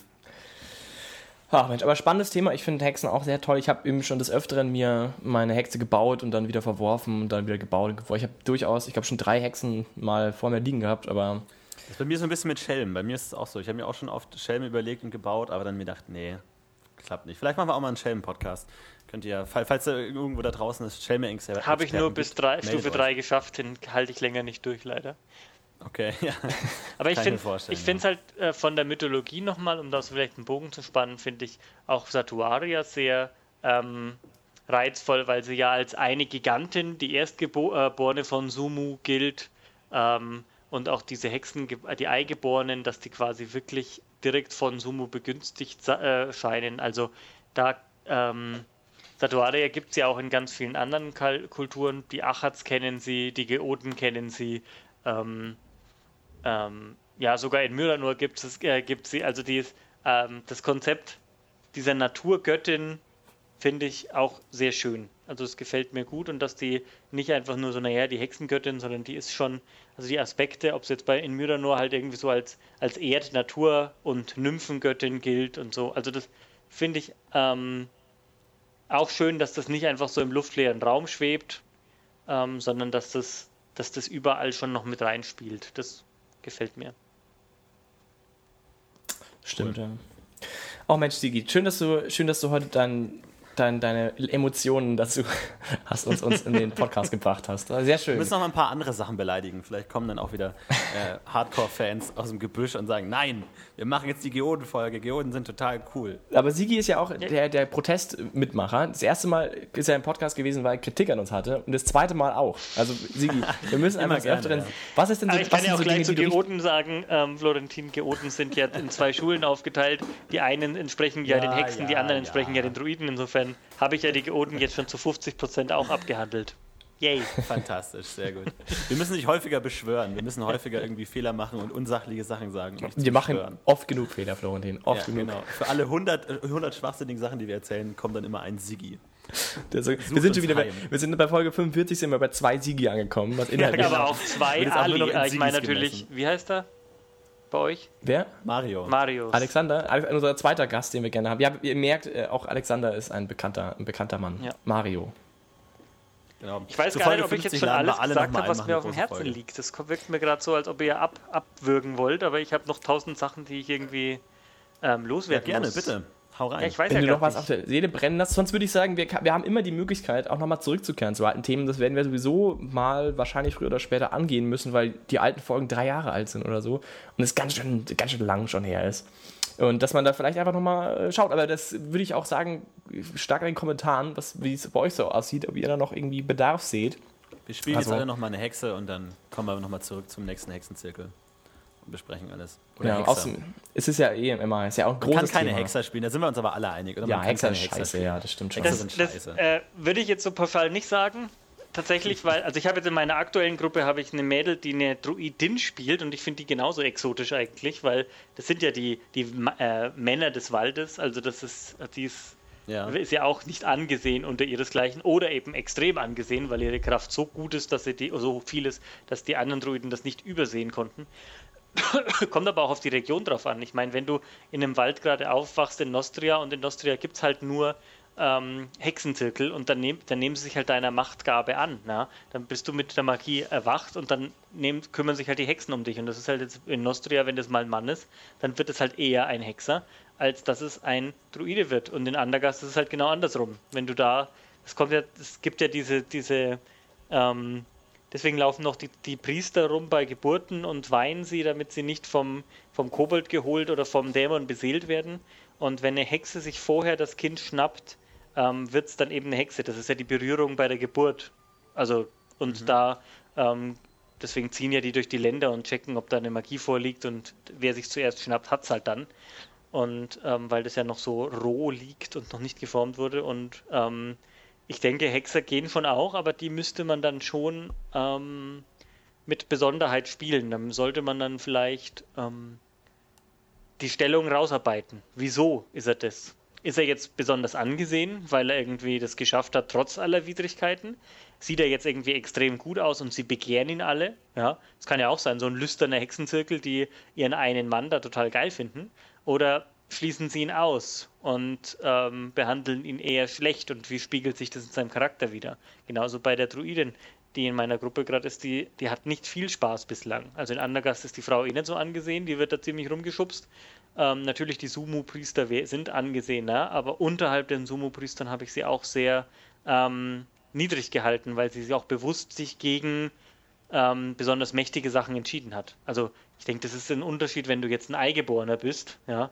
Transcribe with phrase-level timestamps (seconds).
[1.53, 2.53] Ach Mensch, aber spannendes Thema.
[2.53, 3.59] Ich finde Hexen auch sehr toll.
[3.59, 7.29] Ich habe eben schon des Öfteren mir meine Hexe gebaut und dann wieder verworfen und
[7.31, 7.97] dann wieder gebaut.
[8.15, 11.43] Ich habe durchaus, ich glaube schon drei Hexen mal vor mir liegen gehabt, aber.
[11.91, 12.95] Das ist bei mir so ein bisschen mit Schelmen.
[12.95, 13.59] Bei mir ist es auch so.
[13.59, 16.39] Ich habe mir auch schon oft Schelme überlegt und gebaut, aber dann mir gedacht, nee,
[16.97, 17.37] klappt nicht.
[17.37, 18.69] Vielleicht machen wir auch mal einen Schelmen-Podcast.
[19.09, 22.63] Könnt ihr, falls da irgendwo da draußen ist, Schelme Inks Habe ich nur bis drei,
[22.63, 25.17] Stufe 3 geschafft, den halte ich länger nicht durch, leider.
[25.85, 26.33] Okay, ja.
[26.99, 27.41] Aber ich finde
[27.97, 31.19] es halt äh, von der Mythologie nochmal, um da so vielleicht einen Bogen zu spannen,
[31.19, 33.33] finde ich auch Satuaria sehr
[33.65, 34.17] ähm,
[34.69, 39.51] reizvoll, weil sie ja als eine Gigantin, die Erstgeborene von Sumu gilt
[39.91, 41.69] ähm, und auch diese Hexen,
[41.99, 46.81] die Eigeborenen, dass die quasi wirklich direkt von Sumu begünstigt äh, scheinen.
[46.81, 47.11] Also
[47.55, 48.65] da ähm,
[49.19, 51.13] Satuaria gibt es ja auch in ganz vielen anderen
[51.51, 52.05] Kulturen.
[52.11, 54.63] Die Achats kennen sie, die Geoten kennen sie.
[55.05, 55.57] Ähm,
[56.45, 59.25] ähm, ja, sogar in Myranur gibt es äh, sie.
[59.25, 59.65] Also die,
[60.05, 61.19] ähm, das Konzept
[61.75, 62.99] dieser Naturgöttin
[63.59, 65.11] finde ich auch sehr schön.
[65.31, 68.81] Also es gefällt mir gut und dass die nicht einfach nur so, naja, die Hexengöttin,
[68.81, 69.61] sondern die ist schon,
[69.97, 73.33] also die Aspekte, ob es jetzt bei in Myranur halt irgendwie so als, als Erd-,
[73.33, 75.93] Natur- und Nymphengöttin gilt und so.
[75.93, 76.29] Also das
[76.69, 77.89] finde ich ähm,
[78.89, 81.63] auch schön, dass das nicht einfach so im luftleeren Raum schwebt,
[82.27, 85.79] ähm, sondern dass das, dass das überall schon noch mit reinspielt.
[85.79, 86.03] Das
[86.43, 86.93] gefällt mir.
[89.45, 89.85] Stimmt, cool.
[89.85, 90.49] ja.
[90.89, 93.23] Oh Mensch, Sigi, schön, dass du, schön, dass du heute dein
[93.61, 95.23] dein, deine Emotionen dazu
[95.85, 97.69] hast uns, uns in den Podcast gebracht hast.
[97.69, 98.15] Sehr schön.
[98.15, 99.63] Wir müssen noch mal ein paar andere Sachen beleidigen.
[99.63, 103.45] Vielleicht kommen dann auch wieder äh, Hardcore-Fans aus dem Gebüsch und sagen, nein,
[103.81, 105.01] wir machen jetzt die Geoden-Folge.
[105.01, 106.19] Geoden sind total cool.
[106.35, 108.89] Aber Sigi ist ja auch der, der Protestmitmacher.
[108.89, 111.63] Das erste Mal ist er im Podcast gewesen, weil er Kritik an uns hatte.
[111.63, 112.59] Und das zweite Mal auch.
[112.77, 114.59] Also Sigi, wir müssen einfach gerne, öfteren...
[114.59, 114.67] Ja.
[114.97, 117.07] Was ist denn so, Aber ich kann ja auch so gleich Dinge, zu Geoden sagen,
[117.09, 120.03] ähm, Florentin, Geoden sind ja in zwei Schulen aufgeteilt.
[120.31, 123.09] Die einen entsprechen ja, ja den Hexen, ja, die anderen entsprechen ja den Druiden.
[123.09, 126.55] Insofern habe ich ja die Geoden jetzt schon zu 50% auch abgehandelt.
[127.01, 127.21] Yay.
[127.49, 128.45] Fantastisch, sehr gut.
[128.89, 130.15] Wir müssen dich häufiger beschwören.
[130.15, 132.77] Wir müssen häufiger irgendwie Fehler machen und unsachliche Sachen sagen.
[132.85, 134.81] Um wir machen oft genug Fehler, Florentin.
[134.85, 135.29] Oft ja, genug.
[135.29, 135.43] Genau.
[135.47, 138.99] Für alle 100, 100 schwachsinnigen Sachen, die wir erzählen, kommt dann immer ein Sigi.
[139.73, 142.59] So, wir sind schon wieder bei, wir sind bei Folge 45 sind wir bei zwei
[142.59, 143.87] Siegi angekommen, was inhaltlich.
[143.87, 145.03] aber auch zwei Ali.
[145.29, 146.17] Ich meine natürlich, gemessen.
[146.17, 146.65] wie heißt er
[147.51, 147.91] bei euch?
[148.03, 148.27] Wer?
[148.45, 148.87] Mario.
[148.87, 149.33] Marius.
[149.33, 151.41] Alexander, Ale- unser zweiter Gast, den wir gerne haben.
[151.41, 154.43] Ja, ihr merkt, äh, auch Alexander ist ein bekannter, ein bekannter Mann.
[154.43, 154.51] Ja.
[154.65, 155.13] Mario.
[156.41, 156.63] Genau.
[156.69, 158.79] Ich weiß gar nicht, ob ich jetzt 50 schon alles alle gesagt habe, was mir
[158.79, 159.31] auf dem Herzen Folge.
[159.31, 159.59] liegt.
[159.59, 162.79] Das wirkt mir gerade so, als ob ihr ab, abwürgen wollt, aber ich habe noch
[162.79, 164.21] tausend Sachen, die ich irgendwie
[164.83, 165.75] ähm, Ja, loswerden gerne, muss.
[165.75, 166.03] bitte.
[166.39, 166.63] Hau rein.
[166.63, 167.41] Ja, ich weiß Wenn ja du noch was nicht.
[167.41, 170.31] auf der Seele brennen hast, sonst würde ich sagen, wir, wir haben immer die Möglichkeit,
[170.31, 171.67] auch nochmal zurückzukehren zu alten Themen.
[171.67, 175.69] Das werden wir sowieso mal wahrscheinlich früher oder später angehen müssen, weil die alten Folgen
[175.69, 176.77] drei Jahre alt sind oder so
[177.19, 179.07] und es ganz schön, ganz schön lang schon her ist.
[179.61, 181.33] Und dass man da vielleicht einfach nochmal schaut.
[181.33, 182.63] Aber das würde ich auch sagen,
[183.15, 185.93] stark in den Kommentaren, was, wie es bei euch so aussieht, ob ihr da noch
[185.93, 186.97] irgendwie Bedarf seht.
[187.47, 190.25] Wir spielen Also- jetzt alle nochmal eine Hexe und dann kommen wir nochmal zurück zum
[190.25, 191.07] nächsten Hexenzirkel
[191.85, 192.59] und besprechen alles.
[192.79, 193.11] Oder Ja, Hexer.
[193.11, 195.59] außen, es ist ja eh immer, ist ja auch ein Man kann großes keine Thema.
[195.61, 196.97] Hexer spielen, da sind wir uns aber alle einig.
[196.97, 197.07] Oder?
[197.09, 198.05] Ja, Hexer ist scheiße, spielen.
[198.05, 198.63] ja, das stimmt schon.
[198.63, 199.39] Hexer Das, sind das scheiße.
[199.39, 201.29] äh, würde ich jetzt so pauschal nicht sagen.
[201.73, 204.75] Tatsächlich, weil, also ich habe jetzt in meiner aktuellen Gruppe habe ich eine Mädel, die
[204.75, 209.01] eine Druidin spielt und ich finde die genauso exotisch eigentlich, weil das sind ja die,
[209.15, 212.37] die äh, Männer des Waldes, also das ist, die ist,
[212.67, 212.89] Ja.
[212.89, 217.25] ist ja auch nicht angesehen unter ihresgleichen oder eben extrem angesehen, weil ihre Kraft so
[217.25, 220.73] gut ist, dass sie die, so viel ist, dass die anderen Druiden das nicht übersehen
[220.73, 221.07] konnten.
[222.31, 223.63] Kommt aber auch auf die Region drauf an.
[223.63, 224.21] Ich meine, wenn du
[224.51, 227.77] in einem Wald gerade aufwachst in Nostria und in Nostria gibt es halt nur
[228.21, 231.81] ähm, Hexenzirkel und dann, nehm, dann nehmen sie sich halt deiner Machtgabe an.
[231.87, 232.09] Na?
[232.31, 235.73] Dann bist du mit der Magie erwacht und dann nehmen, kümmern sich halt die Hexen
[235.73, 235.99] um dich.
[235.99, 238.07] Und das ist halt jetzt in Nostria, wenn das mal ein Mann ist,
[238.41, 239.85] dann wird es halt eher ein Hexer,
[240.19, 241.89] als dass es ein Druide wird.
[241.89, 243.59] Und in Andergast ist es halt genau andersrum.
[243.73, 244.29] Wenn du da,
[244.67, 246.59] es kommt ja, es gibt ja diese, diese
[247.11, 247.65] ähm,
[248.13, 252.09] Deswegen laufen noch die, die Priester rum bei Geburten und weinen sie, damit sie nicht
[252.09, 252.43] vom,
[252.73, 255.21] vom Kobold geholt oder vom Dämon beseelt werden.
[255.61, 257.97] Und wenn eine Hexe sich vorher das Kind schnappt,
[258.37, 259.63] ähm, wird es dann eben eine Hexe.
[259.63, 261.33] Das ist ja die Berührung bei der Geburt.
[261.75, 262.09] Also,
[262.39, 263.01] und da,
[263.37, 263.75] ähm,
[264.21, 267.35] deswegen ziehen ja die durch die Länder und checken, ob da eine Magie vorliegt und
[267.59, 269.07] wer sich zuerst schnappt, hat es halt dann.
[269.73, 273.23] Und ähm, weil das ja noch so roh liegt und noch nicht geformt wurde.
[273.23, 274.17] Und ähm,
[274.67, 278.65] ich denke, Hexer gehen schon auch, aber die müsste man dann schon ähm,
[279.27, 280.51] mit Besonderheit spielen.
[280.51, 282.59] Dann sollte man dann vielleicht ähm,
[283.81, 285.03] die Stellung rausarbeiten.
[285.15, 286.35] Wieso ist er das?
[286.63, 290.97] Ist er jetzt besonders angesehen, weil er irgendwie das geschafft hat, trotz aller Widrigkeiten?
[291.39, 294.15] Sieht er jetzt irgendwie extrem gut aus und sie begehren ihn alle?
[294.37, 298.01] Ja, das kann ja auch sein, so ein lüsterner Hexenzirkel, die ihren einen Mann da
[298.01, 298.91] total geil finden.
[299.25, 304.51] Oder schließen sie ihn aus und ähm, behandeln ihn eher schlecht und wie spiegelt sich
[304.51, 305.57] das in seinem Charakter wieder?
[305.87, 306.95] Genauso bei der Druidin,
[307.37, 310.31] die in meiner Gruppe gerade ist, die, die hat nicht viel Spaß bislang.
[310.35, 313.49] Also in Andergast ist die Frau eh nicht so angesehen, die wird da ziemlich rumgeschubst.
[314.01, 319.27] Ähm, natürlich die Sumu-Priester sind angesehener, aber unterhalb den Sumu-Priestern habe ich sie auch sehr
[319.67, 320.25] ähm,
[320.55, 323.11] niedrig gehalten, weil sie sich auch bewusst sich gegen
[323.71, 325.77] ähm, besonders mächtige Sachen entschieden hat.
[325.85, 329.29] Also ich denke, das ist ein Unterschied, wenn du jetzt ein Eingeborener bist, ja,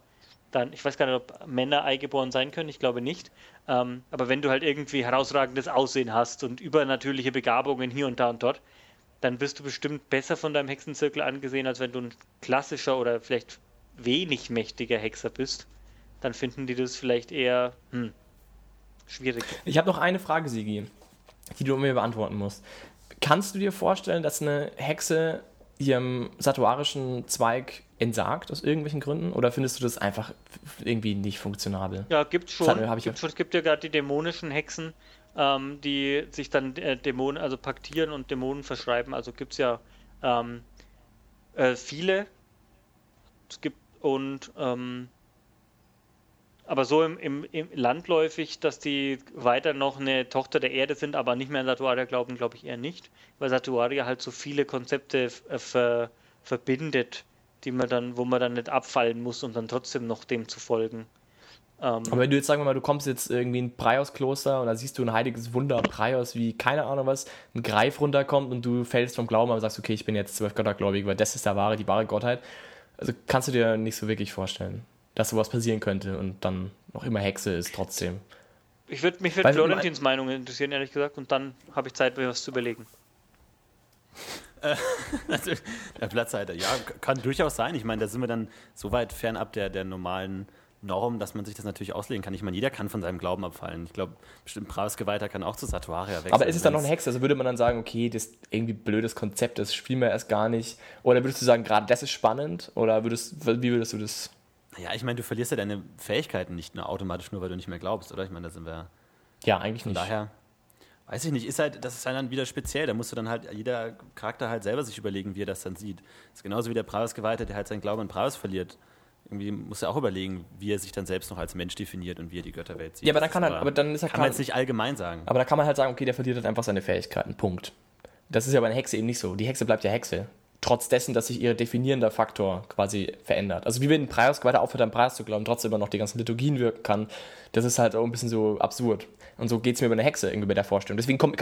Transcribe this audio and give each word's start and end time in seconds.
dann, 0.50 0.74
ich 0.74 0.84
weiß 0.84 0.98
gar 0.98 1.06
nicht, 1.06 1.14
ob 1.14 1.46
Männer 1.46 1.84
eingeboren 1.84 2.30
sein 2.30 2.50
können, 2.50 2.68
ich 2.68 2.78
glaube 2.78 3.00
nicht. 3.00 3.30
Ähm, 3.68 4.02
aber 4.10 4.28
wenn 4.28 4.42
du 4.42 4.50
halt 4.50 4.62
irgendwie 4.62 5.02
herausragendes 5.02 5.68
Aussehen 5.68 6.12
hast 6.12 6.44
und 6.44 6.60
übernatürliche 6.60 7.32
Begabungen 7.32 7.90
hier 7.90 8.06
und 8.06 8.20
da 8.20 8.28
und 8.28 8.42
dort, 8.42 8.60
dann 9.22 9.40
wirst 9.40 9.60
du 9.60 9.62
bestimmt 9.62 10.10
besser 10.10 10.36
von 10.36 10.52
deinem 10.52 10.68
Hexenzirkel 10.68 11.22
angesehen, 11.22 11.66
als 11.66 11.80
wenn 11.80 11.92
du 11.92 12.00
ein 12.00 12.14
klassischer 12.42 12.98
oder 12.98 13.22
vielleicht 13.22 13.60
wenig 13.98 14.50
mächtiger 14.50 14.98
Hexer 14.98 15.30
bist. 15.30 15.66
Dann 16.20 16.34
finden 16.34 16.66
die 16.66 16.74
das 16.74 16.96
vielleicht 16.96 17.32
eher 17.32 17.72
hm, 17.90 18.12
schwierig. 19.06 19.44
Ich 19.64 19.78
habe 19.78 19.88
noch 19.88 19.98
eine 19.98 20.18
Frage, 20.18 20.48
Sigi, 20.48 20.86
die 21.58 21.64
du 21.64 21.76
mir 21.76 21.94
beantworten 21.94 22.36
musst. 22.36 22.64
Kannst 23.20 23.54
du 23.54 23.58
dir 23.58 23.72
vorstellen, 23.72 24.22
dass 24.22 24.42
eine 24.42 24.70
Hexe 24.76 25.42
ihrem 25.78 26.30
satuarischen 26.38 27.26
Zweig 27.28 27.82
entsagt, 27.98 28.50
aus 28.50 28.62
irgendwelchen 28.62 29.00
Gründen? 29.00 29.32
Oder 29.32 29.52
findest 29.52 29.78
du 29.78 29.82
das 29.84 29.98
einfach 29.98 30.32
irgendwie 30.84 31.14
nicht 31.14 31.38
funktionabel? 31.38 32.06
Ja, 32.08 32.24
gibt's 32.24 32.52
schon. 32.52 32.82
Ich 32.82 33.04
gibt's 33.04 33.20
schon. 33.20 33.28
Es 33.28 33.36
gibt 33.36 33.54
ja 33.54 33.60
gerade 33.60 33.80
die 33.80 33.90
dämonischen 33.90 34.50
Hexen, 34.50 34.92
ähm, 35.36 35.80
die 35.82 36.26
sich 36.30 36.50
dann 36.50 36.76
äh, 36.76 36.96
Dämonen, 36.96 37.40
also 37.40 37.56
paktieren 37.56 38.12
und 38.12 38.30
Dämonen 38.30 38.62
verschreiben. 38.62 39.14
Also 39.14 39.32
gibt's 39.32 39.56
ja 39.56 39.80
ähm, 40.22 40.62
äh, 41.54 41.76
viele. 41.76 42.26
Es 43.48 43.60
gibt 43.60 43.76
und 44.00 44.52
ähm, 44.56 45.08
aber 46.68 46.84
so 46.84 47.02
im, 47.02 47.18
im, 47.18 47.46
im 47.50 47.68
landläufig, 47.72 48.60
dass 48.60 48.78
die 48.78 49.18
weiter 49.34 49.72
noch 49.72 49.98
eine 49.98 50.28
Tochter 50.28 50.60
der 50.60 50.70
Erde 50.70 50.94
sind, 50.94 51.16
aber 51.16 51.34
nicht 51.34 51.50
mehr 51.50 51.62
an 51.62 51.66
Satuaria 51.66 52.04
glauben, 52.04 52.36
glaube 52.36 52.56
ich 52.56 52.64
eher 52.64 52.76
nicht, 52.76 53.10
weil 53.38 53.48
Satuaria 53.48 54.04
halt 54.04 54.20
so 54.20 54.30
viele 54.30 54.66
Konzepte 54.66 55.30
äh, 55.48 55.58
ver, 55.58 56.10
verbindet, 56.42 57.24
die 57.64 57.72
man 57.72 57.88
dann, 57.88 58.18
wo 58.18 58.26
man 58.26 58.38
dann 58.38 58.52
nicht 58.52 58.68
abfallen 58.68 59.22
muss, 59.22 59.42
um 59.42 59.54
dann 59.54 59.66
trotzdem 59.66 60.06
noch 60.06 60.24
dem 60.24 60.46
zu 60.46 60.60
folgen. 60.60 61.06
Ähm, 61.80 62.02
Aber 62.10 62.18
wenn 62.18 62.30
du 62.30 62.36
jetzt 62.36 62.46
sagen 62.46 62.60
wir 62.60 62.66
mal, 62.66 62.74
du 62.74 62.82
kommst 62.82 63.06
jetzt 63.06 63.30
irgendwie 63.30 63.60
in 63.60 63.74
Preios-Kloster 63.74 64.60
und 64.60 64.66
da 64.66 64.74
siehst 64.74 64.98
du 64.98 65.02
ein 65.02 65.12
heiliges 65.12 65.54
Wunder, 65.54 65.80
Preios, 65.80 66.34
wie 66.34 66.52
keine 66.52 66.84
Ahnung 66.84 67.06
was, 67.06 67.26
ein 67.54 67.62
Greif 67.62 68.00
runterkommt 68.00 68.52
und 68.52 68.62
du 68.62 68.84
fällst 68.84 69.16
vom 69.16 69.26
Glauben 69.26 69.50
aber 69.50 69.60
sagst, 69.60 69.78
okay, 69.78 69.94
ich 69.94 70.04
bin 70.04 70.14
jetzt 70.14 70.36
zwölf 70.36 70.54
Göttergläubig, 70.54 71.06
weil 71.06 71.16
das 71.16 71.34
ist 71.34 71.46
der 71.46 71.56
wahre, 71.56 71.76
die 71.76 71.86
wahre 71.86 72.04
Gottheit. 72.04 72.42
Also 72.98 73.12
kannst 73.26 73.48
du 73.48 73.52
dir 73.52 73.76
nicht 73.76 73.96
so 73.96 74.08
wirklich 74.08 74.32
vorstellen, 74.32 74.84
dass 75.14 75.30
sowas 75.30 75.48
passieren 75.48 75.80
könnte 75.80 76.18
und 76.18 76.44
dann 76.44 76.70
noch 76.92 77.04
immer 77.04 77.20
Hexe 77.20 77.52
ist 77.52 77.74
trotzdem. 77.74 78.20
Ich 78.88 79.02
würde 79.02 79.22
mich 79.22 79.34
für 79.34 79.42
Florentins 79.42 80.00
Meinung 80.00 80.28
interessieren, 80.28 80.72
ehrlich 80.72 80.92
gesagt, 80.92 81.18
und 81.18 81.30
dann 81.30 81.54
habe 81.74 81.88
ich 81.88 81.94
Zeit, 81.94 82.16
mir 82.16 82.28
was 82.28 82.42
zu 82.42 82.50
überlegen. 82.50 82.86
Also, 85.28 85.52
der 86.00 86.08
Platzhalter, 86.08 86.52
ja, 86.52 86.66
kann 87.00 87.22
durchaus 87.22 87.54
sein. 87.54 87.76
Ich 87.76 87.84
meine, 87.84 88.00
da 88.00 88.08
sind 88.08 88.20
wir 88.20 88.26
dann 88.26 88.48
so 88.74 88.90
weit 88.90 89.12
fernab 89.12 89.52
der, 89.52 89.70
der 89.70 89.84
normalen 89.84 90.48
Norm, 90.80 91.18
dass 91.18 91.34
man 91.34 91.44
sich 91.44 91.55
das 91.56 91.64
natürlich 91.64 91.92
auslegen 91.92 92.22
kann. 92.22 92.34
Ich 92.34 92.42
meine, 92.42 92.55
jeder 92.55 92.70
kann 92.70 92.88
von 92.88 93.02
seinem 93.02 93.18
Glauben 93.18 93.44
abfallen. 93.44 93.84
Ich 93.84 93.92
glaube, 93.92 94.14
bestimmt 94.44 94.68
Prausgeweihter 94.68 95.28
kann 95.28 95.42
auch 95.42 95.56
zu 95.56 95.66
Satuaria 95.66 96.18
wechseln. 96.18 96.32
Aber 96.32 96.46
ist 96.46 96.55
es 96.55 96.62
dann 96.62 96.72
noch 96.72 96.80
wenn's- 96.80 96.90
Hexe? 96.90 97.10
Also 97.10 97.20
würde 97.20 97.34
man 97.34 97.44
dann 97.46 97.56
sagen, 97.56 97.80
okay, 97.80 98.09
das 98.09 98.26
ist 98.26 98.38
irgendwie 98.50 98.74
ein 98.74 98.84
blödes 98.84 99.16
Konzept, 99.16 99.59
das 99.59 99.74
spielen 99.74 100.00
wir 100.00 100.10
erst 100.10 100.28
gar 100.28 100.48
nicht. 100.48 100.78
Oder 101.02 101.24
würdest 101.24 101.40
du 101.42 101.46
sagen, 101.46 101.64
gerade 101.64 101.86
das 101.86 102.02
ist 102.05 102.10
spannend? 102.10 102.70
Oder 102.76 103.02
würdest, 103.02 103.44
wie 103.44 103.70
würdest 103.72 103.92
du 103.92 103.98
das? 103.98 104.30
Ja, 104.76 104.94
ich 104.94 105.02
meine, 105.02 105.16
du 105.16 105.24
verlierst 105.24 105.50
ja 105.50 105.56
deine 105.56 105.82
Fähigkeiten 105.96 106.55
nicht 106.55 106.76
nur 106.76 106.88
automatisch 106.88 107.32
nur, 107.32 107.40
weil 107.40 107.48
du 107.48 107.56
nicht 107.56 107.66
mehr 107.68 107.80
glaubst, 107.80 108.12
oder? 108.12 108.22
Ich 108.22 108.30
meine, 108.30 108.46
da 108.46 108.50
sind 108.50 108.64
wir. 108.64 108.86
Ja, 109.44 109.59
eigentlich 109.59 109.82
Von 109.82 109.92
nicht. 109.92 110.00
daher, 110.00 110.30
weiß 111.09 111.24
ich 111.24 111.32
nicht, 111.32 111.46
ist 111.46 111.59
halt, 111.59 111.84
das 111.84 111.94
ist 111.96 112.06
halt 112.06 112.16
dann 112.16 112.30
wieder 112.30 112.46
speziell. 112.46 112.86
Da 112.86 112.94
musst 112.94 113.10
du 113.10 113.16
dann 113.16 113.28
halt 113.28 113.52
jeder 113.52 113.96
Charakter 114.14 114.48
halt 114.48 114.62
selber 114.62 114.84
sich 114.84 114.96
überlegen, 114.96 115.34
wie 115.34 115.42
er 115.42 115.46
das 115.46 115.62
dann 115.62 115.74
sieht. 115.74 115.98
Das 116.30 116.36
ist 116.38 116.42
genauso 116.44 116.70
wie 116.70 116.74
der 116.74 116.84
Preisgeweihte, 116.84 117.46
der 117.46 117.56
halt 117.56 117.66
seinen 117.66 117.80
Glauben 117.80 118.02
an 118.02 118.09
Preis 118.09 118.36
verliert. 118.36 118.78
Irgendwie 119.30 119.50
muss 119.50 119.82
er 119.82 119.90
auch 119.90 119.96
überlegen, 119.96 120.46
wie 120.59 120.72
er 120.72 120.78
sich 120.78 120.90
dann 120.92 121.05
selbst 121.05 121.30
noch 121.30 121.36
als 121.38 121.55
Mensch 121.55 121.74
definiert 121.74 122.18
und 122.18 122.32
wie 122.32 122.38
er 122.38 122.42
die 122.42 122.52
Götterwelt 122.52 122.96
sieht. 122.96 123.06
Ja, 123.06 123.12
aber 123.12 123.20
dann 123.20 123.30
kann 123.30 123.42
ist 123.42 123.50
er- 123.50 123.60
aber 123.60 123.70
dann 123.70 123.94
ist 123.94 124.02
er 124.02 124.09
kann 124.09 124.20
man 124.20 124.30
jetzt 124.30 124.38
nicht 124.38 124.55
allgemein 124.55 124.96
sagen. 124.96 125.22
Aber 125.26 125.38
da 125.38 125.44
kann 125.44 125.59
man 125.59 125.66
halt 125.66 125.76
sagen, 125.76 125.92
okay, 125.92 126.06
der 126.06 126.14
verliert 126.14 126.36
halt 126.36 126.46
einfach 126.46 126.62
seine 126.64 126.80
Fähigkeiten. 126.80 127.34
Punkt. 127.34 127.72
Das 128.30 128.46
ist 128.46 128.55
ja 128.55 128.60
bei 128.60 128.66
einer 128.66 128.76
Hexe 128.76 128.96
eben 128.96 129.06
nicht 129.06 129.18
so. 129.18 129.34
Die 129.34 129.46
Hexe 129.46 129.64
bleibt 129.66 129.84
ja 129.84 129.90
Hexe. 129.90 130.26
Trotz 130.60 130.89
dessen, 130.89 131.14
dass 131.14 131.28
sich 131.28 131.40
ihr 131.40 131.55
definierender 131.55 132.10
Faktor 132.10 132.64
quasi 132.68 133.12
verändert. 133.22 133.64
Also 133.64 133.80
wie 133.80 133.89
wenn 133.89 134.02
ein 134.02 134.09
Preis 134.09 134.44
weiter 134.44 134.60
aufhört, 134.60 134.82
an 134.82 134.90
Preis 134.90 135.14
zu 135.14 135.22
glauben, 135.22 135.44
trotzdem 135.44 135.70
immer 135.70 135.78
noch 135.78 135.89
die 135.89 135.98
ganzen 135.98 136.18
Liturgien 136.18 136.59
wirken 136.59 136.82
kann, 136.82 137.06
das 137.52 137.64
ist 137.64 137.78
halt 137.78 137.94
auch 137.94 138.02
ein 138.05 138.10
bisschen 138.10 138.28
so 138.28 138.59
absurd. 138.59 139.06
Und 139.36 139.47
so 139.48 139.60
geht 139.60 139.76
es 139.76 139.80
mir 139.82 139.89
bei 139.89 139.93
einer 139.93 140.02
Hexe 140.02 140.28
irgendwie 140.30 140.48
bei 140.48 140.55
der 140.55 140.64
Vorstellung. 140.64 140.97
Deswegen 140.97 141.16
kann, 141.16 141.32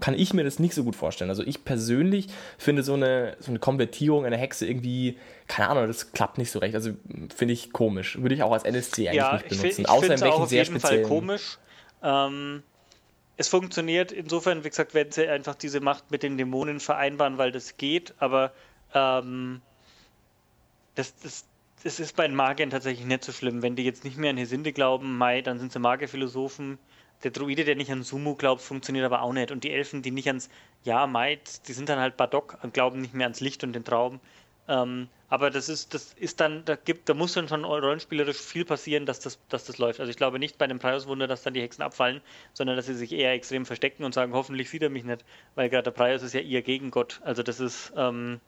kann 0.00 0.14
ich 0.18 0.34
mir 0.34 0.42
das 0.42 0.58
nicht 0.58 0.74
so 0.74 0.82
gut 0.82 0.96
vorstellen. 0.96 1.30
Also 1.30 1.44
ich 1.44 1.64
persönlich 1.64 2.26
finde 2.58 2.82
so 2.82 2.94
eine, 2.94 3.36
so 3.38 3.52
eine 3.52 3.60
Konvertierung 3.60 4.24
einer 4.26 4.36
Hexe 4.36 4.66
irgendwie, 4.66 5.18
keine 5.46 5.68
Ahnung, 5.68 5.86
das 5.86 6.10
klappt 6.10 6.38
nicht 6.38 6.50
so 6.50 6.58
recht. 6.58 6.74
Also 6.74 6.90
finde 7.32 7.54
ich 7.54 7.72
komisch. 7.72 8.20
Würde 8.20 8.34
ich 8.34 8.42
auch 8.42 8.50
als 8.52 8.64
NSC 8.64 9.08
eigentlich 9.08 9.16
Ja, 9.18 9.34
nicht 9.34 9.42
ich, 9.44 9.48
benutzen. 9.50 9.70
fi- 9.76 9.82
ich 9.82 9.88
außer 9.88 10.00
finde 10.00 10.14
in 10.14 10.14
es 10.16 10.22
welchen 10.22 10.34
auch 10.36 10.40
auf 10.42 10.48
sehr 10.48 10.62
jeden 10.64 10.80
Fall 10.80 10.90
speziellen. 10.90 11.08
komisch. 11.08 11.58
Ähm, 12.02 12.62
es 13.36 13.48
funktioniert 13.48 14.12
insofern, 14.12 14.64
wie 14.64 14.68
gesagt, 14.68 14.94
wenn 14.94 15.10
sie 15.10 15.28
einfach 15.28 15.54
diese 15.54 15.80
Macht 15.80 16.10
mit 16.10 16.22
den 16.22 16.38
Dämonen 16.38 16.80
vereinbaren, 16.80 17.38
weil 17.38 17.52
das 17.52 17.76
geht, 17.76 18.14
aber 18.18 18.52
ähm, 18.94 19.60
das, 20.94 21.16
das, 21.20 21.44
das 21.82 22.00
ist 22.00 22.16
bei 22.16 22.26
den 22.26 22.36
Magiern 22.36 22.70
tatsächlich 22.70 23.06
nicht 23.06 23.24
so 23.24 23.32
schlimm. 23.32 23.62
Wenn 23.62 23.76
die 23.76 23.84
jetzt 23.84 24.04
nicht 24.04 24.16
mehr 24.16 24.30
an 24.30 24.36
Hesinde 24.36 24.72
glauben, 24.72 25.18
Mai, 25.18 25.42
dann 25.42 25.58
sind 25.58 25.72
sie 25.72 25.78
Magierphilosophen. 25.80 26.78
Der 27.24 27.30
Druide, 27.30 27.64
der 27.64 27.74
nicht 27.74 27.90
an 27.90 28.02
Sumu 28.02 28.34
glaubt, 28.34 28.62
funktioniert 28.62 29.04
aber 29.04 29.22
auch 29.22 29.32
nicht. 29.32 29.50
Und 29.50 29.64
die 29.64 29.70
Elfen, 29.70 30.02
die 30.02 30.10
nicht 30.10 30.28
ans 30.28 30.48
Ja, 30.84 31.06
Mai, 31.06 31.40
die 31.66 31.72
sind 31.72 31.88
dann 31.88 31.98
halt 31.98 32.16
Badok 32.16 32.58
und 32.62 32.74
glauben 32.74 33.00
nicht 33.00 33.14
mehr 33.14 33.26
ans 33.26 33.40
Licht 33.40 33.64
und 33.64 33.72
den 33.72 33.84
Traum. 33.84 34.20
Ähm, 34.68 35.08
aber 35.34 35.50
das 35.50 35.68
ist, 35.68 35.94
das 35.94 36.12
ist 36.12 36.38
dann, 36.38 36.64
da 36.64 36.76
gibt, 36.76 37.08
da 37.08 37.14
muss 37.14 37.32
dann 37.32 37.48
schon 37.48 37.64
rollenspielerisch 37.64 38.36
viel 38.36 38.64
passieren, 38.64 39.04
dass 39.04 39.18
das, 39.18 39.40
dass 39.48 39.64
das 39.64 39.78
läuft. 39.78 39.98
Also 39.98 40.08
ich 40.08 40.16
glaube 40.16 40.38
nicht 40.38 40.58
bei 40.58 40.68
dem 40.68 40.78
Prius-Wunder, 40.78 41.26
dass 41.26 41.42
dann 41.42 41.54
die 41.54 41.60
Hexen 41.60 41.82
abfallen, 41.82 42.20
sondern 42.52 42.76
dass 42.76 42.86
sie 42.86 42.94
sich 42.94 43.10
eher 43.12 43.32
extrem 43.32 43.66
verstecken 43.66 44.04
und 44.04 44.14
sagen, 44.14 44.32
hoffentlich 44.32 44.70
sieht 44.70 44.82
er 44.84 44.90
mich 44.90 45.02
nicht, 45.02 45.24
weil 45.56 45.68
gerade 45.70 45.82
der 45.82 45.90
Prius 45.90 46.22
ist 46.22 46.34
ja 46.34 46.40
ihr 46.40 46.62
Gegengott. 46.62 47.20
Also 47.24 47.42
das 47.42 47.58
ist, 47.58 47.92
ähm, 47.96 48.40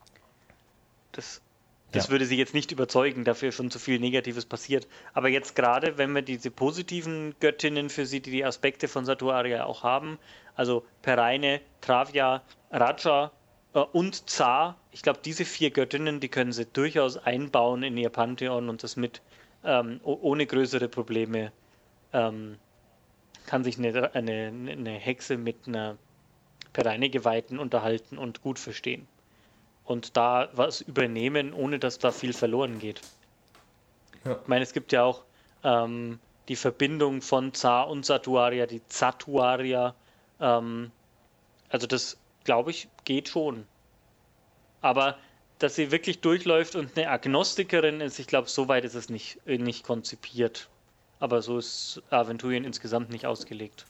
das, 1.10 1.42
das 1.90 2.06
Ja. 2.06 2.10
würde 2.12 2.24
sie 2.26 2.36
jetzt 2.36 2.54
nicht 2.54 2.70
überzeugen, 2.70 3.24
dafür 3.24 3.50
schon 3.50 3.72
zu 3.72 3.80
viel 3.80 3.98
Negatives 3.98 4.46
passiert. 4.46 4.86
Aber 5.12 5.28
jetzt 5.28 5.56
gerade, 5.56 5.98
wenn 5.98 6.12
wir 6.12 6.22
diese 6.22 6.52
positiven 6.52 7.34
Göttinnen 7.40 7.90
für 7.90 8.06
sie, 8.06 8.20
die 8.20 8.30
die 8.30 8.44
Aspekte 8.44 8.86
von 8.86 9.04
Satuaria 9.04 9.64
auch 9.64 9.82
haben, 9.82 10.20
also 10.54 10.86
Pereine, 11.02 11.60
Travia, 11.80 12.44
Raja 12.70 13.32
und 13.80 14.28
Zar, 14.30 14.76
ich 14.90 15.02
glaube, 15.02 15.20
diese 15.24 15.44
vier 15.44 15.70
Göttinnen, 15.70 16.20
die 16.20 16.28
können 16.28 16.52
sie 16.52 16.66
durchaus 16.66 17.16
einbauen 17.16 17.82
in 17.82 17.96
ihr 17.96 18.10
Pantheon 18.10 18.68
und 18.68 18.82
das 18.82 18.96
mit 18.96 19.20
ähm, 19.64 20.00
ohne 20.02 20.46
größere 20.46 20.88
Probleme 20.88 21.52
ähm, 22.12 22.56
kann 23.46 23.64
sich 23.64 23.78
eine, 23.78 24.14
eine, 24.14 24.52
eine 24.70 24.92
Hexe 24.92 25.36
mit 25.36 25.66
einer 25.66 25.96
Pereine 26.72 27.10
geweihten 27.10 27.58
unterhalten 27.58 28.18
und 28.18 28.42
gut 28.42 28.58
verstehen. 28.58 29.06
Und 29.84 30.16
da 30.16 30.48
was 30.52 30.80
übernehmen, 30.80 31.52
ohne 31.52 31.78
dass 31.78 31.98
da 31.98 32.12
viel 32.12 32.32
verloren 32.32 32.78
geht. 32.78 33.00
Ja. 34.24 34.38
Ich 34.42 34.48
meine, 34.48 34.62
es 34.62 34.72
gibt 34.72 34.92
ja 34.92 35.04
auch 35.04 35.22
ähm, 35.62 36.18
die 36.48 36.56
Verbindung 36.56 37.22
von 37.22 37.54
Zar 37.54 37.88
und 37.88 38.04
Satuaria, 38.04 38.66
die 38.66 38.82
Zatuaria. 38.88 39.94
Ähm, 40.40 40.90
also 41.68 41.86
das, 41.86 42.18
glaube 42.46 42.70
ich, 42.70 42.88
geht 43.04 43.28
schon. 43.28 43.66
Aber 44.80 45.18
dass 45.58 45.74
sie 45.74 45.90
wirklich 45.90 46.20
durchläuft 46.20 46.76
und 46.76 46.96
eine 46.96 47.10
Agnostikerin 47.10 48.00
ist, 48.00 48.18
ich 48.18 48.26
glaube, 48.26 48.48
so 48.48 48.68
weit 48.68 48.84
ist 48.84 48.94
es 48.94 49.10
nicht, 49.10 49.38
äh, 49.46 49.58
nicht 49.58 49.84
konzipiert. 49.84 50.68
Aber 51.18 51.42
so 51.42 51.58
ist 51.58 52.02
Aventurien 52.10 52.64
insgesamt 52.64 53.10
nicht 53.10 53.26
ausgelegt. 53.26 53.86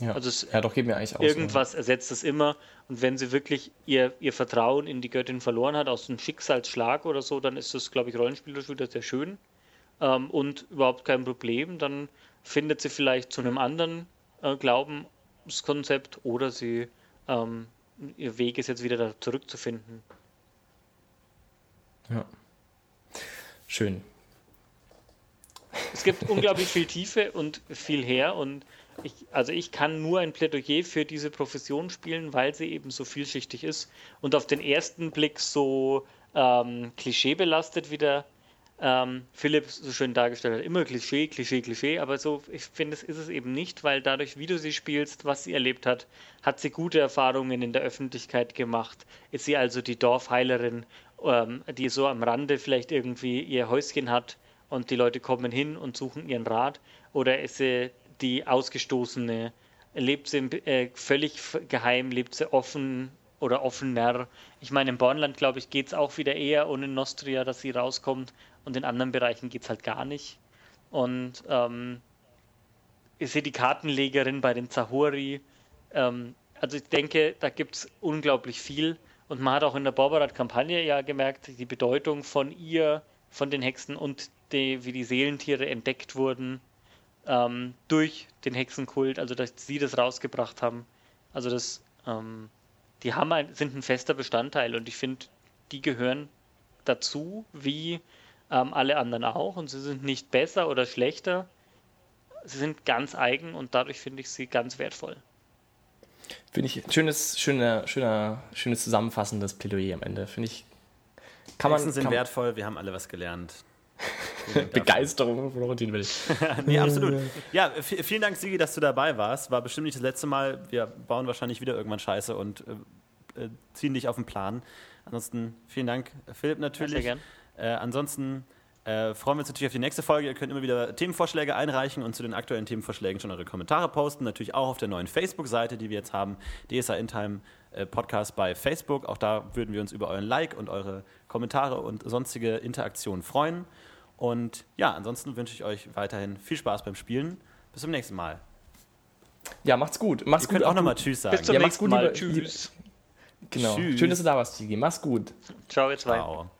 Ja. 0.00 0.12
Also 0.12 0.28
es, 0.28 0.46
ja, 0.52 0.60
doch, 0.60 0.74
geht 0.74 0.86
mir 0.86 0.96
eigentlich 0.96 1.16
aus. 1.16 1.22
irgendwas 1.22 1.74
ersetzt 1.74 2.10
es 2.12 2.24
immer. 2.24 2.56
Und 2.88 3.02
wenn 3.02 3.18
sie 3.18 3.30
wirklich 3.30 3.72
ihr, 3.84 4.12
ihr 4.20 4.32
Vertrauen 4.32 4.86
in 4.86 5.00
die 5.00 5.10
Göttin 5.10 5.40
verloren 5.40 5.76
hat, 5.76 5.88
aus 5.88 6.08
einem 6.08 6.18
Schicksalsschlag 6.18 7.04
oder 7.04 7.22
so, 7.22 7.40
dann 7.40 7.56
ist 7.56 7.74
das, 7.74 7.90
glaube 7.90 8.10
ich, 8.10 8.16
rollenspielerisch 8.16 8.68
wieder 8.68 8.86
sehr 8.86 9.02
schön. 9.02 9.38
Ähm, 10.00 10.30
und 10.30 10.66
überhaupt 10.70 11.04
kein 11.04 11.24
Problem. 11.24 11.78
Dann 11.78 12.08
findet 12.42 12.80
sie 12.80 12.88
vielleicht 12.88 13.32
zu 13.32 13.40
einem 13.40 13.58
anderen 13.58 14.06
äh, 14.42 14.56
Glaubenskonzept 14.56 16.20
oder 16.24 16.50
sie 16.50 16.88
ähm, 17.28 17.66
ihr 18.16 18.38
Weg 18.38 18.58
ist 18.58 18.68
jetzt 18.68 18.82
wieder 18.82 18.96
da 18.96 19.14
zurückzufinden. 19.20 20.02
Ja. 22.10 22.24
Schön. 23.66 24.02
Es 25.92 26.04
gibt 26.04 26.22
unglaublich 26.28 26.68
viel 26.68 26.86
Tiefe 26.86 27.32
und 27.32 27.60
viel 27.70 28.04
her 28.04 28.36
und 28.36 28.64
ich, 29.02 29.12
also 29.30 29.52
ich 29.52 29.72
kann 29.72 30.02
nur 30.02 30.20
ein 30.20 30.32
Plädoyer 30.32 30.84
für 30.84 31.04
diese 31.04 31.30
Profession 31.30 31.88
spielen, 31.88 32.32
weil 32.32 32.54
sie 32.54 32.70
eben 32.72 32.90
so 32.90 33.04
vielschichtig 33.04 33.64
ist 33.64 33.90
und 34.20 34.34
auf 34.34 34.46
den 34.46 34.60
ersten 34.60 35.10
Blick 35.10 35.40
so 35.40 36.06
ähm, 36.34 36.92
klischeebelastet, 36.96 37.90
wie 37.90 37.98
der 37.98 38.26
ähm, 38.84 39.22
Philipp 39.32 39.70
so 39.70 39.92
schön 39.92 40.12
dargestellt 40.12 40.58
hat. 40.58 40.64
Immer 40.64 40.84
Klischee, 40.84 41.28
Klischee, 41.28 41.62
Klischee, 41.62 42.00
aber 42.00 42.18
so, 42.18 42.42
ich 42.50 42.64
finde, 42.64 42.94
es 42.94 43.04
ist 43.04 43.16
es 43.16 43.28
eben 43.28 43.52
nicht, 43.52 43.84
weil 43.84 44.02
dadurch, 44.02 44.36
wie 44.36 44.46
du 44.46 44.58
sie 44.58 44.72
spielst, 44.72 45.24
was 45.24 45.44
sie 45.44 45.52
erlebt 45.52 45.86
hat, 45.86 46.08
hat 46.42 46.58
sie 46.58 46.70
gute 46.70 46.98
Erfahrungen 46.98 47.62
in 47.62 47.72
der 47.72 47.82
Öffentlichkeit 47.82 48.56
gemacht. 48.56 49.06
Ist 49.30 49.44
sie 49.44 49.56
also 49.56 49.82
die 49.82 49.96
Dorfheilerin, 49.96 50.84
ähm, 51.24 51.62
die 51.72 51.88
so 51.88 52.08
am 52.08 52.24
Rande 52.24 52.58
vielleicht 52.58 52.90
irgendwie 52.90 53.40
ihr 53.40 53.70
Häuschen 53.70 54.10
hat 54.10 54.36
und 54.68 54.90
die 54.90 54.96
Leute 54.96 55.20
kommen 55.20 55.52
hin 55.52 55.76
und 55.76 55.96
suchen 55.96 56.28
ihren 56.28 56.46
Rat? 56.46 56.80
Oder 57.12 57.40
ist 57.40 57.58
sie 57.58 57.90
die 58.20 58.48
Ausgestoßene? 58.48 59.52
Lebt 59.94 60.26
sie 60.26 60.38
äh, 60.38 60.90
völlig 60.94 61.38
geheim? 61.68 62.10
Lebt 62.10 62.34
sie 62.34 62.52
offen 62.52 63.12
oder 63.38 63.62
offener? 63.62 64.26
Ich 64.60 64.72
meine, 64.72 64.90
im 64.90 64.98
Bornland, 64.98 65.36
glaube 65.36 65.60
ich, 65.60 65.70
geht 65.70 65.88
es 65.88 65.94
auch 65.94 66.16
wieder 66.16 66.34
eher 66.34 66.68
ohne 66.68 66.88
Nostria, 66.88 67.44
dass 67.44 67.60
sie 67.60 67.70
rauskommt. 67.70 68.32
Und 68.64 68.76
in 68.76 68.84
anderen 68.84 69.12
Bereichen 69.12 69.48
geht 69.48 69.62
es 69.62 69.68
halt 69.68 69.82
gar 69.82 70.04
nicht. 70.04 70.38
Und 70.90 71.42
ähm, 71.48 72.00
ist 73.18 73.32
sie 73.32 73.42
die 73.42 73.52
Kartenlegerin 73.52 74.40
bei 74.40 74.54
den 74.54 74.70
Zahori? 74.70 75.40
Ähm, 75.92 76.34
also 76.60 76.76
ich 76.76 76.84
denke, 76.84 77.34
da 77.40 77.50
gibt 77.50 77.76
es 77.76 77.88
unglaublich 78.00 78.60
viel. 78.60 78.96
Und 79.28 79.40
man 79.40 79.54
hat 79.54 79.64
auch 79.64 79.74
in 79.74 79.84
der 79.84 79.92
Borberat-Kampagne 79.92 80.84
ja 80.84 81.00
gemerkt, 81.02 81.50
die 81.58 81.64
Bedeutung 81.64 82.22
von 82.22 82.52
ihr, 82.52 83.02
von 83.30 83.50
den 83.50 83.62
Hexen 83.62 83.96
und 83.96 84.30
die, 84.52 84.84
wie 84.84 84.92
die 84.92 85.04
Seelentiere 85.04 85.66
entdeckt 85.68 86.14
wurden 86.16 86.60
ähm, 87.26 87.74
durch 87.88 88.28
den 88.44 88.54
Hexenkult, 88.54 89.18
also 89.18 89.34
dass 89.34 89.54
sie 89.56 89.78
das 89.78 89.96
rausgebracht 89.96 90.62
haben. 90.62 90.84
Also 91.32 91.50
das, 91.50 91.82
ähm, 92.06 92.50
die 93.02 93.14
haben 93.14 93.32
ein, 93.32 93.54
sind 93.54 93.74
ein 93.74 93.82
fester 93.82 94.14
Bestandteil 94.14 94.74
und 94.74 94.88
ich 94.88 94.96
finde, 94.96 95.26
die 95.70 95.80
gehören 95.80 96.28
dazu, 96.84 97.44
wie 97.52 98.00
ähm, 98.52 98.74
alle 98.74 98.96
anderen 98.98 99.24
auch. 99.24 99.56
Und 99.56 99.68
sie 99.68 99.80
sind 99.80 100.04
nicht 100.04 100.30
besser 100.30 100.68
oder 100.68 100.86
schlechter. 100.86 101.48
Sie 102.44 102.58
sind 102.58 102.84
ganz 102.84 103.14
eigen 103.14 103.54
und 103.54 103.74
dadurch 103.74 104.00
finde 104.00 104.20
ich 104.20 104.30
sie 104.30 104.46
ganz 104.46 104.78
wertvoll. 104.78 105.16
Finde 106.52 106.66
ich 106.66 106.84
ein 106.84 106.92
schönes, 106.92 107.38
schöner, 107.38 107.86
schöner, 107.86 108.42
schönes 108.52 108.84
zusammenfassendes 108.84 109.54
Plädoyer 109.54 109.94
am 109.94 110.02
Ende. 110.02 110.26
Finde 110.26 110.48
ich. 110.48 110.64
Kann 111.58 111.70
man. 111.70 111.80
Sind 111.80 112.04
kann, 112.04 112.12
wertvoll, 112.12 112.56
wir 112.56 112.66
haben 112.66 112.78
alle 112.78 112.92
was 112.92 113.08
gelernt. 113.08 113.54
Begeisterung 114.72 115.36
von 115.36 115.52
Florentin 115.52 115.92
Will. 115.92 116.04
nee, 116.66 116.78
absolut. 116.78 117.20
Ja, 117.52 117.70
vielen 117.80 118.20
Dank, 118.20 118.36
Sigi, 118.36 118.58
dass 118.58 118.74
du 118.74 118.80
dabei 118.80 119.16
warst. 119.16 119.50
War 119.50 119.62
bestimmt 119.62 119.84
nicht 119.84 119.94
das 119.94 120.02
letzte 120.02 120.26
Mal. 120.26 120.60
Wir 120.70 120.86
bauen 120.86 121.26
wahrscheinlich 121.26 121.60
wieder 121.60 121.74
irgendwann 121.74 122.00
Scheiße 122.00 122.36
und 122.36 122.64
äh, 123.36 123.44
äh, 123.44 123.48
ziehen 123.74 123.94
dich 123.94 124.08
auf 124.08 124.16
den 124.16 124.24
Plan. 124.24 124.62
Ansonsten 125.04 125.54
vielen 125.68 125.86
Dank, 125.86 126.10
Philipp, 126.32 126.58
natürlich. 126.58 126.92
Sehr 126.92 127.02
gern. 127.02 127.20
Äh, 127.62 127.68
ansonsten 127.74 128.44
äh, 128.84 129.14
freuen 129.14 129.36
wir 129.38 129.42
uns 129.42 129.48
natürlich 129.48 129.68
auf 129.68 129.72
die 129.72 129.78
nächste 129.78 130.02
Folge. 130.02 130.26
Ihr 130.26 130.34
könnt 130.34 130.50
immer 130.50 130.62
wieder 130.62 130.96
Themenvorschläge 130.96 131.54
einreichen 131.54 132.02
und 132.02 132.16
zu 132.16 132.24
den 132.24 132.34
aktuellen 132.34 132.66
Themenvorschlägen 132.66 133.20
schon 133.20 133.30
eure 133.30 133.44
Kommentare 133.44 133.88
posten. 133.88 134.24
Natürlich 134.24 134.54
auch 134.54 134.66
auf 134.66 134.78
der 134.78 134.88
neuen 134.88 135.06
Facebook-Seite, 135.06 135.76
die 135.76 135.88
wir 135.88 135.96
jetzt 135.96 136.12
haben, 136.12 136.36
DSA 136.72 136.96
In 136.96 137.06
Time 137.06 137.40
äh, 137.70 137.86
Podcast 137.86 138.34
bei 138.34 138.56
Facebook. 138.56 139.06
Auch 139.06 139.16
da 139.16 139.44
würden 139.54 139.72
wir 139.72 139.80
uns 139.80 139.92
über 139.92 140.08
euren 140.08 140.24
Like 140.24 140.58
und 140.58 140.68
eure 140.68 141.04
Kommentare 141.28 141.80
und 141.80 142.02
sonstige 142.08 142.56
Interaktion 142.56 143.22
freuen. 143.22 143.64
Und 144.16 144.64
ja, 144.76 144.92
ansonsten 144.92 145.36
wünsche 145.36 145.54
ich 145.54 145.62
euch 145.62 145.88
weiterhin 145.94 146.36
viel 146.36 146.56
Spaß 146.56 146.82
beim 146.82 146.96
Spielen. 146.96 147.40
Bis 147.72 147.82
zum 147.82 147.92
nächsten 147.92 148.16
Mal. 148.16 148.40
Ja, 149.62 149.76
macht's 149.76 150.00
gut. 150.00 150.26
Macht's 150.26 150.44
Ihr 150.44 150.48
gut. 150.48 150.56
könnt 150.56 150.64
auch 150.64 150.74
nochmal 150.74 150.96
Tschüss 150.96 151.22
sagen. 151.22 151.36
Bis 151.36 151.46
zum 151.46 151.54
Ja, 151.54 151.60
nächsten 151.60 151.84
gut, 151.84 151.90
Mal. 151.90 152.12
Tschüss. 152.12 152.72
Genau. 153.50 153.76
Tschüss. 153.76 154.00
Schön, 154.00 154.10
dass 154.10 154.18
du 154.18 154.24
da 154.24 154.34
warst, 154.34 154.58
Tigi. 154.58 154.76
Mach's 154.76 155.00
gut. 155.00 155.32
Ciao, 155.68 155.88
ihr 155.88 155.98
zwei. 155.98 156.16
Ciao. 156.16 156.50